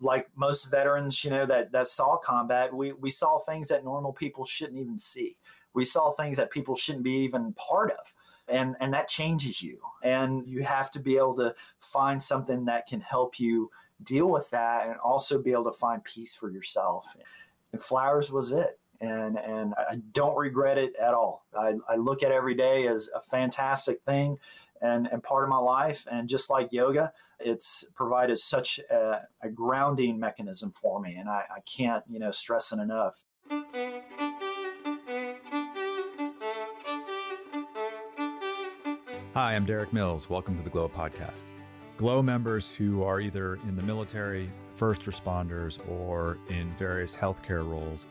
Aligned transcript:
like 0.00 0.28
most 0.36 0.70
veterans, 0.70 1.24
you 1.24 1.30
know, 1.30 1.46
that 1.46 1.72
that 1.72 1.88
saw 1.88 2.16
combat, 2.16 2.72
we 2.72 2.92
we 2.92 3.10
saw 3.10 3.38
things 3.38 3.68
that 3.68 3.84
normal 3.84 4.12
people 4.12 4.44
shouldn't 4.44 4.78
even 4.78 4.98
see. 4.98 5.36
We 5.74 5.84
saw 5.84 6.12
things 6.12 6.36
that 6.38 6.50
people 6.50 6.76
shouldn't 6.76 7.04
be 7.04 7.18
even 7.24 7.54
part 7.54 7.90
of. 7.90 8.14
And 8.48 8.76
and 8.80 8.94
that 8.94 9.08
changes 9.08 9.62
you. 9.62 9.80
And 10.02 10.46
you 10.46 10.62
have 10.62 10.90
to 10.92 11.00
be 11.00 11.16
able 11.16 11.36
to 11.36 11.54
find 11.80 12.22
something 12.22 12.64
that 12.66 12.86
can 12.86 13.00
help 13.00 13.38
you 13.38 13.70
deal 14.02 14.28
with 14.28 14.48
that 14.50 14.88
and 14.88 14.96
also 15.00 15.42
be 15.42 15.52
able 15.52 15.64
to 15.64 15.72
find 15.72 16.02
peace 16.04 16.34
for 16.34 16.50
yourself. 16.50 17.06
And 17.72 17.82
flowers 17.82 18.30
was 18.30 18.52
it. 18.52 18.78
And 19.00 19.38
and 19.38 19.74
I 19.76 19.96
don't 20.12 20.36
regret 20.36 20.78
it 20.78 20.94
at 20.96 21.14
all. 21.14 21.44
I, 21.56 21.74
I 21.88 21.96
look 21.96 22.22
at 22.22 22.32
every 22.32 22.54
day 22.54 22.86
as 22.86 23.08
a 23.14 23.20
fantastic 23.20 24.00
thing 24.02 24.38
and, 24.82 25.06
and 25.06 25.22
part 25.22 25.44
of 25.44 25.50
my 25.50 25.58
life. 25.58 26.06
And 26.10 26.28
just 26.28 26.50
like 26.50 26.68
yoga, 26.72 27.12
it's 27.38 27.84
provided 27.94 28.38
such 28.38 28.80
a, 28.90 29.22
a 29.42 29.48
grounding 29.48 30.18
mechanism 30.18 30.72
for 30.72 31.00
me. 31.00 31.14
And 31.14 31.28
I, 31.28 31.44
I 31.56 31.60
can't, 31.60 32.04
you 32.08 32.18
know, 32.18 32.30
stress 32.30 32.72
it 32.72 32.78
enough. 32.78 33.22
Hi, 39.34 39.54
I'm 39.54 39.66
Derik 39.66 39.92
Mills. 39.92 40.28
Welcome 40.28 40.56
to 40.56 40.64
the 40.64 40.70
Glo 40.70 40.88
Podcast. 40.88 41.44
Glo 41.96 42.22
members 42.22 42.72
who 42.72 43.02
are 43.02 43.20
either 43.20 43.54
in 43.68 43.76
the 43.76 43.82
military, 43.82 44.50
first 44.72 45.02
responders, 45.02 45.78
or 45.88 46.38
in 46.48 46.70
various 46.76 47.14
healthcare 47.14 47.68
roles 47.68 48.06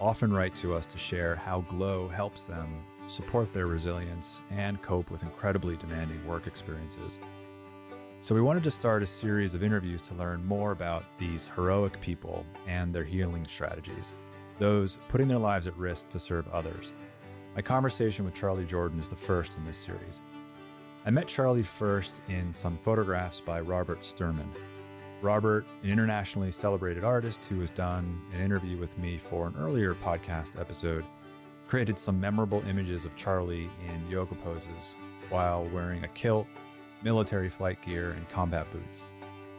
often 0.00 0.32
write 0.32 0.54
to 0.54 0.74
us 0.74 0.86
to 0.86 0.96
share 0.96 1.36
how 1.36 1.60
Glo 1.68 2.08
helps 2.08 2.44
them 2.44 2.82
support 3.10 3.52
their 3.52 3.66
resilience, 3.66 4.40
and 4.50 4.80
cope 4.82 5.10
with 5.10 5.22
incredibly 5.22 5.76
demanding 5.76 6.24
work 6.26 6.46
experiences. 6.46 7.18
So, 8.22 8.34
we 8.34 8.42
wanted 8.42 8.64
to 8.64 8.70
start 8.70 9.02
a 9.02 9.06
series 9.06 9.54
of 9.54 9.62
interviews 9.62 10.02
to 10.02 10.14
learn 10.14 10.44
more 10.44 10.72
about 10.72 11.04
these 11.18 11.50
heroic 11.54 12.00
people 12.00 12.44
and 12.66 12.94
their 12.94 13.04
healing 13.04 13.46
strategies, 13.46 14.14
those 14.58 14.98
putting 15.08 15.28
their 15.28 15.38
lives 15.38 15.66
at 15.66 15.76
risk 15.76 16.08
to 16.10 16.20
serve 16.20 16.46
others. 16.48 16.92
My 17.56 17.62
conversation 17.62 18.24
with 18.24 18.34
Charley 18.34 18.64
Jordan 18.64 19.00
is 19.00 19.08
the 19.08 19.16
first 19.16 19.56
in 19.56 19.64
this 19.64 19.78
series. 19.78 20.20
I 21.04 21.10
met 21.10 21.28
Charley 21.28 21.62
first 21.62 22.20
in 22.28 22.52
some 22.52 22.78
photographs 22.84 23.40
by 23.40 23.60
Robert 23.60 24.02
Sturman. 24.02 24.48
Robert, 25.22 25.66
an 25.82 25.90
internationally 25.90 26.52
celebrated 26.52 27.04
artist 27.04 27.44
who 27.46 27.60
has 27.60 27.70
done 27.70 28.20
an 28.34 28.40
interview 28.40 28.76
with 28.78 28.96
me 28.98 29.18
for 29.18 29.46
an 29.46 29.54
earlier 29.58 29.94
podcast 29.94 30.60
episode, 30.60 31.04
created 31.70 31.96
some 31.96 32.20
memorable 32.20 32.64
images 32.68 33.04
of 33.04 33.14
Charley 33.14 33.70
in 33.88 34.10
yoga 34.10 34.34
poses 34.34 34.96
while 35.28 35.64
wearing 35.72 36.02
a 36.02 36.08
kilt, 36.08 36.48
military 37.04 37.48
flight 37.48 37.78
gear, 37.86 38.10
and 38.10 38.28
combat 38.28 38.66
boots. 38.72 39.04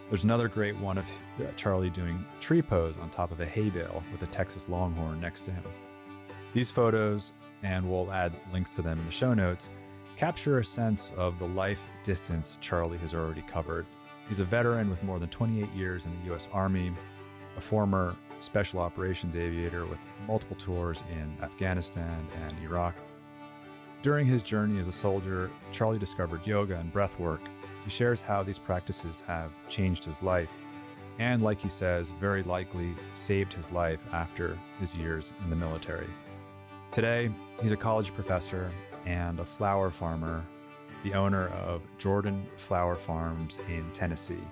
There's 0.10 0.26
another 0.26 0.50
great 0.50 0.78
one 0.78 0.98
of 0.98 1.06
uh, 1.40 1.46
Charley 1.56 1.90
doing 1.90 2.26
tree 2.42 2.62
pose 2.62 2.98
on 2.98 3.10
top 3.12 3.32
of 3.32 3.40
a 3.40 3.46
hay 3.46 3.70
bale 3.70 4.04
with 4.12 4.22
a 4.24 4.26
Texas 4.26 4.68
longhorn 4.68 5.22
next 5.22 5.44
to 5.44 5.52
him. 5.52 5.64
These 6.52 6.70
photos, 6.70 7.32
and 7.64 7.90
we'll 7.90 8.12
add 8.12 8.34
links 8.52 8.72
to 8.72 8.82
them 8.82 9.00
in 9.00 9.06
the 9.06 9.12
show 9.12 9.34
notes, 9.34 9.70
capture 10.18 10.60
a 10.60 10.66
sense 10.66 11.14
of 11.16 11.40
the 11.40 11.48
life 11.48 11.82
distance 12.04 12.58
Charley 12.60 12.98
has 12.98 13.14
already 13.14 13.44
covered. 13.44 13.86
He's 14.28 14.40
a 14.40 14.46
veteran 14.46 14.90
with 14.90 15.02
more 15.02 15.18
than 15.18 15.30
28 15.30 15.72
years 15.72 16.06
in 16.06 16.12
the 16.12 16.26
U.S. 16.32 16.50
Army, 16.52 16.92
a 17.56 17.62
former 17.62 18.18
special 18.42 18.80
operations 18.80 19.36
aviator 19.36 19.86
with 19.86 20.00
multiple 20.28 20.58
tours 20.58 21.04
in 21.12 21.36
Afghanistan 21.44 22.28
and 22.46 22.58
Iraq. 22.64 22.96
During 24.04 24.26
his 24.26 24.42
journey 24.42 24.80
as 24.80 24.88
a 24.88 24.92
soldier, 24.92 25.52
Charley 25.72 26.00
discovered 26.00 26.46
yoga 26.46 26.78
and 26.78 26.92
breath 26.92 27.20
work. 27.20 27.42
He 27.84 27.92
shares 27.92 28.22
how 28.22 28.42
these 28.42 28.58
practices 28.58 29.24
have 29.28 29.52
changed 29.70 30.04
his 30.04 30.24
life 30.24 30.50
and, 31.20 31.44
like 31.44 31.60
he 31.60 31.70
says, 31.70 32.12
very 32.20 32.42
likely 32.44 32.96
saved 33.14 33.54
his 33.54 33.72
life 33.72 34.00
after 34.12 34.58
his 34.80 34.96
years 34.96 35.34
in 35.44 35.50
the 35.50 35.56
military. 35.56 36.08
Today, 36.92 37.32
he's 37.62 37.72
a 37.72 37.78
college 37.78 38.14
professor 38.14 38.72
and 39.06 39.40
a 39.40 39.46
flower 39.46 39.92
farmer, 39.92 40.44
the 41.04 41.14
owner 41.14 41.50
of 41.50 41.82
Jordan 41.98 42.46
Flower 42.58 42.96
Farms 42.96 43.58
in 43.70 43.90
Tennessee. 43.94 44.44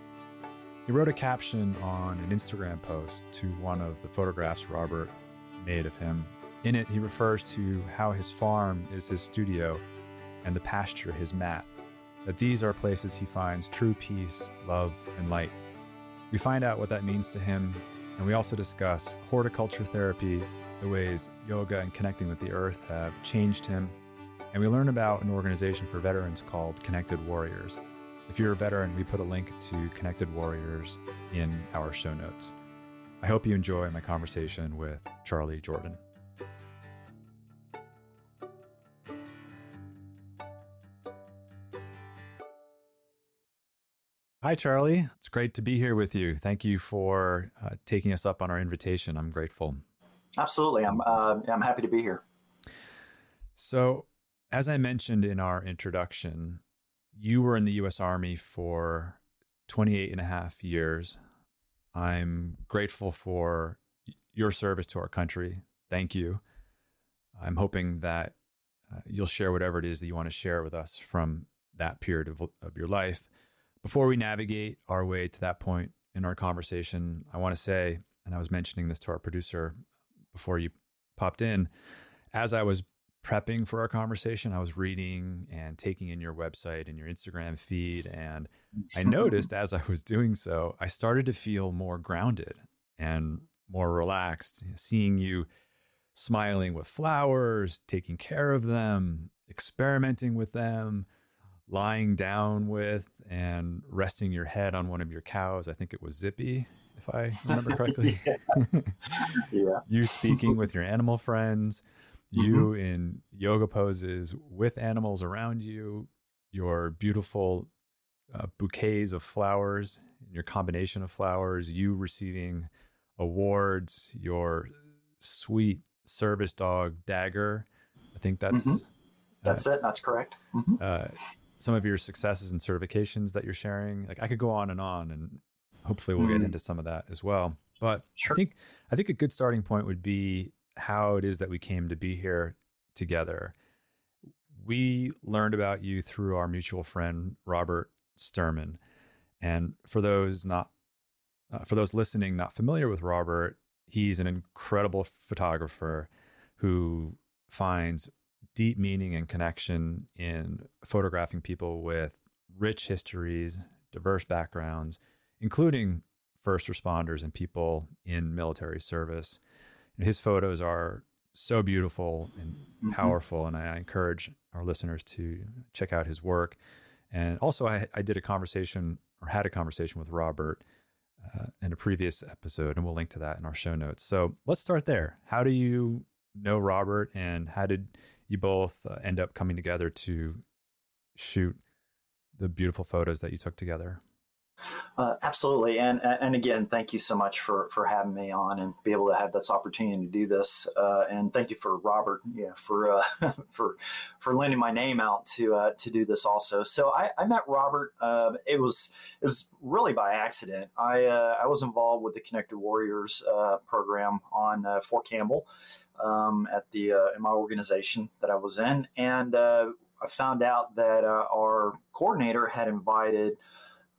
He 0.89 0.91
wrote 0.91 1.07
a 1.07 1.13
caption 1.13 1.75
on 1.83 2.17
an 2.17 2.35
Instagram 2.35 2.81
post 2.81 3.23
to 3.33 3.45
one 3.61 3.79
of 3.79 4.01
the 4.01 4.07
photographs 4.07 4.71
Robert 4.71 5.07
made 5.63 5.85
of 5.85 5.95
him. 5.97 6.25
In 6.63 6.73
it, 6.73 6.87
he 6.87 6.97
refers 6.97 7.51
to 7.51 7.83
how 7.95 8.11
his 8.11 8.31
farm 8.31 8.87
is 8.91 9.07
his 9.07 9.21
studio 9.21 9.79
and 10.45 10.55
the 10.55 10.61
pasture 10.61 11.11
his 11.11 11.31
mat, 11.31 11.63
that 12.25 12.39
these 12.39 12.63
are 12.63 12.73
places 12.73 13.13
he 13.13 13.27
finds 13.27 13.69
true 13.69 13.95
peace, 13.99 14.49
love, 14.67 14.91
and 15.19 15.29
light. 15.29 15.51
We 16.31 16.39
find 16.39 16.63
out 16.63 16.79
what 16.79 16.89
that 16.89 17.03
means 17.03 17.29
to 17.29 17.39
him, 17.39 17.71
and 18.17 18.25
we 18.25 18.33
also 18.33 18.55
discuss 18.55 19.13
horticulture 19.29 19.85
therapy, 19.85 20.41
the 20.81 20.89
ways 20.89 21.29
yoga 21.47 21.81
and 21.81 21.93
connecting 21.93 22.29
with 22.29 22.39
the 22.39 22.51
earth 22.51 22.81
have 22.87 23.13
changed 23.21 23.63
him, 23.63 23.91
and 24.55 24.59
we 24.59 24.67
learn 24.67 24.89
about 24.89 25.21
an 25.21 25.29
organization 25.29 25.85
for 25.91 25.99
veterans 25.99 26.43
called 26.49 26.83
Connected 26.83 27.23
Warriors. 27.27 27.77
If 28.29 28.37
you're 28.37 28.51
a 28.51 28.55
veteran, 28.55 28.95
we 28.95 29.03
put 29.03 29.19
a 29.19 29.23
link 29.23 29.51
to 29.59 29.89
Connected 29.95 30.31
Warriors 30.33 30.99
in 31.33 31.63
our 31.73 31.91
show 31.91 32.13
notes. 32.13 32.53
I 33.23 33.27
hope 33.27 33.45
you 33.45 33.55
enjoy 33.55 33.89
my 33.89 34.01
conversation 34.01 34.77
with 34.77 34.99
Charley 35.25 35.59
Jordan. 35.59 35.97
Hi, 44.43 44.55
Charley. 44.55 45.09
It's 45.17 45.27
great 45.27 45.55
to 45.55 45.61
be 45.61 45.77
here 45.77 45.95
with 45.95 46.13
you. 46.15 46.37
Thank 46.37 46.63
you 46.63 46.79
for 46.79 47.51
uh, 47.65 47.71
taking 47.85 48.13
us 48.13 48.25
up 48.25 48.41
on 48.41 48.51
our 48.51 48.59
invitation. 48.59 49.17
I'm 49.17 49.31
grateful. 49.31 49.75
Absolutely. 50.37 50.85
I'm, 50.85 51.01
uh, 51.01 51.39
I'm 51.51 51.61
happy 51.61 51.81
to 51.81 51.89
be 51.89 52.01
here. 52.01 52.23
So, 53.55 54.05
as 54.51 54.69
I 54.69 54.77
mentioned 54.77 55.25
in 55.25 55.39
our 55.39 55.65
introduction, 55.65 56.59
you 57.19 57.41
were 57.41 57.57
in 57.57 57.65
the 57.65 57.73
US 57.73 57.99
Army 57.99 58.35
for 58.35 59.19
28 59.67 60.11
and 60.11 60.21
a 60.21 60.25
half 60.25 60.63
years. 60.63 61.17
I'm 61.93 62.57
grateful 62.67 63.11
for 63.11 63.77
your 64.33 64.51
service 64.51 64.87
to 64.87 64.99
our 64.99 65.07
country. 65.07 65.63
Thank 65.89 66.15
you. 66.15 66.39
I'm 67.41 67.55
hoping 67.55 67.99
that 67.99 68.33
uh, 68.93 69.01
you'll 69.05 69.25
share 69.25 69.51
whatever 69.51 69.79
it 69.79 69.85
is 69.85 69.99
that 69.99 70.07
you 70.07 70.15
want 70.15 70.27
to 70.27 70.35
share 70.35 70.63
with 70.63 70.73
us 70.73 70.97
from 70.97 71.45
that 71.77 71.99
period 71.99 72.27
of, 72.27 72.41
of 72.41 72.75
your 72.75 72.87
life. 72.87 73.23
Before 73.81 74.07
we 74.07 74.17
navigate 74.17 74.77
our 74.87 75.05
way 75.05 75.27
to 75.27 75.39
that 75.41 75.59
point 75.59 75.91
in 76.15 76.25
our 76.25 76.35
conversation, 76.35 77.25
I 77.33 77.37
want 77.37 77.55
to 77.55 77.61
say, 77.61 77.99
and 78.25 78.35
I 78.35 78.37
was 78.37 78.51
mentioning 78.51 78.87
this 78.87 78.99
to 78.99 79.11
our 79.11 79.19
producer 79.19 79.75
before 80.33 80.59
you 80.59 80.69
popped 81.17 81.41
in, 81.41 81.69
as 82.33 82.53
I 82.53 82.63
was 82.63 82.83
prepping 83.23 83.67
for 83.67 83.81
our 83.81 83.87
conversation, 83.87 84.53
I 84.53 84.59
was 84.59 84.77
reading 84.77 85.47
and 85.51 85.77
taking 85.77 86.09
in 86.09 86.21
your 86.21 86.33
website 86.33 86.87
and 86.87 86.97
your 86.97 87.07
Instagram 87.07 87.59
feed. 87.59 88.07
And 88.07 88.47
I 88.97 89.03
noticed 89.03 89.53
as 89.53 89.73
I 89.73 89.81
was 89.87 90.01
doing 90.01 90.35
so, 90.35 90.75
I 90.79 90.87
started 90.87 91.25
to 91.27 91.33
feel 91.33 91.71
more 91.71 91.97
grounded 91.97 92.55
and 92.97 93.41
more 93.71 93.91
relaxed, 93.91 94.63
seeing 94.75 95.17
you 95.17 95.45
smiling 96.13 96.73
with 96.73 96.87
flowers, 96.87 97.81
taking 97.87 98.17
care 98.17 98.51
of 98.51 98.65
them, 98.65 99.29
experimenting 99.49 100.35
with 100.35 100.51
them, 100.51 101.05
lying 101.69 102.15
down 102.15 102.67
with 102.67 103.07
and 103.29 103.83
resting 103.89 104.31
your 104.31 104.45
head 104.45 104.73
on 104.73 104.87
one 104.87 105.01
of 105.01 105.11
your 105.11 105.21
cows. 105.21 105.67
I 105.67 105.73
think 105.73 105.93
it 105.93 106.01
was 106.01 106.15
Zippy, 106.15 106.67
if 106.97 107.09
I 107.13 107.31
remember 107.47 107.75
correctly. 107.75 108.19
yeah. 108.25 108.81
yeah. 109.51 109.79
you 109.87 110.03
speaking 110.03 110.57
with 110.57 110.73
your 110.73 110.83
animal 110.83 111.17
friends 111.17 111.83
you 112.31 112.53
mm-hmm. 112.53 112.79
in 112.79 113.21
yoga 113.35 113.67
poses 113.67 114.35
with 114.49 114.77
animals 114.77 115.23
around 115.23 115.63
you, 115.63 116.07
your 116.51 116.91
beautiful 116.91 117.67
uh, 118.33 118.45
bouquets 118.57 119.11
of 119.11 119.23
flowers, 119.23 119.99
your 120.31 120.43
combination 120.43 121.01
of 121.01 121.11
flowers, 121.11 121.71
you 121.71 121.95
receiving 121.95 122.69
awards, 123.17 124.11
your 124.19 124.69
sweet 125.19 125.79
service 126.05 126.53
dog 126.53 126.95
Dagger. 127.05 127.65
I 128.15 128.19
think 128.19 128.39
that's 128.39 128.65
mm-hmm. 128.65 128.87
that's 129.43 129.67
uh, 129.67 129.71
it. 129.71 129.81
That's 129.81 129.99
correct. 129.99 130.35
Mm-hmm. 130.53 130.75
Uh, 130.81 131.07
some 131.57 131.73
of 131.73 131.85
your 131.85 131.97
successes 131.97 132.51
and 132.51 132.61
certifications 132.61 133.33
that 133.33 133.43
you're 133.43 133.53
sharing. 133.53 134.07
Like 134.07 134.19
I 134.21 134.27
could 134.27 134.39
go 134.39 134.51
on 134.51 134.69
and 134.69 134.79
on, 134.79 135.11
and 135.11 135.39
hopefully 135.83 136.15
we'll 136.15 136.27
get 136.27 136.41
mm. 136.41 136.45
into 136.45 136.59
some 136.59 136.79
of 136.79 136.85
that 136.85 137.05
as 137.11 137.23
well. 137.23 137.57
But 137.79 138.03
sure. 138.15 138.33
I 138.33 138.35
think 138.35 138.55
I 138.91 138.95
think 138.95 139.09
a 139.09 139.13
good 139.13 139.31
starting 139.31 139.61
point 139.61 139.85
would 139.85 140.03
be 140.03 140.51
how 140.79 141.15
it 141.15 141.25
is 141.25 141.37
that 141.39 141.49
we 141.49 141.59
came 141.59 141.89
to 141.89 141.95
be 141.95 142.15
here 142.15 142.55
together. 142.95 143.53
We 144.65 145.11
learned 145.23 145.53
about 145.53 145.83
you 145.83 146.01
through 146.01 146.35
our 146.35 146.47
mutual 146.47 146.83
friend 146.83 147.35
Robert 147.45 147.89
Sturman, 148.17 148.75
and 149.41 149.73
for 149.87 150.01
those 150.01 150.45
not 150.45 150.69
uh, 151.51 151.63
for 151.65 151.75
those 151.75 151.93
listening 151.93 152.35
not 152.35 152.53
familiar 152.53 152.87
with 152.87 153.01
Robert, 153.01 153.57
he's 153.87 154.19
an 154.19 154.27
incredible 154.27 155.07
photographer 155.25 156.09
who 156.57 157.15
finds 157.49 158.09
deep 158.55 158.77
meaning 158.77 159.15
and 159.15 159.27
connection 159.27 160.07
in 160.15 160.59
photographing 160.85 161.41
people 161.41 161.81
with 161.81 162.11
rich 162.57 162.87
histories, 162.87 163.59
diverse 163.91 164.25
backgrounds, 164.25 164.99
including 165.41 166.03
first 166.43 166.67
responders 166.67 167.23
and 167.23 167.33
people 167.33 167.87
in 168.05 168.35
military 168.35 168.79
service. 168.79 169.39
His 169.99 170.19
photos 170.19 170.61
are 170.61 171.03
so 171.33 171.61
beautiful 171.61 172.31
and 172.39 172.53
mm-hmm. 172.53 172.91
powerful. 172.91 173.45
And 173.47 173.55
I, 173.55 173.73
I, 173.73 173.77
encourage 173.77 174.31
our 174.53 174.63
listeners 174.63 175.03
to 175.03 175.39
check 175.73 175.93
out 175.93 176.07
his 176.07 176.23
work. 176.23 176.57
And 177.11 177.37
also, 177.39 177.67
I, 177.67 177.87
I 177.93 178.01
did 178.01 178.17
a 178.17 178.21
conversation 178.21 178.97
or 179.21 179.27
had 179.27 179.45
a 179.45 179.49
conversation 179.49 179.99
with 179.99 180.09
Robert 180.09 180.63
uh, 181.35 181.45
in 181.61 181.73
a 181.73 181.75
previous 181.75 182.23
episode, 182.23 182.77
and 182.77 182.85
we'll 182.85 182.93
link 182.93 183.09
to 183.09 183.19
that 183.19 183.37
in 183.37 183.45
our 183.45 183.53
show 183.53 183.75
notes. 183.75 184.03
So 184.03 184.35
let's 184.45 184.61
start 184.61 184.85
there. 184.85 185.17
How 185.25 185.43
do 185.43 185.49
you 185.49 186.05
know 186.39 186.57
Robert, 186.57 187.11
and 187.13 187.49
how 187.49 187.65
did 187.65 187.87
you 188.27 188.37
both 188.37 188.77
uh, 188.89 188.95
end 189.03 189.19
up 189.19 189.33
coming 189.33 189.55
together 189.55 189.89
to 189.89 190.35
shoot 191.15 191.55
the 192.39 192.47
beautiful 192.47 192.85
photos 192.85 193.21
that 193.21 193.31
you 193.31 193.37
took 193.37 193.55
together? 193.55 194.01
Uh, 194.97 195.15
absolutely, 195.23 195.79
and 195.79 196.01
and 196.03 196.35
again, 196.35 196.65
thank 196.65 196.91
you 196.91 196.99
so 196.99 197.15
much 197.15 197.39
for 197.39 197.69
for 197.71 197.85
having 197.85 198.13
me 198.13 198.31
on 198.31 198.59
and 198.59 198.73
be 198.83 198.91
able 198.91 199.07
to 199.07 199.15
have 199.15 199.31
this 199.31 199.49
opportunity 199.49 200.05
to 200.05 200.11
do 200.11 200.27
this. 200.27 200.67
Uh, 200.75 201.05
and 201.09 201.33
thank 201.33 201.49
you 201.49 201.55
for 201.55 201.77
Robert, 201.77 202.21
yeah, 202.35 202.51
for 202.55 202.91
uh, 202.91 203.03
for 203.49 203.77
for 204.19 204.35
lending 204.35 204.59
my 204.59 204.71
name 204.71 204.99
out 204.99 205.25
to 205.25 205.55
uh, 205.55 205.71
to 205.77 205.89
do 205.89 206.05
this 206.05 206.25
also. 206.25 206.63
So 206.63 206.91
I, 206.93 207.11
I 207.17 207.25
met 207.25 207.43
Robert. 207.47 207.93
Um, 208.01 208.37
it 208.45 208.59
was 208.59 208.91
it 209.21 209.25
was 209.25 209.49
really 209.61 209.93
by 209.93 210.13
accident. 210.13 210.69
I 210.77 211.05
uh, 211.05 211.37
I 211.41 211.47
was 211.47 211.63
involved 211.63 212.03
with 212.03 212.13
the 212.13 212.21
Connected 212.21 212.57
Warriors 212.57 213.23
uh, 213.31 213.57
program 213.65 214.19
on 214.33 214.65
Fort 214.81 215.07
Campbell 215.07 215.47
um, 216.03 216.45
at 216.53 216.69
the 216.71 216.89
in 217.15 217.21
my 217.21 217.31
organization 217.31 218.09
that 218.19 218.29
I 218.29 218.35
was 218.35 218.57
in, 218.57 218.87
and 218.97 219.33
I 219.33 220.07
found 220.09 220.43
out 220.43 220.75
that 220.75 221.05
our 221.05 221.73
coordinator 221.93 222.47
had 222.47 222.67
invited 222.67 223.37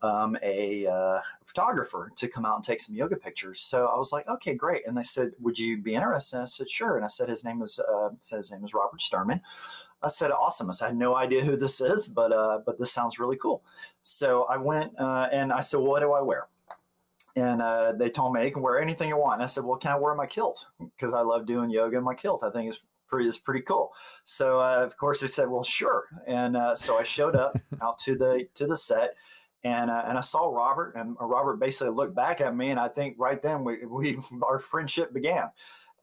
um, 0.03 0.37
a 0.43 0.87
uh, 0.87 1.21
photographer 1.45 2.11
to 2.17 2.29
come 2.29 2.45
out 2.45 2.57
and 2.57 2.65
take 2.65 2.81
some 2.81 2.95
yoga 2.95 3.17
pictures. 3.17 3.61
So 3.61 3.87
I 3.87 3.97
was 3.97 4.13
like, 4.13 4.29
okay, 4.29 4.55
great. 4.55 4.87
And 4.87 4.97
they 4.97 5.03
said, 5.03 5.33
would 5.41 5.59
you 5.59 5.79
be 5.79 5.95
interested? 5.95 6.37
And 6.37 6.43
I 6.45 6.47
said, 6.47 6.71
sure. 6.71 6.97
And 6.97 7.05
I 7.05 7.09
said, 7.09 7.29
his 7.29 7.45
name 7.45 7.59
was 7.59 7.79
uh, 7.79 8.11
said 8.21 8.39
his 8.39 8.51
name 8.51 8.65
is 8.65 8.75
Robert 8.75 9.01
Sturman. 9.01 9.41
I 10.03 10.09
said, 10.09 10.31
awesome. 10.31 10.71
I 10.71 10.73
said, 10.73 10.85
I 10.87 10.89
had 10.89 10.97
no 10.97 11.15
idea 11.15 11.45
who 11.45 11.57
this 11.57 11.81
is, 11.81 12.09
but 12.09 12.33
uh, 12.33 12.61
but 12.65 12.79
this 12.79 12.93
sounds 12.93 13.19
really 13.19 13.37
cool. 13.37 13.63
So 14.03 14.45
I 14.45 14.57
went 14.57 14.99
uh, 14.99 15.29
and 15.31 15.53
I 15.53 15.61
said, 15.61 15.81
what 15.81 16.01
do 16.01 16.13
I 16.13 16.23
wear? 16.23 16.49
And 17.37 17.63
uh, 17.63 17.93
they 17.93 18.11
told 18.11 18.35
me 18.35 18.45
you 18.45 18.51
can 18.51 18.63
wear 18.63 18.81
anything 18.81 19.09
you 19.09 19.17
want. 19.17 19.35
And 19.35 19.43
I 19.43 19.47
said, 19.47 19.65
well, 19.65 19.77
can 19.77 19.93
I 19.93 19.97
wear 19.97 20.15
my 20.15 20.27
kilt? 20.27 20.67
Because 20.79 21.15
I 21.15 21.21
love 21.21 21.47
doing 21.47 21.71
yoga 21.71 21.99
in 21.99 22.05
my 22.05 22.15
kilt. 22.15 22.43
I 22.43 22.51
think 22.51 22.69
it's 22.69 22.83
pretty 23.11 23.29
is 23.29 23.39
pretty 23.39 23.61
cool. 23.61 23.93
So 24.25 24.61
uh, 24.61 24.83
of 24.85 24.97
course 24.97 25.21
they 25.21 25.27
said, 25.27 25.51
well, 25.51 25.65
sure. 25.65 26.07
And 26.27 26.57
uh, 26.57 26.75
so 26.75 26.99
I 26.99 27.03
showed 27.03 27.37
up 27.37 27.59
out 27.83 27.99
to 27.99 28.17
the 28.17 28.47
to 28.55 28.67
the 28.67 28.77
set, 28.77 29.17
and 29.63 29.91
uh, 29.91 30.05
and 30.07 30.17
I 30.17 30.21
saw 30.23 30.49
Robert, 30.49 30.95
and 30.97 31.17
Robert 31.21 31.57
basically 31.57 31.93
looked 31.93 32.15
back 32.15 32.41
at 32.41 32.57
me, 32.57 32.71
and 32.71 32.81
I 32.81 32.89
think 32.89 33.17
right 33.19 33.41
then 33.41 33.65
we 33.65 33.85
we 33.87 34.19
our 34.43 34.59
friendship 34.59 35.13
began, 35.13 35.51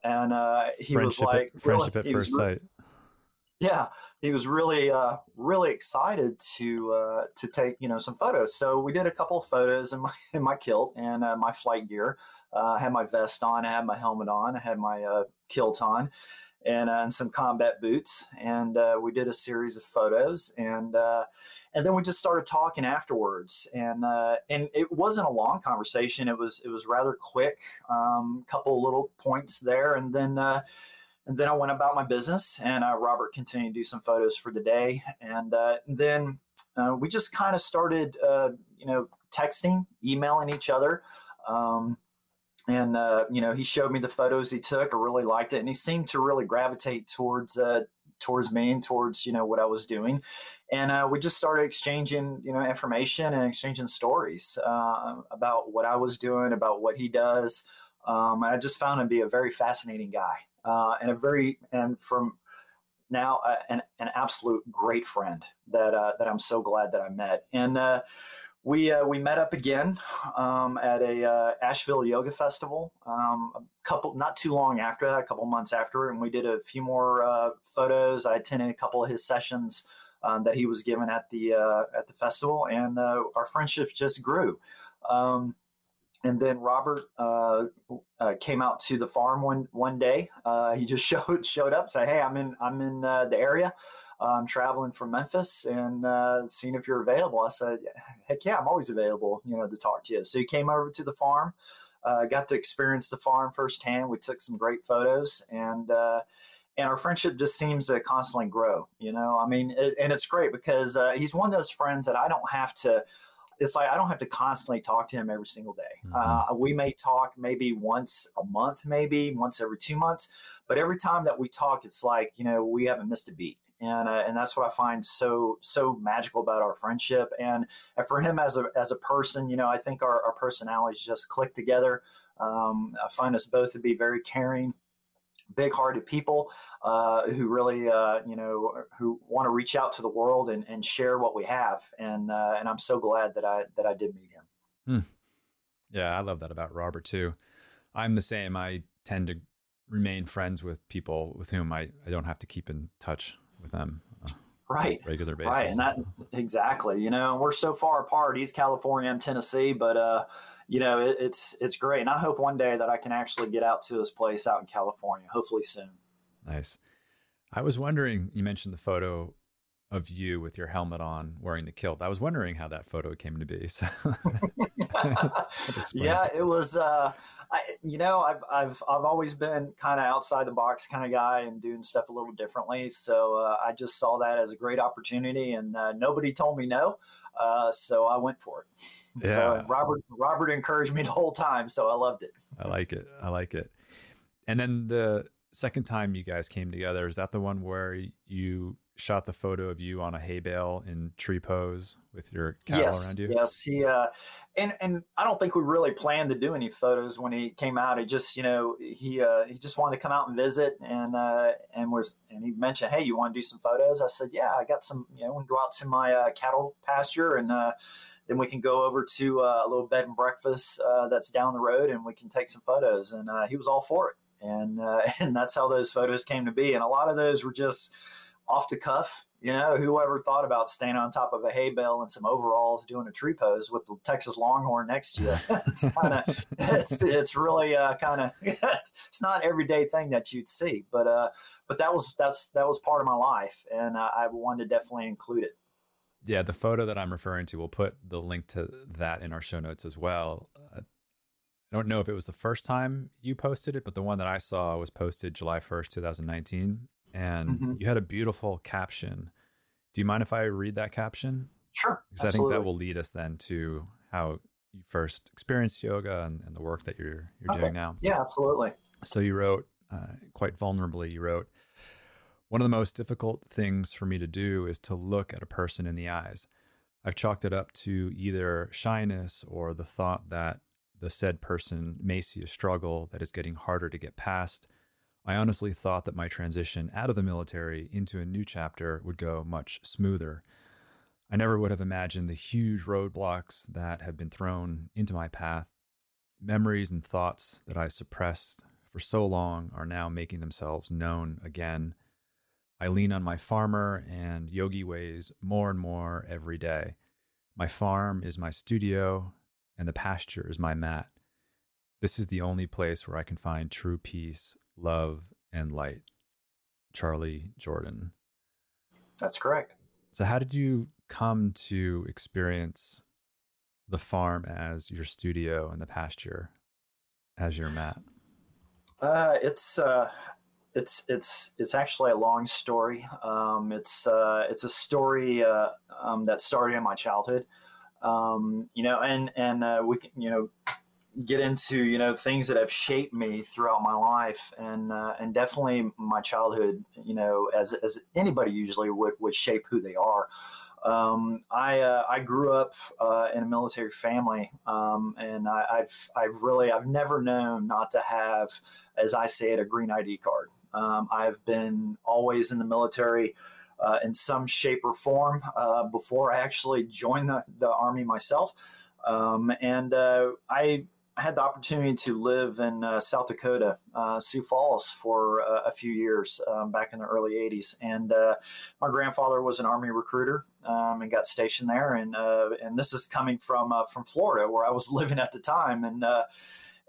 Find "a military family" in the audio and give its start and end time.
353.44-354.52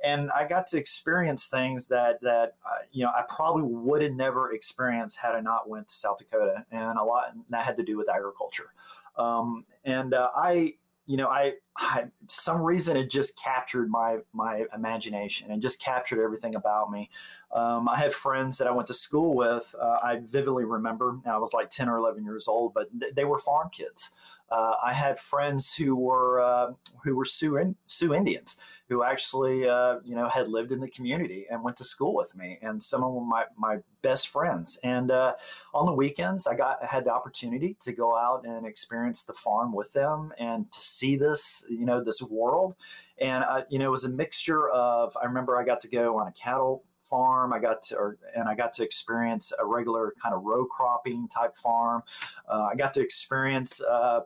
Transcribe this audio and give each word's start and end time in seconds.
and 0.04 0.30
I 0.30 0.47
got 0.47 0.66
to 0.68 0.78
experience 0.78 1.49
things 1.49 1.88
that 1.88 2.20
that 2.20 2.56
you 2.92 3.04
know 3.04 3.11
I 3.11 3.25
probably 3.35 3.62
would 3.62 4.02
have 4.02 4.12
never 4.12 4.52
experienced 4.52 5.18
had 5.18 5.37
I 5.37 5.40
not 5.40 5.70
went 5.70 5.88
to 5.88 5.94
South 5.94 6.18
Dakota. 6.18 6.66
And 6.70 6.99
a 6.99 7.02
lot 7.02 7.32
and 7.32 7.44
that 7.49 7.64
had 7.64 7.78
to 7.78 7.82
do 7.82 7.97
with 7.97 8.11
agriculture. 8.11 8.75
Um, 9.16 9.64
and 9.85 10.14
I 10.14 10.75
you 11.08 11.16
know, 11.16 11.28
I, 11.28 11.54
I, 11.74 12.04
some 12.26 12.60
reason 12.60 12.94
it 12.94 13.10
just 13.10 13.36
captured 13.42 13.88
my 13.88 14.18
my 14.34 14.66
imagination 14.74 15.50
and 15.50 15.62
just 15.62 15.80
captured 15.80 16.22
everything 16.22 16.54
about 16.54 16.92
me. 16.92 17.08
Um, 17.50 17.88
I 17.88 17.96
had 17.96 18.12
friends 18.12 18.58
that 18.58 18.68
I 18.68 18.72
went 18.72 18.88
to 18.88 18.94
school 18.94 19.34
with. 19.34 19.74
Uh, 19.80 19.96
I 20.02 20.20
vividly 20.22 20.66
remember. 20.66 21.18
I 21.24 21.38
was 21.38 21.54
like 21.54 21.70
ten 21.70 21.88
or 21.88 21.96
eleven 21.96 22.24
years 22.24 22.46
old, 22.46 22.74
but 22.74 22.88
th- 23.00 23.14
they 23.14 23.24
were 23.24 23.38
farm 23.38 23.70
kids. 23.72 24.10
Uh, 24.50 24.74
I 24.84 24.92
had 24.92 25.18
friends 25.18 25.74
who 25.74 25.96
were 25.96 26.42
uh, 26.42 26.72
who 27.02 27.16
were 27.16 27.24
Sioux, 27.24 27.56
in, 27.56 27.74
Sioux 27.86 28.12
Indians 28.12 28.58
who 28.88 29.04
actually 29.04 29.68
uh, 29.68 29.97
you 30.04 30.14
know 30.14 30.28
had 30.28 30.49
lived 30.49 30.73
in 30.73 30.80
the 30.80 30.88
community 30.88 31.47
and 31.50 31.62
went 31.62 31.76
to 31.76 31.85
school 31.85 32.14
with 32.14 32.35
me, 32.35 32.59
and 32.62 32.83
some 32.83 33.04
of 33.04 33.23
my 33.26 33.45
my 33.57 33.78
best 34.02 34.28
friends. 34.28 34.78
And 34.83 35.11
uh, 35.11 35.35
on 35.75 35.87
the 35.87 35.92
weekends, 35.92 36.47
I 36.47 36.54
got 36.54 36.85
had 36.85 37.04
the 37.04 37.12
opportunity 37.12 37.76
to 37.83 37.92
go 37.92 38.16
out 38.16 38.45
and 38.45 38.66
experience 38.66 39.25
the 39.25 39.35
farm 39.35 39.73
with 39.73 39.92
them 39.92 40.33
and 40.38 40.71
to 40.73 40.80
see 40.80 41.16
this 41.16 41.64
you 41.68 41.85
know 41.85 42.02
this 42.02 42.23
world. 42.23 42.75
And 43.21 43.45
uh, 43.45 43.62
you 43.68 43.78
know 43.78 43.87
it 43.87 43.90
was 43.90 44.04
a 44.04 44.11
mixture 44.11 44.68
of 44.68 45.16
I 45.21 45.26
remember 45.26 45.59
I 45.59 45.64
got 45.64 45.80
to 45.83 45.88
go 45.88 46.18
on 46.18 46.28
a 46.28 46.33
cattle 46.33 46.85
farm. 47.09 47.52
I 47.52 47.59
got 47.59 47.83
to, 47.85 47.97
or, 47.97 48.18
and 48.37 48.49
I 48.49 48.54
got 48.54 48.73
to 48.75 48.85
experience 48.85 49.52
a 49.59 49.66
regular 49.66 50.14
kind 50.23 50.35
of 50.35 50.42
row 50.42 50.66
cropping 50.66 51.28
type 51.28 51.57
farm. 51.57 52.02
Uh, 52.49 52.68
I 52.71 52.75
got 52.75 52.95
to 52.95 53.00
experience 53.00 53.80
uh, 53.80 54.21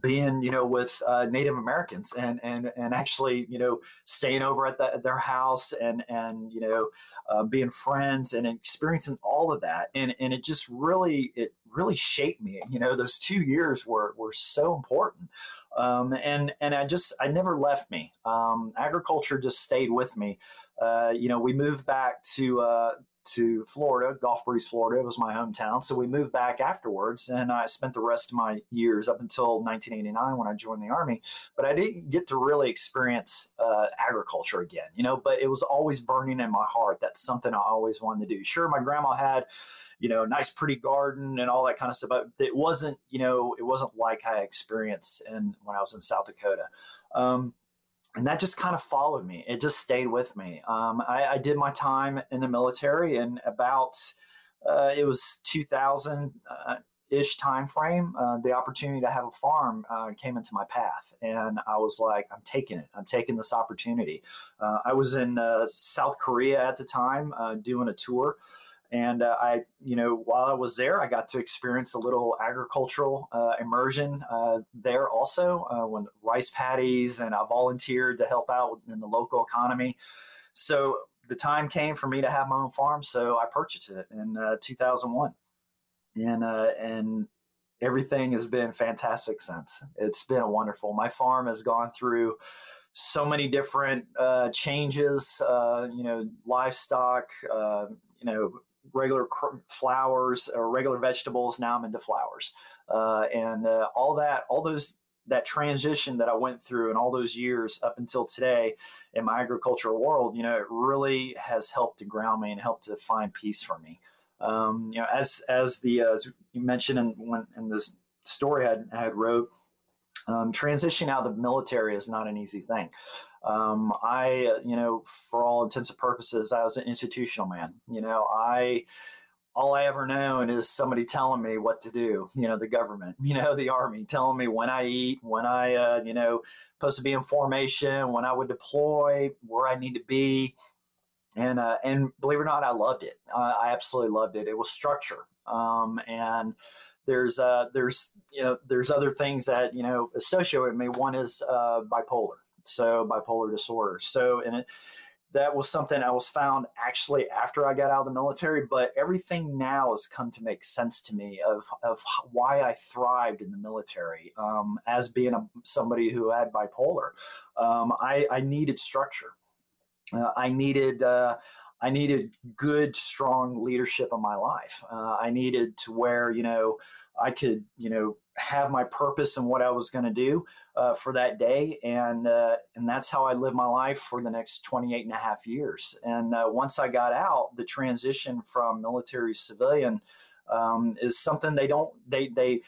being 0.00 0.42
you 0.42 0.50
know 0.50 0.66
with 0.66 1.02
uh, 1.06 1.26
Native 1.30 1.56
Americans 1.56 2.12
and 2.12 2.40
and 2.42 2.70
and 2.76 2.92
actually 2.92 3.46
you 3.48 3.58
know 3.58 3.80
staying 4.04 4.42
over 4.42 4.66
at, 4.66 4.76
the, 4.78 4.94
at 4.94 5.02
their 5.02 5.16
house 5.18 5.72
and 5.72 6.04
and 6.08 6.52
you 6.52 6.60
know 6.60 6.88
uh, 7.30 7.42
being 7.42 7.70
friends 7.70 8.32
and 8.34 8.46
experiencing 8.46 9.18
all 9.22 9.50
of 9.52 9.60
that. 9.62 9.88
And 9.94 10.14
and 10.20 10.32
it 10.32 10.44
just 10.44 10.68
really 10.68 11.32
it 11.34 11.54
really 11.74 11.96
shaped 11.96 12.42
me. 12.42 12.60
You 12.68 12.78
know 12.78 12.96
those 12.96 13.18
two 13.18 13.42
years 13.42 13.86
were 13.86 14.14
were 14.16 14.32
so 14.32 14.74
important. 14.74 15.30
Um, 15.76 16.12
and 16.22 16.52
and 16.60 16.74
I 16.74 16.84
just 16.86 17.14
I 17.20 17.28
never 17.28 17.58
left 17.58 17.90
me. 17.90 18.12
Um, 18.24 18.72
agriculture 18.76 19.38
just 19.38 19.62
stayed 19.62 19.90
with 19.90 20.16
me. 20.16 20.38
Uh, 20.80 21.12
you 21.14 21.28
know 21.28 21.40
we 21.40 21.52
moved 21.52 21.86
back 21.86 22.22
to 22.34 22.60
uh, 22.60 22.90
to 23.32 23.64
Florida, 23.64 24.16
Gulf 24.20 24.44
Breeze, 24.44 24.66
Florida. 24.66 25.00
It 25.00 25.06
was 25.06 25.18
my 25.18 25.34
hometown. 25.34 25.82
So 25.82 25.94
we 25.94 26.06
moved 26.06 26.32
back 26.32 26.60
afterwards, 26.60 27.28
and 27.28 27.50
I 27.50 27.66
spent 27.66 27.94
the 27.94 28.00
rest 28.00 28.30
of 28.30 28.36
my 28.36 28.60
years 28.70 29.08
up 29.08 29.20
until 29.20 29.62
1989 29.62 30.36
when 30.36 30.48
I 30.48 30.54
joined 30.54 30.82
the 30.82 30.88
Army. 30.88 31.22
But 31.56 31.64
I 31.64 31.74
didn't 31.74 32.10
get 32.10 32.26
to 32.28 32.36
really 32.36 32.70
experience 32.70 33.50
uh, 33.58 33.86
agriculture 33.98 34.60
again, 34.60 34.88
you 34.94 35.02
know, 35.02 35.16
but 35.16 35.40
it 35.40 35.48
was 35.48 35.62
always 35.62 36.00
burning 36.00 36.40
in 36.40 36.50
my 36.50 36.64
heart. 36.64 36.98
That's 37.00 37.20
something 37.20 37.54
I 37.54 37.58
always 37.58 38.00
wanted 38.00 38.28
to 38.28 38.34
do. 38.36 38.44
Sure, 38.44 38.68
my 38.68 38.80
grandma 38.80 39.12
had 39.12 39.44
you 40.00 40.08
know, 40.08 40.24
nice, 40.24 40.48
pretty 40.50 40.76
garden 40.76 41.40
and 41.40 41.50
all 41.50 41.66
that 41.66 41.76
kind 41.76 41.90
of 41.90 41.96
stuff. 41.96 42.10
But 42.10 42.28
it 42.38 42.54
wasn't, 42.54 42.98
you 43.10 43.18
know, 43.18 43.56
it 43.58 43.64
wasn't 43.64 43.96
like 43.96 44.24
I 44.24 44.42
experienced 44.42 45.22
in 45.28 45.56
when 45.64 45.76
I 45.76 45.80
was 45.80 45.92
in 45.92 46.00
South 46.00 46.26
Dakota. 46.26 46.66
Um, 47.14 47.54
and 48.16 48.26
that 48.26 48.40
just 48.40 48.56
kind 48.56 48.74
of 48.74 48.82
followed 48.82 49.26
me. 49.26 49.44
It 49.46 49.60
just 49.60 49.78
stayed 49.78 50.08
with 50.08 50.36
me. 50.36 50.62
Um, 50.66 51.02
I, 51.06 51.24
I, 51.32 51.38
did 51.38 51.56
my 51.56 51.70
time 51.70 52.20
in 52.30 52.40
the 52.40 52.48
military, 52.48 53.16
and 53.16 53.40
about 53.44 53.96
uh, 54.68 54.92
it 54.96 55.04
was 55.04 55.40
2000 55.44 56.32
uh, 56.50 56.76
ish 57.10 57.36
time 57.36 57.66
frame, 57.66 58.14
uh, 58.18 58.38
the 58.38 58.52
opportunity 58.52 59.00
to 59.00 59.10
have 59.10 59.24
a 59.24 59.30
farm 59.30 59.86
uh, 59.88 60.10
came 60.20 60.36
into 60.36 60.50
my 60.52 60.64
path, 60.68 61.14
and 61.22 61.58
I 61.66 61.76
was 61.76 61.98
like, 62.00 62.26
"I'm 62.30 62.42
taking 62.44 62.78
it. 62.78 62.88
I'm 62.94 63.04
taking 63.04 63.36
this 63.36 63.52
opportunity." 63.52 64.22
Uh, 64.60 64.78
I 64.84 64.92
was 64.94 65.14
in 65.14 65.38
uh, 65.38 65.66
South 65.66 66.18
Korea 66.18 66.66
at 66.66 66.76
the 66.76 66.84
time 66.84 67.32
doing 67.62 67.88
a 67.88 67.94
tour, 67.94 68.36
and 68.90 69.22
uh, 69.22 69.36
I, 69.40 69.62
you 69.80 69.96
know, 69.96 70.22
while 70.24 70.46
I 70.46 70.54
was 70.54 70.76
there, 70.76 71.00
I 71.00 71.08
got 71.08 71.28
to 71.30 71.38
experience 71.38 71.94
a 71.94 71.98
little 71.98 72.36
agricultural 72.40 73.28
immersion 73.60 74.22
there 74.72 75.08
also, 75.08 75.66
when 75.90 76.06
rice 76.22 76.50
paddies, 76.50 77.20
and 77.20 77.34
I 77.34 77.44
volunteered 77.48 78.18
to 78.18 78.24
help 78.26 78.48
out 78.48 78.80
in 78.90 79.00
the 79.00 79.06
local 79.06 79.44
economy. 79.44 79.96
So 80.52 80.98
the 81.28 81.36
time 81.36 81.68
came 81.68 81.94
for 81.94 82.06
me 82.08 82.22
to 82.22 82.30
have 82.30 82.48
my 82.48 82.56
own 82.56 82.70
farm, 82.70 83.02
so 83.02 83.38
I 83.38 83.44
purchased 83.52 83.90
it 83.90 84.06
in 84.10 84.36
2001 84.62 85.34
and 86.16 86.44
uh, 86.44 86.68
and 86.78 87.26
everything 87.80 88.32
has 88.32 88.46
been 88.46 88.72
fantastic 88.72 89.40
since. 89.40 89.82
It's 89.96 90.24
been 90.24 90.48
wonderful. 90.48 90.92
My 90.92 91.08
farm 91.08 91.46
has 91.46 91.62
gone 91.62 91.90
through 91.90 92.36
so 92.92 93.24
many 93.24 93.48
different 93.48 94.06
uh, 94.18 94.50
changes. 94.50 95.40
Uh, 95.46 95.88
you 95.94 96.02
know, 96.02 96.28
livestock. 96.46 97.28
Uh, 97.52 97.86
you 98.18 98.24
know, 98.24 98.60
regular 98.92 99.24
cr- 99.26 99.56
flowers 99.66 100.48
or 100.52 100.70
regular 100.70 100.98
vegetables. 100.98 101.58
Now 101.58 101.76
I'm 101.76 101.84
into 101.84 101.98
flowers, 101.98 102.52
uh, 102.88 103.24
and 103.34 103.66
uh, 103.66 103.88
all 103.94 104.14
that. 104.16 104.44
All 104.48 104.62
those 104.62 104.98
that 105.28 105.44
transition 105.44 106.16
that 106.18 106.28
I 106.28 106.34
went 106.34 106.62
through 106.62 106.88
and 106.88 106.98
all 106.98 107.10
those 107.10 107.36
years 107.36 107.78
up 107.82 107.98
until 107.98 108.24
today 108.24 108.74
in 109.12 109.24
my 109.24 109.40
agricultural 109.40 110.00
world, 110.00 110.36
you 110.36 110.42
know, 110.42 110.56
it 110.56 110.64
really 110.70 111.36
has 111.38 111.70
helped 111.70 111.98
to 111.98 112.04
ground 112.04 112.40
me 112.40 112.50
and 112.50 112.60
helped 112.60 112.84
to 112.84 112.96
find 112.96 113.32
peace 113.32 113.62
for 113.62 113.78
me. 113.78 114.00
Um, 114.40 114.90
you 114.92 115.00
know, 115.00 115.06
as 115.12 115.42
as 115.48 115.80
the 115.80 116.02
uh, 116.02 116.12
as 116.12 116.30
you 116.52 116.60
mentioned 116.60 116.98
in 116.98 117.14
when 117.16 117.46
in 117.56 117.68
this 117.68 117.96
story 118.24 118.66
I 118.66 118.70
had, 118.70 118.88
I 118.92 119.02
had 119.04 119.14
wrote, 119.14 119.50
um, 120.28 120.52
transitioning 120.52 121.08
out 121.08 121.26
of 121.26 121.36
the 121.36 121.42
military 121.42 121.96
is 121.96 122.08
not 122.08 122.28
an 122.28 122.36
easy 122.36 122.60
thing. 122.60 122.90
Um, 123.44 123.92
I, 124.02 124.58
you 124.64 124.76
know, 124.76 125.02
for 125.04 125.44
all 125.44 125.64
intents 125.64 125.90
and 125.90 125.98
purposes, 125.98 126.52
I 126.52 126.64
was 126.64 126.76
an 126.76 126.84
institutional 126.84 127.48
man. 127.48 127.74
You 127.90 128.00
know, 128.00 128.26
I 128.30 128.84
all 129.54 129.74
I 129.74 129.84
ever 129.84 130.06
known 130.06 130.50
is 130.50 130.68
somebody 130.68 131.04
telling 131.04 131.42
me 131.42 131.58
what 131.58 131.80
to 131.82 131.90
do. 131.90 132.28
You 132.34 132.48
know, 132.48 132.56
the 132.56 132.68
government, 132.68 133.16
you 133.22 133.34
know, 133.34 133.54
the 133.54 133.70
army 133.70 134.04
telling 134.04 134.36
me 134.36 134.48
when 134.48 134.70
I 134.70 134.86
eat, 134.86 135.18
when 135.22 135.46
I, 135.46 135.74
uh, 135.74 136.02
you 136.04 136.14
know, 136.14 136.42
supposed 136.78 136.98
to 136.98 137.02
be 137.02 137.12
in 137.12 137.24
formation, 137.24 138.12
when 138.12 138.24
I 138.24 138.32
would 138.32 138.48
deploy, 138.48 139.30
where 139.46 139.68
I 139.68 139.76
need 139.76 139.94
to 139.94 140.04
be 140.06 140.54
and 141.38 141.58
uh, 141.60 141.76
and 141.84 142.10
believe 142.20 142.38
it 142.38 142.42
or 142.42 142.46
not, 142.46 142.64
I 142.64 142.70
loved 142.70 143.04
it. 143.04 143.18
Uh, 143.34 143.54
I 143.62 143.72
absolutely 143.72 144.10
loved 144.10 144.36
it. 144.36 144.48
It 144.48 144.58
was 144.58 144.70
structure, 144.70 145.26
um, 145.46 146.00
and 146.06 146.54
there's 147.06 147.38
uh, 147.38 147.66
there's 147.72 148.10
you 148.32 148.42
know 148.42 148.58
there's 148.66 148.90
other 148.90 149.12
things 149.12 149.46
that 149.46 149.74
you 149.74 149.82
know 149.82 150.10
associate 150.16 150.60
with 150.60 150.74
me. 150.74 150.88
One 150.88 151.14
is 151.14 151.42
uh, 151.48 151.82
bipolar, 151.82 152.38
so 152.68 153.08
bipolar 153.10 153.50
disorder. 153.50 153.98
So 154.00 154.42
and 154.44 154.56
it, 154.56 154.66
that 155.32 155.54
was 155.54 155.68
something 155.68 156.02
I 156.02 156.10
was 156.10 156.26
found 156.28 156.66
actually 156.78 157.28
after 157.28 157.66
I 157.66 157.74
got 157.74 157.90
out 157.90 158.00
of 158.00 158.06
the 158.06 158.12
military. 158.12 158.64
But 158.68 158.92
everything 158.96 159.58
now 159.58 159.92
has 159.92 160.06
come 160.06 160.30
to 160.32 160.42
make 160.42 160.64
sense 160.64 161.00
to 161.02 161.14
me 161.14 161.40
of 161.46 161.64
of 161.82 162.02
why 162.32 162.62
I 162.62 162.74
thrived 162.74 163.42
in 163.42 163.50
the 163.50 163.58
military 163.58 164.32
um, 164.38 164.78
as 164.86 165.08
being 165.08 165.34
a, 165.34 165.46
somebody 165.64 166.10
who 166.10 166.30
had 166.30 166.52
bipolar. 166.52 167.10
Um, 167.56 167.92
I, 168.00 168.26
I 168.30 168.40
needed 168.40 168.78
structure 168.78 169.32
uh, 170.12 170.32
I 170.36 170.50
needed 170.50 171.02
uh, 171.02 171.36
I 171.80 171.90
needed 171.90 172.32
good, 172.56 172.96
strong 172.96 173.62
leadership 173.62 174.08
in 174.12 174.20
my 174.20 174.34
life. 174.34 174.82
Uh, 174.90 175.16
I 175.20 175.30
needed 175.30 175.76
to 175.84 175.92
where 175.92 176.30
you 176.30 176.42
know 176.42 176.78
I 177.20 177.30
could 177.30 177.64
you 177.76 177.90
know 177.90 178.16
have 178.38 178.70
my 178.70 178.84
purpose 178.84 179.36
and 179.36 179.46
what 179.46 179.62
I 179.62 179.70
was 179.70 179.90
going 179.90 180.04
to 180.04 180.12
do 180.12 180.44
uh, 180.76 180.94
for 180.94 181.12
that 181.12 181.38
day, 181.38 181.78
and 181.82 182.26
uh, 182.26 182.56
and 182.76 182.88
that's 182.88 183.10
how 183.10 183.24
I 183.24 183.34
lived 183.34 183.56
my 183.56 183.66
life 183.66 183.98
for 183.98 184.22
the 184.22 184.30
next 184.30 184.60
28 184.64 185.04
and 185.04 185.12
a 185.12 185.16
half 185.16 185.46
years. 185.46 185.98
And 186.04 186.34
uh, 186.34 186.46
once 186.48 186.78
I 186.78 186.88
got 186.88 187.12
out, 187.12 187.50
the 187.56 187.64
transition 187.64 188.42
from 188.42 188.80
military 188.80 189.34
civilian 189.34 190.00
um, 190.50 190.96
is 191.02 191.18
something 191.18 191.54
they 191.54 191.66
don't 191.66 191.92
they 192.08 192.28
they 192.28 192.62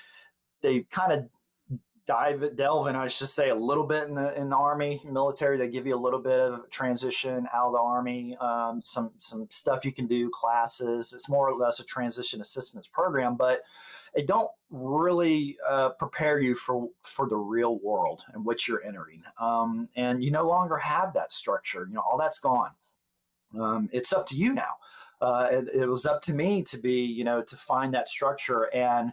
they 0.62 0.80
kind 0.90 1.12
of 1.12 1.28
dive 2.06 2.56
delve 2.56 2.88
in, 2.88 2.96
I 2.96 3.06
should 3.06 3.28
say, 3.28 3.50
a 3.50 3.54
little 3.54 3.86
bit 3.86 4.08
in 4.08 4.14
the 4.14 4.34
in 4.36 4.50
the 4.50 4.56
army, 4.56 5.00
military. 5.04 5.56
They 5.56 5.68
give 5.68 5.86
you 5.86 5.94
a 5.94 6.02
little 6.04 6.18
bit 6.18 6.40
of 6.40 6.68
transition 6.68 7.46
out 7.54 7.68
of 7.68 7.72
the 7.72 7.78
army, 7.78 8.36
um, 8.40 8.80
some 8.80 9.12
some 9.18 9.46
stuff 9.50 9.84
you 9.84 9.92
can 9.92 10.08
do, 10.08 10.30
classes. 10.30 11.12
It's 11.12 11.28
more 11.28 11.48
or 11.48 11.56
less 11.56 11.78
a 11.78 11.84
transition 11.84 12.40
assistance 12.40 12.88
program, 12.88 13.36
but 13.36 13.62
it 14.14 14.26
don't 14.26 14.50
really 14.70 15.56
uh, 15.68 15.90
prepare 15.90 16.40
you 16.40 16.54
for 16.54 16.88
for 17.02 17.28
the 17.28 17.36
real 17.36 17.78
world 17.78 18.22
in 18.34 18.44
which 18.44 18.68
you're 18.68 18.84
entering. 18.84 19.22
Um, 19.38 19.88
and 19.96 20.22
you 20.22 20.30
no 20.30 20.46
longer 20.46 20.76
have 20.76 21.12
that 21.14 21.32
structure. 21.32 21.86
You 21.88 21.94
know, 21.94 22.00
all 22.00 22.18
that's 22.18 22.38
gone. 22.38 22.70
Um, 23.58 23.88
it's 23.92 24.12
up 24.12 24.26
to 24.28 24.36
you 24.36 24.52
now. 24.52 24.74
Uh, 25.20 25.48
it, 25.50 25.68
it 25.82 25.86
was 25.86 26.06
up 26.06 26.22
to 26.22 26.32
me 26.32 26.62
to 26.62 26.78
be, 26.78 27.02
you 27.02 27.24
know, 27.24 27.42
to 27.42 27.56
find 27.56 27.92
that 27.92 28.08
structure 28.08 28.74
and 28.74 29.12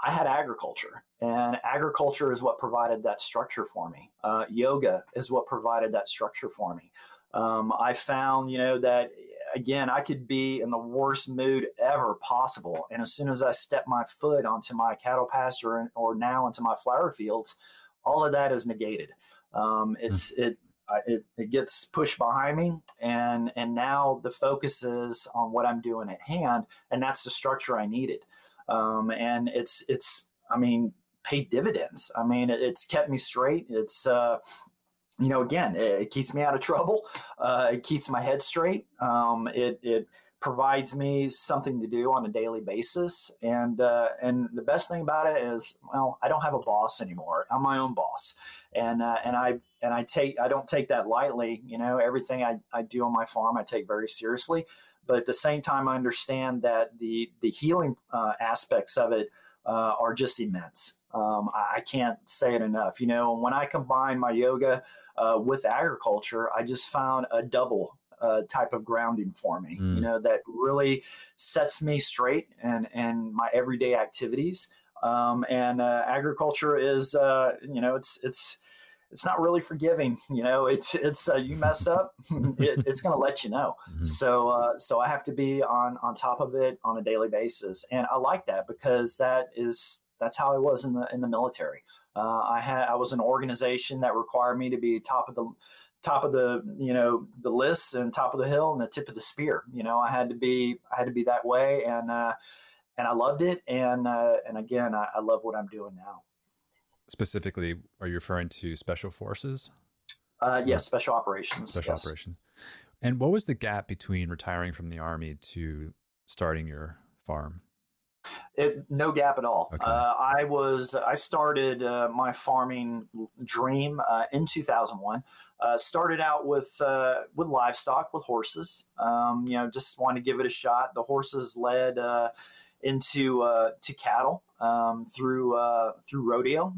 I 0.00 0.12
had 0.12 0.26
agriculture, 0.26 1.02
and 1.20 1.58
agriculture 1.64 2.30
is 2.30 2.40
what 2.40 2.58
provided 2.58 3.02
that 3.02 3.20
structure 3.20 3.64
for 3.64 3.90
me. 3.90 4.12
Uh, 4.22 4.44
yoga 4.48 5.02
is 5.14 5.30
what 5.30 5.46
provided 5.46 5.92
that 5.92 6.08
structure 6.08 6.48
for 6.48 6.74
me. 6.74 6.92
Um, 7.34 7.72
I 7.78 7.94
found, 7.94 8.50
you 8.50 8.58
know, 8.58 8.78
that 8.78 9.10
again, 9.54 9.90
I 9.90 10.00
could 10.00 10.26
be 10.26 10.60
in 10.60 10.70
the 10.70 10.78
worst 10.78 11.28
mood 11.28 11.66
ever 11.82 12.14
possible, 12.20 12.86
and 12.90 13.02
as 13.02 13.12
soon 13.12 13.28
as 13.28 13.42
I 13.42 13.52
step 13.52 13.84
my 13.86 14.04
foot 14.04 14.44
onto 14.44 14.74
my 14.74 14.94
cattle 14.94 15.28
pasture 15.30 15.90
or 15.94 16.14
now 16.14 16.46
into 16.46 16.62
my 16.62 16.74
flower 16.74 17.10
fields, 17.10 17.56
all 18.04 18.24
of 18.24 18.32
that 18.32 18.52
is 18.52 18.66
negated. 18.66 19.10
Um, 19.52 19.96
it's 20.00 20.32
mm. 20.32 20.46
it 20.46 20.58
it, 21.06 21.24
it 21.36 21.50
gets 21.50 21.84
pushed 21.84 22.16
behind 22.16 22.56
me 22.56 22.72
and 22.98 23.52
and 23.56 23.74
now 23.74 24.20
the 24.22 24.30
focus 24.30 24.82
is 24.82 25.28
on 25.34 25.52
what 25.52 25.66
i'm 25.66 25.82
doing 25.82 26.08
at 26.08 26.18
hand 26.22 26.64
and 26.90 27.02
that's 27.02 27.24
the 27.24 27.30
structure 27.30 27.78
i 27.78 27.84
needed 27.84 28.24
um, 28.68 29.10
and 29.10 29.48
it's 29.48 29.84
it's 29.88 30.26
I 30.50 30.58
mean 30.58 30.92
paid 31.24 31.50
dividends. 31.50 32.10
I 32.16 32.24
mean 32.24 32.50
it, 32.50 32.60
it's 32.60 32.84
kept 32.84 33.08
me 33.08 33.18
straight. 33.18 33.66
It's 33.68 34.06
uh, 34.06 34.38
you 35.18 35.28
know 35.28 35.42
again 35.42 35.76
it, 35.76 36.02
it, 36.02 36.10
keeps 36.10 36.34
me 36.34 36.42
out 36.42 36.54
of 36.54 36.60
trouble. 36.70 37.04
Uh, 37.38 37.70
it 37.72 37.82
keeps 37.82 38.08
my 38.08 38.20
head 38.20 38.42
straight. 38.42 38.86
Um, 39.00 39.48
it 39.48 39.80
it 39.82 40.08
provides 40.40 40.94
me 40.94 41.28
something 41.28 41.80
to 41.80 41.88
do 41.88 42.12
on 42.12 42.24
a 42.24 42.28
daily 42.28 42.60
basis 42.60 43.32
and 43.42 43.80
uh, 43.80 44.08
and 44.22 44.48
the 44.54 44.62
best 44.62 44.88
thing 44.88 45.00
about 45.00 45.26
it 45.26 45.42
is 45.42 45.76
well 45.92 46.18
I 46.22 46.28
don't 46.28 46.42
have 46.42 46.54
a 46.54 46.60
boss 46.60 47.00
anymore 47.00 47.46
I'm 47.50 47.62
my 47.62 47.78
own 47.78 47.92
boss 47.94 48.36
and 48.72 49.02
uh, 49.02 49.16
and 49.24 49.34
I 49.34 49.58
and 49.82 49.92
I 49.92 50.04
take 50.04 50.38
I 50.38 50.46
don't 50.46 50.68
take 50.68 50.86
that 50.88 51.08
lightly 51.08 51.60
you 51.66 51.76
know 51.76 51.98
everything 51.98 52.44
I, 52.44 52.60
I 52.72 52.82
do 52.82 53.04
on 53.04 53.12
my 53.12 53.24
farm 53.24 53.56
I 53.56 53.64
take 53.64 53.88
very 53.88 54.06
seriously 54.06 54.64
but 55.08 55.16
at 55.16 55.26
the 55.26 55.34
same 55.34 55.62
time, 55.62 55.88
I 55.88 55.96
understand 55.96 56.62
that 56.62 56.98
the 57.00 57.32
the 57.40 57.50
healing 57.50 57.96
uh, 58.12 58.34
aspects 58.40 58.96
of 58.96 59.10
it 59.10 59.30
uh, 59.66 59.94
are 59.98 60.14
just 60.14 60.38
immense. 60.38 60.94
Um, 61.12 61.48
I, 61.54 61.76
I, 61.76 61.80
can't 61.80 62.18
say 62.26 62.54
it 62.54 62.60
enough. 62.60 63.00
You 63.00 63.06
know, 63.06 63.32
when 63.32 63.54
I 63.54 63.64
combine 63.64 64.18
my 64.18 64.30
yoga 64.30 64.82
uh, 65.18 65.38
with 65.38 65.64
agriculture, 65.64 66.48
I 66.54 66.62
just 66.62 66.88
found 66.88 67.26
a 67.30 67.42
double 67.42 67.98
uh, 68.20 68.42
type 68.48 68.72
of 68.72 68.84
grounding 68.84 69.32
for 69.32 69.60
me. 69.60 69.78
Mm. 69.80 69.96
You 69.96 70.00
know, 70.00 70.18
that 70.20 70.40
really 70.46 71.02
sets 71.36 71.80
me 71.82 71.98
straight 71.98 72.48
and 72.62 72.88
and 72.92 73.32
my 73.32 73.48
everyday 73.52 73.94
activities. 73.94 74.68
Um, 75.02 75.44
and 75.48 75.80
uh, 75.80 76.02
agriculture 76.06 76.76
is, 76.76 77.14
uh, 77.14 77.52
you 77.62 77.80
know, 77.80 77.94
it's 77.94 78.18
it's 78.22 78.58
it's 79.10 79.24
not 79.24 79.40
really 79.40 79.60
forgiving. 79.60 80.18
You 80.30 80.42
know, 80.42 80.66
it's 80.66 80.94
it's 80.94 81.28
uh, 81.28 81.36
you 81.36 81.56
mess 81.56 81.86
up, 81.86 82.14
it, 82.30 82.84
it's 82.86 83.00
going 83.00 83.14
to 83.14 83.18
let 83.18 83.44
you 83.44 83.50
know. 83.50 83.76
Mm-hmm. 83.88 84.04
So 84.04 84.48
uh, 84.50 84.78
so 84.78 85.00
I 85.00 85.08
have 85.08 85.24
to 85.24 85.32
be 85.32 85.62
on 85.62 85.96
on 86.02 86.14
top 86.14 86.40
of 86.40 86.54
it 86.54 86.78
on 86.84 86.98
a 86.98 87.02
daily 87.02 87.28
basis, 87.28 87.84
and 87.90 88.06
I 88.12 88.16
like 88.16 88.46
that 88.46 88.66
because 88.68 89.16
that 89.16 89.48
is 89.56 90.02
that's 90.20 90.36
how 90.36 90.54
I 90.54 90.58
was 90.58 90.84
in 90.84 90.92
the 90.92 91.08
in 91.12 91.20
the 91.20 91.26
military. 91.26 91.82
Uh, 92.18 92.40
I 92.40 92.60
had 92.60 92.88
I 92.88 92.96
was 92.96 93.12
an 93.12 93.20
organization 93.20 94.00
that 94.00 94.14
required 94.14 94.58
me 94.58 94.70
to 94.70 94.76
be 94.76 94.98
top 95.00 95.28
of 95.28 95.34
the 95.34 95.48
top 96.02 96.24
of 96.24 96.32
the 96.32 96.62
you 96.76 96.92
know 96.92 97.26
the 97.42 97.50
list 97.50 97.94
and 97.94 98.12
top 98.12 98.34
of 98.34 98.40
the 98.40 98.48
hill 98.48 98.72
and 98.72 98.80
the 98.80 98.88
tip 98.88 99.08
of 99.08 99.14
the 99.14 99.20
spear. 99.20 99.62
You 99.72 99.84
know, 99.84 99.98
I 99.98 100.10
had 100.10 100.28
to 100.28 100.34
be 100.34 100.78
I 100.92 100.98
had 100.98 101.06
to 101.06 101.12
be 101.12 101.24
that 101.24 101.44
way, 101.44 101.84
and 101.84 102.10
uh, 102.10 102.32
and 102.96 103.06
I 103.06 103.12
loved 103.12 103.42
it. 103.42 103.62
And 103.68 104.06
uh, 104.06 104.34
and 104.48 104.58
again, 104.58 104.94
I, 104.94 105.06
I 105.14 105.20
love 105.20 105.40
what 105.44 105.56
I'm 105.56 105.68
doing 105.68 105.94
now 105.96 106.22
specifically, 107.08 107.76
are 108.00 108.06
you 108.06 108.14
referring 108.14 108.48
to 108.48 108.76
special 108.76 109.10
forces? 109.10 109.70
Uh, 110.40 110.62
yes, 110.64 110.84
special 110.84 111.14
operations. 111.14 111.72
Special 111.72 111.94
yes. 111.94 112.04
operation. 112.04 112.36
And 113.02 113.18
what 113.18 113.30
was 113.30 113.46
the 113.46 113.54
gap 113.54 113.88
between 113.88 114.28
retiring 114.28 114.72
from 114.72 114.90
the 114.90 114.98
army 114.98 115.36
to 115.40 115.92
starting 116.26 116.66
your 116.66 116.98
farm? 117.26 117.62
It, 118.54 118.84
no 118.90 119.12
gap 119.12 119.38
at 119.38 119.44
all. 119.44 119.70
Okay. 119.72 119.84
Uh, 119.84 120.14
I 120.18 120.44
was 120.44 120.94
I 120.94 121.14
started 121.14 121.82
uh, 121.82 122.08
my 122.14 122.32
farming 122.32 123.06
dream 123.44 124.00
uh, 124.08 124.24
in 124.32 124.46
2001. 124.46 125.22
Uh, 125.60 125.76
started 125.76 126.20
out 126.20 126.46
with 126.46 126.80
uh, 126.80 127.22
with 127.34 127.48
livestock, 127.48 128.12
with 128.12 128.24
horses. 128.24 128.84
Um, 128.98 129.44
you 129.46 129.54
know, 129.54 129.70
just 129.70 129.98
wanted 129.98 130.20
to 130.20 130.24
give 130.24 130.40
it 130.40 130.46
a 130.46 130.50
shot. 130.50 130.94
The 130.94 131.02
horses 131.02 131.56
led 131.56 131.98
uh, 131.98 132.30
into 132.82 133.40
to 133.80 133.94
cattle 133.94 134.42
um, 134.60 135.04
through 135.04 135.58
through 136.08 136.28
rodeo, 136.28 136.74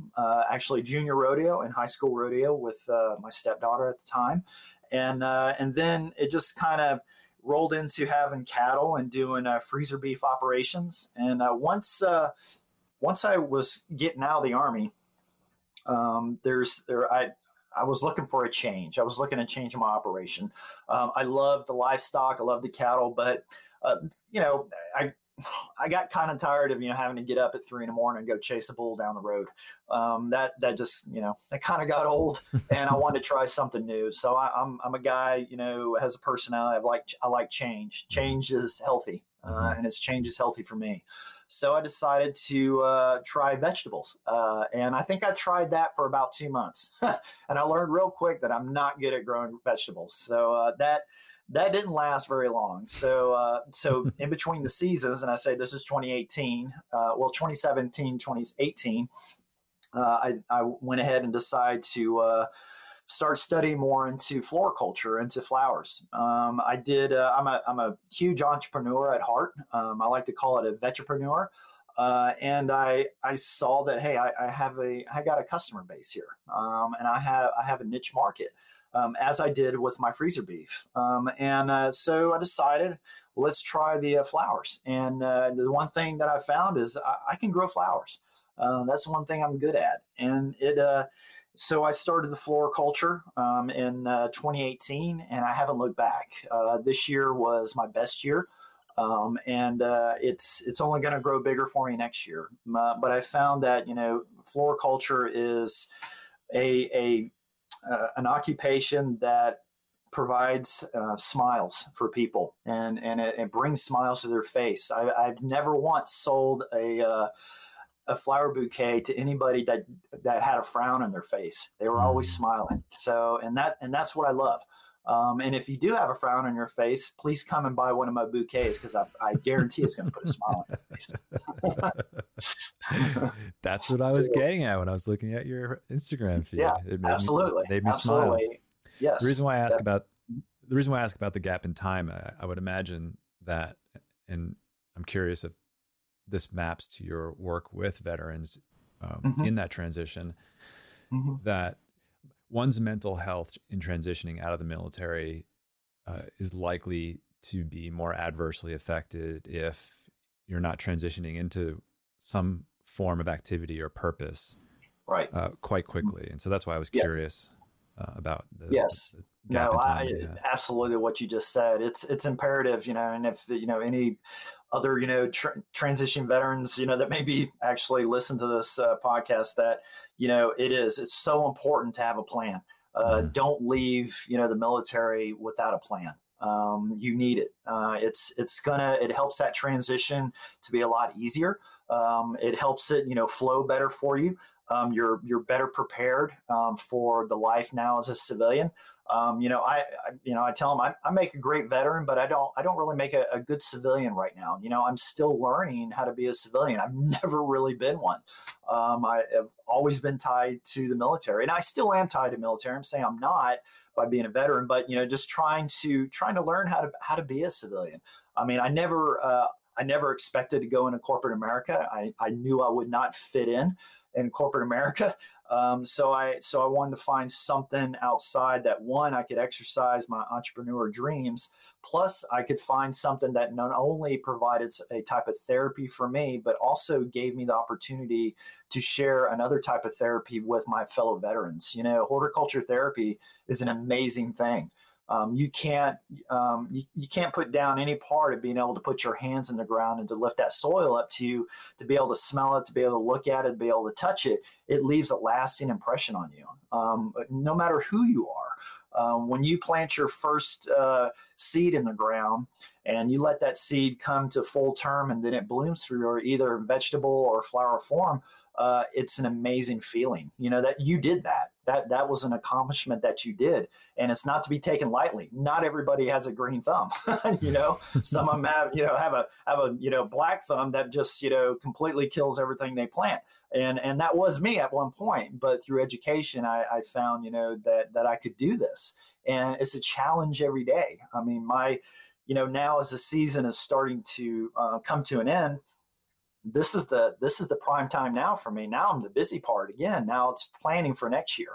actually 0.50 0.82
junior 0.82 1.14
rodeo 1.14 1.60
and 1.60 1.74
high 1.74 1.86
school 1.86 2.14
rodeo 2.14 2.54
with 2.54 2.88
my 2.88 3.30
stepdaughter 3.30 3.88
at 3.88 4.00
the 4.00 4.06
time, 4.06 4.44
and 4.90 5.22
and 5.24 5.74
then 5.74 6.12
it 6.18 6.30
just 6.30 6.56
kind 6.56 6.80
of 6.80 7.00
rolled 7.42 7.72
into 7.72 8.06
having 8.06 8.44
cattle 8.44 8.96
and 8.96 9.10
doing 9.10 9.46
uh, 9.46 9.60
freezer 9.60 9.98
beef 9.98 10.24
operations. 10.24 11.08
And 11.16 11.42
uh, 11.42 11.50
once 11.52 12.02
uh, 12.02 12.30
once 13.00 13.24
I 13.24 13.36
was 13.36 13.84
getting 13.96 14.22
out 14.22 14.38
of 14.38 14.44
the 14.44 14.52
army, 14.52 14.92
um, 15.86 16.38
there's 16.42 16.82
there 16.86 17.12
I 17.12 17.30
I 17.76 17.84
was 17.84 18.02
looking 18.02 18.26
for 18.26 18.44
a 18.44 18.50
change. 18.50 18.98
I 18.98 19.02
was 19.02 19.18
looking 19.18 19.38
to 19.38 19.46
change 19.46 19.76
my 19.76 19.86
operation. 19.86 20.52
Um, 20.88 21.12
I 21.14 21.22
love 21.22 21.66
the 21.66 21.72
livestock. 21.72 22.38
I 22.40 22.42
love 22.42 22.62
the 22.62 22.68
cattle, 22.68 23.12
but 23.16 23.44
uh, 23.82 23.96
you 24.30 24.40
know 24.40 24.68
I 24.94 25.12
I 25.78 25.88
got 25.88 26.10
kind 26.10 26.30
of 26.30 26.38
tired 26.38 26.72
of 26.72 26.82
you 26.82 26.88
know 26.88 26.94
having 26.94 27.16
to 27.16 27.22
get 27.22 27.38
up 27.38 27.52
at 27.54 27.66
three 27.66 27.84
in 27.84 27.88
the 27.88 27.94
morning 27.94 28.20
and 28.20 28.28
go 28.28 28.38
chase 28.38 28.68
a 28.68 28.74
bull 28.74 28.96
down 28.96 29.14
the 29.14 29.20
road. 29.20 29.48
Um, 29.90 30.30
that 30.30 30.52
that 30.60 30.76
just 30.76 31.04
you 31.10 31.20
know 31.20 31.34
that 31.50 31.62
kind 31.62 31.82
of 31.82 31.88
got 31.88 32.06
old, 32.06 32.42
and 32.70 32.88
I 32.90 32.94
wanted 32.94 33.22
to 33.22 33.28
try 33.28 33.46
something 33.46 33.84
new. 33.84 34.12
So 34.12 34.34
I, 34.34 34.46
am 34.46 34.52
I'm, 34.56 34.80
I'm 34.84 34.94
a 34.94 35.02
guy 35.02 35.46
you 35.50 35.56
know 35.56 35.96
has 36.00 36.14
a 36.14 36.18
personality. 36.18 36.78
I 36.78 36.86
like 36.86 37.08
I 37.22 37.28
like 37.28 37.50
change. 37.50 38.06
Change 38.08 38.52
is 38.52 38.80
healthy, 38.84 39.24
uh, 39.44 39.50
mm-hmm. 39.50 39.78
and 39.78 39.86
it's 39.86 39.98
change 39.98 40.28
is 40.28 40.38
healthy 40.38 40.62
for 40.62 40.76
me. 40.76 41.04
So 41.52 41.74
I 41.74 41.80
decided 41.80 42.36
to 42.46 42.80
uh, 42.82 43.18
try 43.26 43.56
vegetables, 43.56 44.16
uh, 44.26 44.64
and 44.72 44.94
I 44.94 45.02
think 45.02 45.24
I 45.24 45.32
tried 45.32 45.72
that 45.72 45.96
for 45.96 46.06
about 46.06 46.32
two 46.32 46.48
months, 46.48 46.90
and 47.02 47.58
I 47.58 47.62
learned 47.62 47.92
real 47.92 48.10
quick 48.10 48.40
that 48.42 48.52
I'm 48.52 48.72
not 48.72 49.00
good 49.00 49.12
at 49.12 49.24
growing 49.24 49.58
vegetables. 49.64 50.14
So 50.14 50.54
uh, 50.54 50.72
that 50.78 51.02
that 51.50 51.72
didn't 51.72 51.92
last 51.92 52.28
very 52.28 52.48
long. 52.48 52.86
So, 52.86 53.32
uh, 53.32 53.60
so 53.72 54.10
in 54.18 54.30
between 54.30 54.62
the 54.62 54.68
seasons, 54.68 55.22
and 55.22 55.30
I 55.30 55.36
say 55.36 55.54
this 55.54 55.72
is 55.74 55.84
2018, 55.84 56.72
uh, 56.92 57.12
well, 57.16 57.30
2017, 57.30 58.18
2018, 58.18 59.08
uh, 59.92 59.98
I, 59.98 60.34
I, 60.48 60.62
went 60.80 61.00
ahead 61.00 61.24
and 61.24 61.32
decided 61.32 61.82
to 61.82 62.20
uh, 62.20 62.46
start 63.06 63.38
studying 63.38 63.78
more 63.78 64.06
into 64.06 64.40
floriculture, 64.40 65.18
into 65.18 65.42
flowers. 65.42 66.04
Um, 66.12 66.60
I 66.64 66.76
did. 66.76 67.12
Uh, 67.12 67.34
I'm 67.36 67.48
a 67.48 67.60
I'm 67.66 67.80
a 67.80 67.96
huge 68.12 68.40
entrepreneur 68.40 69.12
at 69.12 69.20
heart. 69.20 69.54
Um, 69.72 70.00
I 70.00 70.06
like 70.06 70.26
to 70.26 70.32
call 70.32 70.58
it 70.58 70.66
a 70.66 70.76
vetrepreneur. 70.76 71.48
Uh, 71.98 72.34
and 72.40 72.70
I 72.70 73.06
I 73.24 73.34
saw 73.34 73.82
that 73.84 74.00
hey 74.00 74.16
I, 74.16 74.30
I, 74.40 74.48
have 74.48 74.78
a 74.78 75.04
I 75.12 75.24
got 75.24 75.40
a 75.40 75.44
customer 75.44 75.82
base 75.82 76.10
here 76.12 76.38
um, 76.54 76.94
and 76.98 77.06
I 77.06 77.18
have 77.18 77.50
I 77.60 77.66
have 77.66 77.80
a 77.80 77.84
niche 77.84 78.12
market 78.14 78.50
um, 78.94 79.16
as 79.20 79.40
I 79.40 79.50
did 79.50 79.78
with 79.78 79.98
my 80.00 80.12
freezer 80.12 80.42
beef. 80.42 80.86
Um, 80.94 81.30
and 81.38 81.70
uh, 81.70 81.92
so 81.92 82.34
I 82.34 82.38
decided, 82.38 82.98
well, 83.34 83.44
let's 83.44 83.62
try 83.62 83.98
the 83.98 84.18
uh, 84.18 84.24
flowers. 84.24 84.80
And 84.86 85.22
uh, 85.22 85.50
the 85.54 85.70
one 85.70 85.90
thing 85.90 86.18
that 86.18 86.28
I 86.28 86.38
found 86.38 86.76
is 86.76 86.96
I, 86.96 87.32
I 87.32 87.36
can 87.36 87.50
grow 87.50 87.68
flowers. 87.68 88.20
Uh, 88.58 88.84
that's 88.84 89.06
one 89.06 89.24
thing 89.24 89.42
I'm 89.42 89.58
good 89.58 89.76
at. 89.76 90.02
And 90.18 90.54
it, 90.60 90.78
uh, 90.78 91.06
so 91.54 91.84
I 91.84 91.90
started 91.90 92.30
the 92.30 92.36
floriculture 92.36 93.22
um, 93.36 93.70
in 93.70 94.06
uh, 94.06 94.28
2018, 94.28 95.26
and 95.30 95.44
I 95.44 95.52
haven't 95.52 95.78
looked 95.78 95.96
back. 95.96 96.30
this 96.84 97.08
year 97.08 97.32
was 97.32 97.74
my 97.76 97.86
best 97.86 98.24
year. 98.24 98.48
Um, 98.98 99.38
and 99.46 99.80
uh, 99.80 100.14
it's 100.20 100.62
it's 100.66 100.80
only 100.80 101.00
going 101.00 101.14
to 101.14 101.20
grow 101.20 101.42
bigger 101.42 101.66
for 101.66 101.88
me 101.88 101.96
next 101.96 102.26
year. 102.26 102.48
Uh, 102.76 102.94
but 103.00 103.10
I 103.10 103.22
found 103.22 103.62
that 103.62 103.88
you 103.88 103.94
know 103.94 104.24
floriculture 104.44 105.30
is 105.32 105.88
a 106.52 106.90
a 106.94 107.30
uh, 107.88 108.08
an 108.16 108.26
occupation 108.26 109.18
that 109.20 109.60
provides 110.12 110.84
uh, 110.92 111.16
smiles 111.16 111.84
for 111.94 112.08
people 112.08 112.56
and 112.66 113.02
and 113.02 113.20
it, 113.20 113.38
it, 113.38 113.52
brings 113.52 113.82
smiles 113.82 114.22
to 114.22 114.28
their 114.28 114.42
face. 114.42 114.90
I, 114.90 115.26
have 115.26 115.40
never 115.40 115.76
once 115.76 116.12
sold 116.12 116.64
a 116.74 117.00
uh, 117.00 117.28
a 118.08 118.16
flower 118.16 118.52
bouquet 118.52 119.00
to 119.02 119.16
anybody 119.16 119.64
that 119.64 119.84
that 120.24 120.42
had 120.42 120.58
a 120.58 120.62
frown 120.62 121.02
on 121.02 121.12
their 121.12 121.22
face. 121.22 121.70
They 121.78 121.88
were 121.88 122.00
always 122.00 122.28
mm. 122.30 122.36
smiling. 122.36 122.84
So 122.90 123.38
and 123.42 123.56
that 123.56 123.76
and 123.80 123.94
that's 123.94 124.16
what 124.16 124.28
I 124.28 124.32
love. 124.32 124.62
Um, 125.06 125.40
and 125.40 125.54
if 125.54 125.68
you 125.68 125.76
do 125.76 125.94
have 125.94 126.10
a 126.10 126.14
frown 126.14 126.46
on 126.46 126.54
your 126.54 126.68
face, 126.68 127.10
please 127.10 127.42
come 127.42 127.66
and 127.66 127.74
buy 127.74 127.92
one 127.92 128.06
of 128.06 128.14
my 128.14 128.26
bouquets 128.26 128.78
because 128.78 128.94
I, 128.94 129.06
I, 129.20 129.34
guarantee 129.34 129.82
it's 129.82 129.96
going 129.96 130.06
to 130.06 130.12
put 130.12 130.22
a 130.24 130.28
smile 130.32 130.64
on 130.68 130.76
your 130.78 130.78
face. 130.92 131.10
That's 133.62 133.90
what 133.90 134.00
I 134.02 134.06
was 134.06 134.26
so, 134.26 134.32
getting 134.34 134.62
at 134.64 134.78
when 134.78 134.88
I 134.88 134.92
was 134.92 135.08
looking 135.08 135.34
at 135.34 135.46
your 135.46 135.82
Instagram 135.90 136.46
feed. 136.46 136.60
Yeah, 136.60 136.76
it 136.86 137.00
made 137.00 137.10
absolutely. 137.10 137.62
Me, 137.62 137.76
made 137.76 137.84
me 137.84 137.90
absolutely. 137.90 138.44
smile. 138.44 138.56
Yes. 139.00 139.22
The 139.22 139.26
reason 139.26 139.44
why 139.44 139.56
I 139.56 139.60
ask 139.60 139.80
about 139.80 140.04
the 140.70 140.76
reason 140.76 140.92
why 140.92 141.00
I 141.00 141.02
ask 141.02 141.16
about 141.16 141.32
the 141.32 141.40
gap 141.40 141.64
in 141.64 141.74
time, 141.74 142.10
I, 142.10 142.30
I 142.40 142.46
would 142.46 142.58
imagine 142.58 143.18
that, 143.44 143.76
and 144.28 144.54
I'm 144.96 145.04
curious 145.04 145.42
if 145.42 145.52
this 146.28 146.52
maps 146.52 146.86
to 146.96 147.04
your 147.04 147.32
work 147.32 147.72
with 147.72 147.98
veterans 147.98 148.56
um, 149.00 149.20
mm-hmm. 149.24 149.46
in 149.46 149.54
that 149.56 149.70
transition. 149.70 150.34
Mm-hmm. 151.12 151.34
That 151.42 151.78
one's 152.50 152.80
mental 152.80 153.16
health 153.16 153.56
in 153.70 153.80
transitioning 153.80 154.42
out 154.42 154.52
of 154.52 154.58
the 154.58 154.64
military 154.64 155.46
uh, 156.06 156.22
is 156.38 156.52
likely 156.52 157.20
to 157.42 157.64
be 157.64 157.90
more 157.90 158.12
adversely 158.14 158.74
affected 158.74 159.46
if 159.46 159.94
you're 160.46 160.60
not 160.60 160.78
transitioning 160.78 161.36
into 161.36 161.80
some 162.18 162.64
form 162.84 163.20
of 163.20 163.28
activity 163.28 163.80
or 163.80 163.88
purpose 163.88 164.56
right. 165.06 165.32
uh, 165.32 165.50
quite 165.60 165.86
quickly. 165.86 166.28
And 166.30 166.40
so 166.40 166.50
that's 166.50 166.66
why 166.66 166.74
i 166.74 166.78
was 166.78 166.90
curious 166.90 167.50
yes. 167.98 168.08
uh, 168.08 168.12
about 168.16 168.44
the, 168.58 168.66
yes. 168.70 169.14
the 169.16 169.22
no 169.48 169.78
I, 169.80 170.12
absolutely 170.52 170.96
what 170.96 171.20
you 171.20 171.26
just 171.26 171.52
said. 171.52 171.80
It's 171.80 172.04
it's 172.04 172.26
imperative 172.26 172.86
you 172.86 172.92
know 172.92 173.12
and 173.12 173.26
if 173.26 173.44
you 173.48 173.66
know 173.66 173.80
any 173.80 174.18
other 174.70 174.98
you 174.98 175.06
know 175.06 175.28
tr- 175.28 175.60
transition 175.72 176.28
veterans 176.28 176.78
you 176.78 176.86
know 176.86 176.96
that 176.98 177.08
maybe 177.08 177.50
actually 177.62 178.04
listen 178.04 178.38
to 178.38 178.46
this 178.46 178.78
uh, 178.78 178.96
podcast 179.02 179.54
that 179.56 179.80
you 180.20 180.28
know 180.28 180.52
it 180.58 180.70
is 180.70 180.98
it's 180.98 181.14
so 181.14 181.48
important 181.48 181.94
to 181.96 182.02
have 182.02 182.18
a 182.18 182.22
plan. 182.22 182.60
Uh, 182.94 183.20
mm-hmm. 183.20 183.28
don't 183.32 183.66
leave 183.66 184.22
you 184.28 184.36
know 184.36 184.46
the 184.46 184.54
military 184.54 185.32
without 185.32 185.72
a 185.72 185.78
plan. 185.78 186.12
Um, 186.40 186.94
you 186.98 187.16
need 187.16 187.38
it. 187.38 187.54
Uh, 187.66 187.96
it's 187.98 188.32
it's 188.36 188.60
gonna 188.60 188.98
it 189.00 189.10
helps 189.10 189.38
that 189.38 189.54
transition 189.54 190.30
to 190.62 190.72
be 190.72 190.82
a 190.82 190.88
lot 190.88 191.14
easier. 191.18 191.58
Um, 191.88 192.36
it 192.40 192.58
helps 192.58 192.90
it 192.90 193.08
you 193.08 193.14
know 193.14 193.26
flow 193.26 193.64
better 193.64 193.88
for 193.88 194.18
you. 194.18 194.36
Um, 194.68 194.92
you're 194.92 195.20
you're 195.24 195.40
better 195.40 195.66
prepared 195.66 196.32
um, 196.50 196.76
for 196.76 197.26
the 197.26 197.36
life 197.36 197.72
now 197.72 197.98
as 197.98 198.10
a 198.10 198.14
civilian 198.14 198.70
um, 199.12 199.40
you 199.40 199.48
know, 199.48 199.60
I, 199.60 199.78
I, 199.78 200.12
you 200.22 200.34
know, 200.34 200.44
I 200.44 200.52
tell 200.52 200.70
them 200.70 200.80
I, 200.80 200.94
I, 201.04 201.10
make 201.10 201.34
a 201.34 201.38
great 201.38 201.68
veteran, 201.68 202.04
but 202.04 202.18
I 202.18 202.26
don't, 202.26 202.50
I 202.56 202.62
don't 202.62 202.76
really 202.76 202.96
make 202.96 203.12
a, 203.12 203.26
a, 203.32 203.40
good 203.40 203.60
civilian 203.60 204.14
right 204.14 204.32
now. 204.36 204.58
You 204.62 204.68
know, 204.68 204.84
I'm 204.84 204.96
still 204.96 205.40
learning 205.40 205.90
how 205.90 206.04
to 206.04 206.12
be 206.12 206.26
a 206.26 206.32
civilian. 206.32 206.78
I've 206.78 206.94
never 207.22 207.42
really 207.42 207.74
been 207.74 207.96
one. 207.96 208.20
Um, 208.70 209.04
I 209.04 209.22
have 209.34 209.48
always 209.66 210.00
been 210.00 210.16
tied 210.16 210.60
to 210.66 210.88
the 210.88 210.94
military, 210.94 211.44
and 211.44 211.50
I 211.50 211.60
still 211.60 211.92
am 211.92 212.08
tied 212.08 212.30
to 212.32 212.38
military. 212.38 212.76
I'm 212.76 212.84
saying 212.84 213.04
I'm 213.04 213.18
not 213.18 213.58
by 213.96 214.06
being 214.06 214.26
a 214.26 214.30
veteran, 214.30 214.66
but 214.66 214.88
you 214.88 214.96
know, 214.96 215.04
just 215.06 215.28
trying 215.28 215.68
to 215.80 216.06
trying 216.08 216.36
to 216.36 216.42
learn 216.42 216.68
how 216.68 216.82
to 216.82 216.92
how 217.00 217.16
to 217.16 217.22
be 217.22 217.42
a 217.42 217.50
civilian. 217.50 218.00
I 218.36 218.44
mean, 218.44 218.60
I 218.60 218.68
never, 218.68 219.18
uh, 219.22 219.46
I 219.76 219.82
never 219.82 220.12
expected 220.12 220.60
to 220.60 220.68
go 220.68 220.86
into 220.86 220.98
corporate 220.98 221.36
America. 221.36 221.88
I, 221.92 222.12
I 222.20 222.30
knew 222.30 222.62
I 222.62 222.70
would 222.70 222.88
not 222.88 223.14
fit 223.14 223.48
in 223.48 223.76
in 224.14 224.30
corporate 224.30 224.64
America. 224.64 225.16
Um, 225.50 225.84
so 225.84 226.12
I 226.12 226.36
so 226.40 226.62
I 226.62 226.66
wanted 226.66 226.92
to 226.96 227.02
find 227.02 227.30
something 227.30 227.96
outside 228.02 228.62
that 228.64 228.80
one 228.80 229.14
I 229.14 229.22
could 229.22 229.38
exercise 229.38 230.08
my 230.08 230.22
entrepreneur 230.30 230.88
dreams, 230.88 231.50
plus 231.84 232.24
I 232.32 232.42
could 232.42 232.60
find 232.60 232.94
something 232.94 233.32
that 233.32 233.54
not 233.54 233.72
only 233.76 234.16
provided 234.16 234.72
a 234.92 235.02
type 235.02 235.26
of 235.26 235.34
therapy 235.46 235.88
for 235.88 236.08
me, 236.08 236.40
but 236.42 236.56
also 236.60 237.02
gave 237.02 237.34
me 237.34 237.44
the 237.44 237.54
opportunity 237.54 238.36
to 238.70 238.80
share 238.80 239.26
another 239.26 239.60
type 239.60 239.84
of 239.84 239.94
therapy 239.94 240.40
with 240.40 240.64
my 240.68 240.84
fellow 240.84 241.18
veterans. 241.18 241.74
You 241.74 241.82
know, 241.82 242.06
horticulture 242.08 242.62
therapy 242.62 243.18
is 243.48 243.60
an 243.60 243.68
amazing 243.68 244.34
thing. 244.34 244.70
Um, 245.10 245.34
you 245.34 245.50
can't 245.50 245.98
um, 246.30 246.68
you, 246.70 246.84
you, 246.94 247.08
can't 247.08 247.34
put 247.34 247.50
down 247.50 247.80
any 247.80 247.96
part 247.96 248.32
of 248.32 248.40
being 248.40 248.56
able 248.56 248.74
to 248.74 248.80
put 248.80 249.02
your 249.02 249.16
hands 249.16 249.50
in 249.50 249.56
the 249.56 249.64
ground 249.64 249.98
and 249.98 250.08
to 250.08 250.14
lift 250.14 250.36
that 250.36 250.52
soil 250.52 250.96
up 250.96 251.10
to 251.10 251.26
you 251.26 251.48
to 251.78 251.84
be 251.84 251.96
able 251.96 252.10
to 252.10 252.16
smell 252.16 252.56
it 252.56 252.66
to 252.66 252.72
be 252.72 252.82
able 252.82 252.92
to 252.92 253.04
look 253.04 253.26
at 253.26 253.44
it 253.44 253.50
to 253.50 253.56
be 253.56 253.68
able 253.68 253.88
to 253.88 253.94
touch 253.94 254.24
it. 254.24 254.40
It 254.68 254.84
leaves 254.84 255.10
a 255.10 255.16
lasting 255.16 255.68
impression 255.68 256.14
on 256.14 256.30
you. 256.36 256.46
Um, 256.70 257.12
no 257.28 257.56
matter 257.56 257.80
who 257.80 258.04
you 258.04 258.28
are 258.28 259.02
um, 259.02 259.28
when 259.28 259.42
you 259.42 259.58
plant 259.58 259.96
your 259.96 260.06
first 260.06 260.68
uh, 260.68 261.10
seed 261.36 261.74
in 261.74 261.84
the 261.84 261.92
ground 261.92 262.46
and 262.86 263.10
you 263.10 263.18
let 263.18 263.40
that 263.40 263.58
seed 263.58 263.98
come 263.98 264.28
to 264.30 264.44
full 264.44 264.74
term 264.74 265.10
and 265.10 265.24
then 265.24 265.34
it 265.34 265.48
blooms 265.48 265.84
through 265.84 266.20
either 266.20 266.58
vegetable 266.58 267.10
or 267.10 267.42
flower 267.42 267.80
form 267.80 268.22
uh, 268.60 268.84
it's 268.92 269.18
an 269.18 269.26
amazing 269.26 269.80
feeling. 269.80 270.30
You 270.38 270.50
know 270.50 270.60
that 270.62 270.80
you 270.80 270.98
did 270.98 271.24
that 271.24 271.50
that 271.70 271.88
that 271.88 272.08
was 272.08 272.24
an 272.24 272.32
accomplishment 272.32 273.02
that 273.02 273.24
you 273.24 273.32
did, 273.32 273.68
and 273.96 274.10
it's 274.10 274.26
not 274.26 274.42
to 274.42 274.50
be 274.50 274.58
taken 274.58 274.90
lightly. 274.90 275.28
Not 275.32 275.64
everybody 275.64 276.08
has 276.08 276.26
a 276.26 276.32
green 276.32 276.62
thumb, 276.62 276.90
you 277.40 277.52
know. 277.52 277.78
Some 278.02 278.28
of 278.28 278.36
them 278.36 278.44
have 278.44 278.70
you 278.74 278.82
know 278.82 278.96
have 278.96 279.14
a 279.14 279.26
have 279.46 279.58
a 279.60 279.76
you 279.78 279.90
know 279.90 280.04
black 280.04 280.44
thumb 280.44 280.72
that 280.72 280.90
just 280.90 281.22
you 281.22 281.30
know 281.30 281.54
completely 281.54 282.08
kills 282.08 282.40
everything 282.40 282.74
they 282.74 282.86
plant 282.86 283.22
and 283.52 283.80
and 283.80 284.00
that 284.00 284.16
was 284.16 284.40
me 284.40 284.58
at 284.58 284.72
one 284.72 284.90
point 284.92 285.40
but 285.40 285.62
through 285.62 285.82
education 285.82 286.44
I, 286.44 286.64
I, 286.70 286.80
found 286.82 287.24
you 287.24 287.32
know 287.32 287.56
that 287.64 287.92
that 287.94 288.06
i 288.06 288.14
could 288.14 288.36
do 288.36 288.56
this 288.56 288.94
and 289.26 289.56
it's 289.60 289.74
a 289.74 289.80
challenge 289.80 290.40
every 290.40 290.64
day 290.64 290.98
i 291.12 291.22
mean 291.22 291.44
my 291.44 291.80
you 292.26 292.34
know 292.34 292.46
now 292.46 292.78
as 292.78 292.90
the 292.90 292.98
season 292.98 293.44
is 293.44 293.58
starting 293.58 294.04
to 294.14 294.52
uh, 294.56 294.78
come 294.78 295.02
to 295.04 295.18
an 295.18 295.28
end 295.28 295.58
this 296.44 296.74
is 296.74 296.86
the 296.86 297.16
this 297.20 297.40
is 297.40 297.48
the 297.48 297.56
prime 297.56 297.88
time 297.88 298.14
now 298.14 298.36
for 298.36 298.50
me. 298.50 298.66
Now 298.66 298.88
i'm 298.88 299.02
the 299.02 299.10
busy 299.10 299.38
part 299.38 299.70
again. 299.70 300.06
Now 300.06 300.30
it's 300.30 300.48
planning 300.60 300.94
for 300.94 301.10
next 301.10 301.38
year. 301.38 301.52